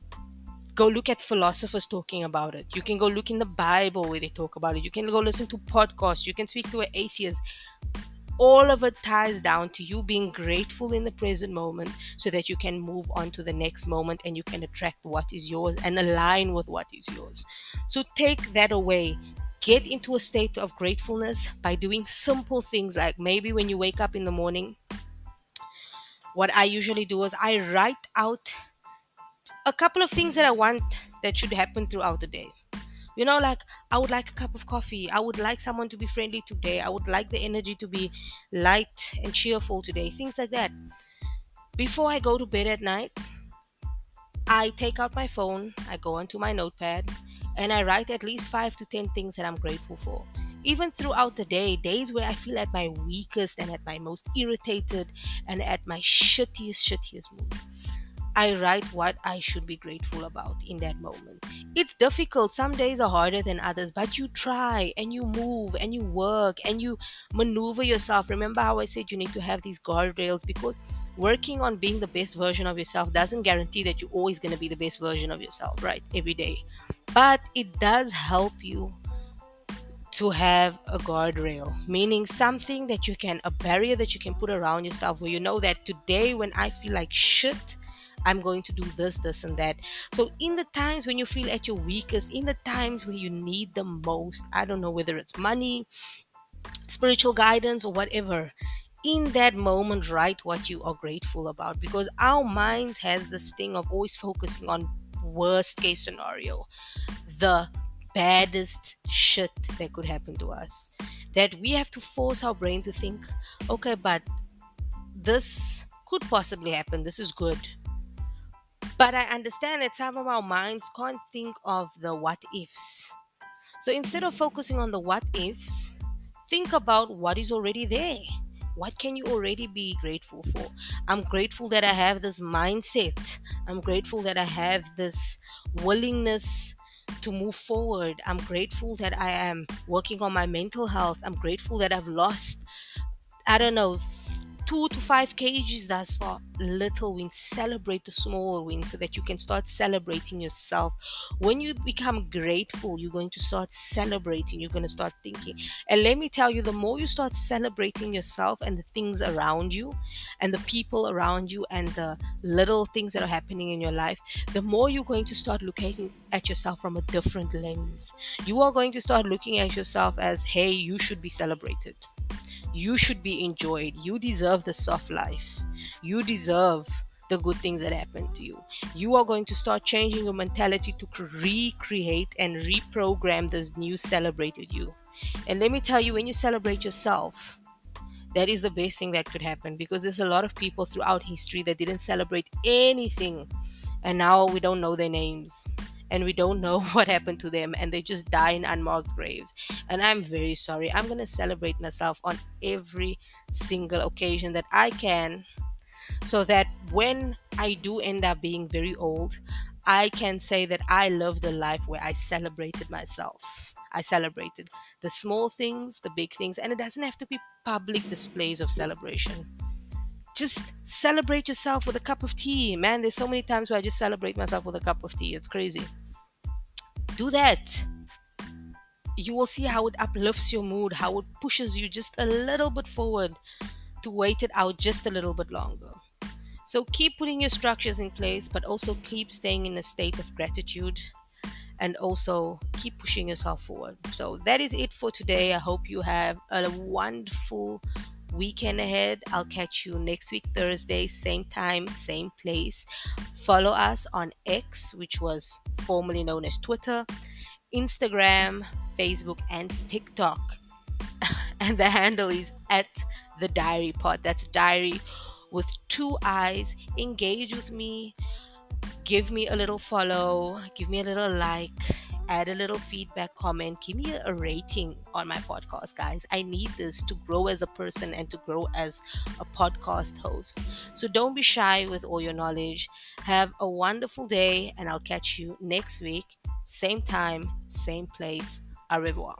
go 0.75 0.87
look 0.87 1.07
at 1.09 1.21
philosophers 1.21 1.87
talking 1.87 2.25
about 2.25 2.53
it. 2.53 2.67
You 2.75 2.81
can 2.81 2.97
go 2.97 3.07
look 3.07 3.31
in 3.31 3.39
the 3.39 3.45
Bible 3.45 4.09
where 4.09 4.19
they 4.19 4.27
talk 4.27 4.57
about 4.57 4.75
it. 4.75 4.83
You 4.83 4.91
can 4.91 5.07
go 5.07 5.19
listen 5.19 5.47
to 5.47 5.57
podcasts. 5.57 6.27
You 6.27 6.33
can 6.33 6.47
speak 6.47 6.69
to 6.71 6.81
an 6.81 6.89
atheist. 6.93 7.41
All 8.37 8.69
of 8.69 8.83
it 8.83 8.95
ties 9.01 9.39
down 9.39 9.69
to 9.69 9.83
you 9.83 10.03
being 10.03 10.31
grateful 10.31 10.91
in 10.91 11.05
the 11.05 11.11
present 11.11 11.53
moment 11.53 11.89
so 12.17 12.29
that 12.31 12.49
you 12.49 12.57
can 12.57 12.81
move 12.81 13.09
on 13.15 13.31
to 13.31 13.43
the 13.43 13.53
next 13.53 13.87
moment 13.87 14.21
and 14.25 14.35
you 14.35 14.43
can 14.43 14.63
attract 14.63 14.97
what 15.03 15.31
is 15.31 15.49
yours 15.49 15.77
and 15.85 15.97
align 15.97 16.53
with 16.53 16.67
what 16.67 16.87
is 16.93 17.05
yours. 17.15 17.45
So 17.87 18.03
take 18.17 18.51
that 18.51 18.73
away. 18.73 19.17
Get 19.61 19.87
into 19.87 20.15
a 20.15 20.19
state 20.19 20.57
of 20.57 20.75
gratefulness 20.75 21.47
by 21.61 21.75
doing 21.75 22.05
simple 22.05 22.61
things 22.61 22.97
like 22.97 23.17
maybe 23.17 23.53
when 23.53 23.69
you 23.69 23.77
wake 23.77 24.01
up 24.01 24.17
in 24.17 24.25
the 24.25 24.31
morning, 24.31 24.75
what 26.33 26.53
I 26.53 26.65
usually 26.65 27.05
do 27.05 27.23
is 27.23 27.33
I 27.41 27.59
write 27.71 28.07
out 28.17 28.53
a 29.65 29.73
couple 29.73 30.03
of 30.03 30.11
things 30.11 30.35
that 30.35 30.45
I 30.45 30.51
want 30.51 30.83
that 31.23 31.35
should 31.35 31.51
happen 31.51 31.87
throughout 31.87 32.19
the 32.19 32.27
day. 32.27 32.47
You 33.17 33.25
know, 33.25 33.39
like 33.39 33.59
I 33.91 33.97
would 33.97 34.09
like 34.09 34.29
a 34.29 34.33
cup 34.33 34.53
of 34.55 34.67
coffee. 34.67 35.09
I 35.09 35.19
would 35.19 35.39
like 35.39 35.59
someone 35.59 35.89
to 35.89 35.97
be 35.97 36.07
friendly 36.07 36.43
today. 36.45 36.81
I 36.81 36.89
would 36.89 37.07
like 37.07 37.29
the 37.29 37.39
energy 37.39 37.73
to 37.75 37.87
be 37.87 38.11
light 38.51 39.13
and 39.23 39.33
cheerful 39.33 39.81
today. 39.81 40.09
Things 40.09 40.37
like 40.37 40.51
that. 40.51 40.71
Before 41.77 42.11
I 42.11 42.19
go 42.19 42.37
to 42.37 42.45
bed 42.45 42.67
at 42.67 42.81
night, 42.81 43.11
I 44.47 44.69
take 44.77 44.99
out 44.99 45.15
my 45.15 45.27
phone, 45.27 45.73
I 45.89 45.97
go 45.97 46.15
onto 46.15 46.37
my 46.37 46.51
notepad, 46.51 47.09
and 47.57 47.73
I 47.73 47.83
write 47.83 48.11
at 48.11 48.23
least 48.23 48.49
five 48.49 48.75
to 48.75 48.85
ten 48.85 49.09
things 49.09 49.35
that 49.35 49.45
I'm 49.45 49.55
grateful 49.55 49.97
for. 49.97 50.27
Even 50.63 50.91
throughout 50.91 51.35
the 51.35 51.45
day, 51.45 51.75
days 51.75 52.13
where 52.13 52.27
I 52.27 52.33
feel 52.33 52.59
at 52.59 52.71
my 52.73 52.89
weakest 53.07 53.59
and 53.59 53.71
at 53.71 53.85
my 53.85 53.97
most 53.97 54.27
irritated 54.37 55.07
and 55.47 55.61
at 55.63 55.85
my 55.87 55.99
shittiest, 55.99 56.83
shittiest 56.85 57.31
mood. 57.31 57.55
I 58.35 58.55
write 58.55 58.85
what 58.93 59.15
I 59.23 59.39
should 59.39 59.65
be 59.65 59.77
grateful 59.77 60.25
about 60.25 60.57
in 60.67 60.77
that 60.77 60.99
moment. 60.99 61.45
It's 61.75 61.93
difficult. 61.93 62.51
Some 62.51 62.71
days 62.73 62.99
are 62.99 63.09
harder 63.09 63.41
than 63.41 63.59
others, 63.59 63.91
but 63.91 64.17
you 64.17 64.27
try 64.29 64.93
and 64.97 65.13
you 65.13 65.23
move 65.23 65.75
and 65.79 65.93
you 65.93 66.03
work 66.03 66.57
and 66.65 66.81
you 66.81 66.97
maneuver 67.33 67.83
yourself. 67.83 68.29
Remember 68.29 68.61
how 68.61 68.79
I 68.79 68.85
said 68.85 69.11
you 69.11 69.17
need 69.17 69.33
to 69.33 69.41
have 69.41 69.61
these 69.61 69.79
guardrails 69.79 70.45
because 70.45 70.79
working 71.17 71.61
on 71.61 71.77
being 71.77 71.99
the 71.99 72.07
best 72.07 72.35
version 72.35 72.67
of 72.67 72.77
yourself 72.77 73.13
doesn't 73.13 73.43
guarantee 73.43 73.83
that 73.83 74.01
you're 74.01 74.11
always 74.11 74.39
going 74.39 74.53
to 74.53 74.59
be 74.59 74.67
the 74.67 74.75
best 74.75 74.99
version 74.99 75.31
of 75.31 75.41
yourself, 75.41 75.81
right? 75.83 76.03
Every 76.13 76.33
day. 76.33 76.63
But 77.13 77.39
it 77.55 77.79
does 77.79 78.11
help 78.11 78.53
you 78.61 78.93
to 80.11 80.29
have 80.29 80.79
a 80.87 80.97
guardrail, 80.97 81.73
meaning 81.87 82.25
something 82.25 82.87
that 82.87 83.07
you 83.07 83.15
can, 83.17 83.41
a 83.43 83.51
barrier 83.51 83.95
that 83.97 84.13
you 84.13 84.19
can 84.19 84.33
put 84.33 84.49
around 84.49 84.85
yourself 84.85 85.21
where 85.21 85.31
you 85.31 85.41
know 85.41 85.59
that 85.59 85.85
today 85.85 86.33
when 86.33 86.51
I 86.55 86.69
feel 86.69 86.93
like 86.93 87.11
shit, 87.11 87.75
I'm 88.25 88.41
going 88.41 88.63
to 88.63 88.73
do 88.73 88.83
this, 88.97 89.17
this, 89.17 89.43
and 89.43 89.55
that. 89.57 89.77
So, 90.13 90.31
in 90.39 90.55
the 90.55 90.65
times 90.73 91.07
when 91.07 91.17
you 91.17 91.25
feel 91.25 91.49
at 91.49 91.67
your 91.67 91.77
weakest, 91.77 92.33
in 92.33 92.45
the 92.45 92.57
times 92.65 93.05
where 93.05 93.15
you 93.15 93.29
need 93.29 93.73
the 93.73 93.83
most, 93.83 94.45
I 94.53 94.65
don't 94.65 94.81
know 94.81 94.91
whether 94.91 95.17
it's 95.17 95.37
money, 95.37 95.87
spiritual 96.87 97.33
guidance, 97.33 97.85
or 97.85 97.93
whatever, 97.93 98.51
in 99.05 99.25
that 99.33 99.53
moment, 99.53 100.09
write 100.09 100.43
what 100.43 100.69
you 100.69 100.81
are 100.83 100.95
grateful 100.95 101.49
about 101.49 101.79
because 101.79 102.09
our 102.19 102.43
minds 102.43 102.97
has 102.97 103.27
this 103.29 103.51
thing 103.55 103.75
of 103.75 103.91
always 103.91 104.15
focusing 104.15 104.67
on 104.67 104.89
worst 105.23 105.77
case 105.77 106.03
scenario, 106.03 106.65
the 107.39 107.67
baddest 108.15 108.95
shit 109.07 109.51
that 109.77 109.93
could 109.93 110.05
happen 110.05 110.35
to 110.37 110.51
us. 110.51 110.89
That 111.33 111.53
we 111.55 111.71
have 111.71 111.91
to 111.91 112.01
force 112.01 112.43
our 112.43 112.55
brain 112.55 112.81
to 112.83 112.91
think, 112.91 113.21
okay, 113.69 113.95
but 113.95 114.23
this 115.15 115.85
could 116.07 116.21
possibly 116.23 116.71
happen. 116.71 117.03
This 117.03 117.19
is 117.19 117.31
good. 117.31 117.59
But 118.97 119.13
I 119.15 119.23
understand 119.25 119.81
that 119.81 119.95
some 119.95 120.17
of 120.17 120.27
our 120.27 120.41
minds 120.41 120.89
can't 120.95 121.19
think 121.31 121.55
of 121.65 121.89
the 122.01 122.15
what 122.15 122.41
ifs. 122.53 123.11
So 123.81 123.91
instead 123.91 124.23
of 124.23 124.33
mm. 124.33 124.37
focusing 124.37 124.79
on 124.79 124.91
the 124.91 124.99
what 124.99 125.23
ifs, 125.33 125.93
think 126.49 126.73
about 126.73 127.15
what 127.15 127.37
is 127.37 127.51
already 127.51 127.85
there. 127.85 128.19
What 128.75 128.97
can 128.99 129.15
you 129.15 129.23
already 129.25 129.67
be 129.67 129.95
grateful 130.01 130.43
for? 130.53 130.67
I'm 131.07 131.21
grateful 131.21 131.69
that 131.69 131.83
I 131.83 131.93
have 131.93 132.21
this 132.21 132.41
mindset. 132.41 133.37
I'm 133.67 133.79
grateful 133.79 134.21
that 134.23 134.37
I 134.37 134.43
have 134.43 134.83
this 134.97 135.37
willingness 135.83 136.75
to 137.21 137.31
move 137.31 137.55
forward. 137.55 138.21
I'm 138.25 138.37
grateful 138.37 138.95
that 138.97 139.17
I 139.19 139.31
am 139.31 139.65
working 139.87 140.21
on 140.21 140.33
my 140.33 140.45
mental 140.45 140.87
health. 140.87 141.19
I'm 141.23 141.35
grateful 141.35 141.77
that 141.77 141.93
I've 141.93 142.07
lost, 142.07 142.65
I 143.47 143.57
don't 143.57 143.75
know, 143.75 143.97
two 144.65 144.87
to 144.89 144.97
five 144.97 145.35
kgs 145.35 145.87
thus 145.87 146.17
far. 146.17 146.39
Little 146.59 147.15
wins. 147.15 147.35
Celebrate 147.35 148.05
the 148.05 148.11
small 148.11 148.65
wins 148.65 148.91
so 148.91 148.97
that 148.97 149.15
you 149.15 149.23
can 149.23 149.37
start 149.37 149.67
celebrating 149.67 150.41
yourself. 150.41 150.93
When 151.39 151.61
you 151.61 151.73
become 151.73 152.29
grateful, 152.29 152.99
you're 152.99 153.11
going 153.11 153.29
to 153.31 153.39
start 153.39 153.71
celebrating. 153.71 154.59
You're 154.59 154.69
going 154.69 154.83
to 154.83 154.89
start 154.89 155.13
thinking. 155.21 155.57
And 155.89 156.03
let 156.03 156.17
me 156.17 156.29
tell 156.29 156.49
you, 156.49 156.61
the 156.61 156.71
more 156.71 156.99
you 156.99 157.07
start 157.07 157.33
celebrating 157.33 158.13
yourself 158.13 158.61
and 158.61 158.77
the 158.77 158.83
things 158.93 159.21
around 159.21 159.73
you, 159.73 159.93
and 160.41 160.53
the 160.53 160.59
people 160.59 161.09
around 161.09 161.51
you, 161.51 161.65
and 161.69 161.87
the 161.89 162.17
little 162.43 162.85
things 162.85 163.13
that 163.13 163.23
are 163.23 163.27
happening 163.27 163.71
in 163.71 163.81
your 163.81 163.91
life, 163.91 164.19
the 164.53 164.61
more 164.61 164.89
you're 164.89 165.03
going 165.03 165.25
to 165.25 165.35
start 165.35 165.61
looking 165.61 166.11
at 166.31 166.49
yourself 166.49 166.79
from 166.79 166.97
a 166.97 167.01
different 167.01 167.53
lens. 167.53 168.13
You 168.45 168.61
are 168.61 168.71
going 168.71 168.91
to 168.93 169.01
start 169.01 169.25
looking 169.25 169.59
at 169.59 169.75
yourself 169.75 170.17
as, 170.19 170.43
hey, 170.43 170.71
you 170.71 170.97
should 170.97 171.21
be 171.21 171.29
celebrated 171.29 171.95
you 172.75 172.97
should 172.97 173.23
be 173.23 173.43
enjoyed. 173.45 173.95
You 174.03 174.19
deserve 174.19 174.63
the 174.63 174.73
soft 174.73 175.09
life. 175.09 175.59
You 176.01 176.21
deserve 176.23 176.87
the 177.29 177.37
good 177.37 177.55
things 177.55 177.81
that 177.81 177.93
happen 177.93 178.31
to 178.33 178.43
you. 178.43 178.61
You 178.93 179.15
are 179.15 179.25
going 179.25 179.45
to 179.45 179.55
start 179.55 179.85
changing 179.85 180.25
your 180.25 180.33
mentality 180.33 180.93
to 180.99 181.07
recreate 181.41 182.35
and 182.37 182.57
reprogram 182.57 183.49
this 183.49 183.77
new 183.77 183.97
celebrated 183.97 184.73
you. 184.73 184.93
And 185.47 185.59
let 185.59 185.71
me 185.71 185.79
tell 185.79 186.01
you, 186.01 186.13
when 186.13 186.27
you 186.27 186.33
celebrate 186.33 186.83
yourself, 186.83 187.59
that 188.35 188.49
is 188.49 188.61
the 188.61 188.69
best 188.69 188.99
thing 188.99 189.11
that 189.11 189.25
could 189.25 189.41
happen 189.41 189.77
because 189.77 190.03
there's 190.03 190.19
a 190.19 190.25
lot 190.25 190.43
of 190.43 190.53
people 190.53 190.85
throughout 190.85 191.23
history 191.23 191.63
that 191.63 191.77
didn't 191.77 191.99
celebrate 191.99 192.49
anything 192.65 193.49
and 194.03 194.17
now 194.17 194.45
we 194.45 194.59
don't 194.59 194.81
know 194.81 194.95
their 194.95 195.09
names 195.09 195.67
and 196.11 196.23
we 196.23 196.33
don't 196.33 196.61
know 196.61 196.79
what 196.93 197.07
happened 197.07 197.39
to 197.39 197.49
them 197.49 197.73
and 197.77 197.91
they 197.91 198.01
just 198.01 198.29
die 198.29 198.51
in 198.51 198.65
unmarked 198.65 199.09
graves. 199.15 199.53
And 199.89 200.01
i'm 200.01 200.23
very 200.23 200.55
sorry. 200.55 200.91
I'm 200.93 201.07
going 201.07 201.19
to 201.19 201.25
celebrate 201.25 201.79
myself 201.79 202.19
on 202.23 202.37
every 202.63 203.19
single 203.51 204.01
occasion 204.01 204.53
that 204.53 204.65
i 204.71 204.89
can 204.91 205.45
so 206.23 206.43
that 206.43 206.67
when 206.91 207.35
i 207.57 207.73
do 207.73 207.99
end 207.99 208.25
up 208.25 208.41
being 208.41 208.67
very 208.69 208.95
old 208.95 209.39
i 209.85 210.09
can 210.09 210.39
say 210.39 210.65
that 210.65 210.81
i 210.89 211.09
lived 211.09 211.45
a 211.45 211.51
life 211.51 211.81
where 211.87 212.01
i 212.03 212.11
celebrated 212.11 212.89
myself. 212.89 213.73
I 213.91 214.01
celebrated 214.01 214.67
the 215.01 215.09
small 215.09 215.49
things, 215.49 216.01
the 216.01 216.09
big 216.17 216.33
things, 216.33 216.57
and 216.57 216.73
it 216.73 216.77
doesn't 216.77 217.01
have 217.01 217.17
to 217.19 217.25
be 217.27 217.39
public 217.63 218.07
displays 218.09 218.59
of 218.59 218.69
celebration 218.69 219.47
just 220.35 220.73
celebrate 220.83 221.47
yourself 221.47 221.87
with 221.87 221.95
a 221.95 221.99
cup 221.99 222.21
of 222.21 222.35
tea. 222.35 222.75
Man, 222.75 223.01
there's 223.01 223.15
so 223.15 223.27
many 223.27 223.41
times 223.41 223.69
where 223.69 223.79
I 223.79 223.81
just 223.81 223.97
celebrate 223.97 224.37
myself 224.37 224.65
with 224.65 224.75
a 224.75 224.81
cup 224.81 225.03
of 225.03 225.17
tea. 225.17 225.33
It's 225.33 225.47
crazy. 225.47 225.83
Do 227.15 227.29
that. 227.31 227.85
You 229.17 229.33
will 229.33 229.45
see 229.45 229.63
how 229.63 229.87
it 229.87 229.95
uplifts 229.97 230.51
your 230.51 230.63
mood, 230.63 230.91
how 230.91 231.19
it 231.19 231.25
pushes 231.41 231.79
you 231.79 231.87
just 231.87 232.15
a 232.17 232.25
little 232.25 232.69
bit 232.69 232.87
forward 232.87 233.33
to 234.03 234.11
wait 234.11 234.43
it 234.43 234.51
out 234.53 234.77
just 234.77 235.07
a 235.07 235.09
little 235.09 235.33
bit 235.33 235.49
longer. 235.51 235.91
So 236.65 236.83
keep 236.91 237.17
putting 237.17 237.39
your 237.39 237.49
structures 237.49 237.99
in 237.99 238.11
place, 238.11 238.49
but 238.49 238.65
also 238.65 238.97
keep 239.03 239.31
staying 239.31 239.65
in 239.65 239.77
a 239.77 239.83
state 239.83 240.19
of 240.19 240.35
gratitude 240.35 240.99
and 241.79 241.95
also 241.97 242.59
keep 242.73 242.97
pushing 242.99 243.29
yourself 243.29 243.61
forward. 243.63 243.95
So 244.11 244.37
that 244.45 244.59
is 244.59 244.73
it 244.73 244.91
for 244.91 245.11
today. 245.11 245.53
I 245.53 245.59
hope 245.59 245.89
you 245.89 246.01
have 246.01 246.37
a 246.51 246.69
wonderful 246.71 247.81
weekend 248.35 248.79
ahead. 248.79 249.23
I'll 249.31 249.45
catch 249.45 249.85
you 249.85 249.97
next 249.99 250.31
week, 250.31 250.43
Thursday, 250.53 251.07
same 251.07 251.45
time, 251.45 251.87
same 251.87 252.29
place. 252.41 252.85
Follow 253.45 253.71
us 253.71 254.05
on 254.13 254.31
X, 254.45 254.93
which 254.95 255.21
was 255.21 255.59
formerly 255.81 256.23
known 256.23 256.45
as 256.45 256.57
Twitter, 256.59 257.05
Instagram, 257.73 258.65
Facebook, 258.97 259.39
and 259.49 259.73
TikTok. 259.89 260.39
and 261.59 261.77
the 261.77 261.89
handle 261.89 262.29
is 262.29 262.51
at 262.69 262.87
the 263.39 263.47
Diary 263.49 263.91
Pod. 263.91 264.19
That's 264.23 264.47
diary 264.47 264.99
with 265.51 265.67
two 265.89 266.17
eyes. 266.23 266.75
Engage 266.97 267.55
with 267.55 267.71
me. 267.71 268.15
Give 269.03 269.31
me 269.31 269.47
a 269.47 269.55
little 269.55 269.77
follow. 269.77 270.59
Give 270.75 270.89
me 270.89 270.99
a 270.99 271.03
little 271.03 271.31
like 271.31 271.71
add 272.29 272.49
a 272.49 272.55
little 272.55 272.77
feedback, 272.77 273.35
comment, 273.35 273.77
give 273.81 273.97
me 273.97 274.13
a 274.25 274.33
rating 274.33 274.95
on 275.13 275.27
my 275.27 275.37
podcast, 275.37 275.95
guys. 275.95 276.25
I 276.31 276.43
need 276.43 276.69
this 276.77 277.01
to 277.03 277.15
grow 277.27 277.47
as 277.47 277.61
a 277.61 277.67
person 277.67 278.13
and 278.13 278.29
to 278.31 278.37
grow 278.45 278.67
as 278.75 279.01
a 279.39 279.45
podcast 279.45 280.17
host. 280.17 280.59
So 280.93 281.07
don't 281.07 281.35
be 281.35 281.41
shy 281.41 281.85
with 281.89 282.03
all 282.03 282.21
your 282.21 282.33
knowledge. 282.33 282.87
Have 283.23 283.51
a 283.59 283.69
wonderful 283.69 284.27
day, 284.27 284.73
and 284.77 284.89
I'll 284.89 284.99
catch 284.99 285.39
you 285.39 285.57
next 285.61 286.01
week, 286.01 286.25
same 286.65 287.01
time, 287.01 287.49
same 287.67 288.07
place. 288.07 288.61
Au 288.91 288.99
revoir. 288.99 289.35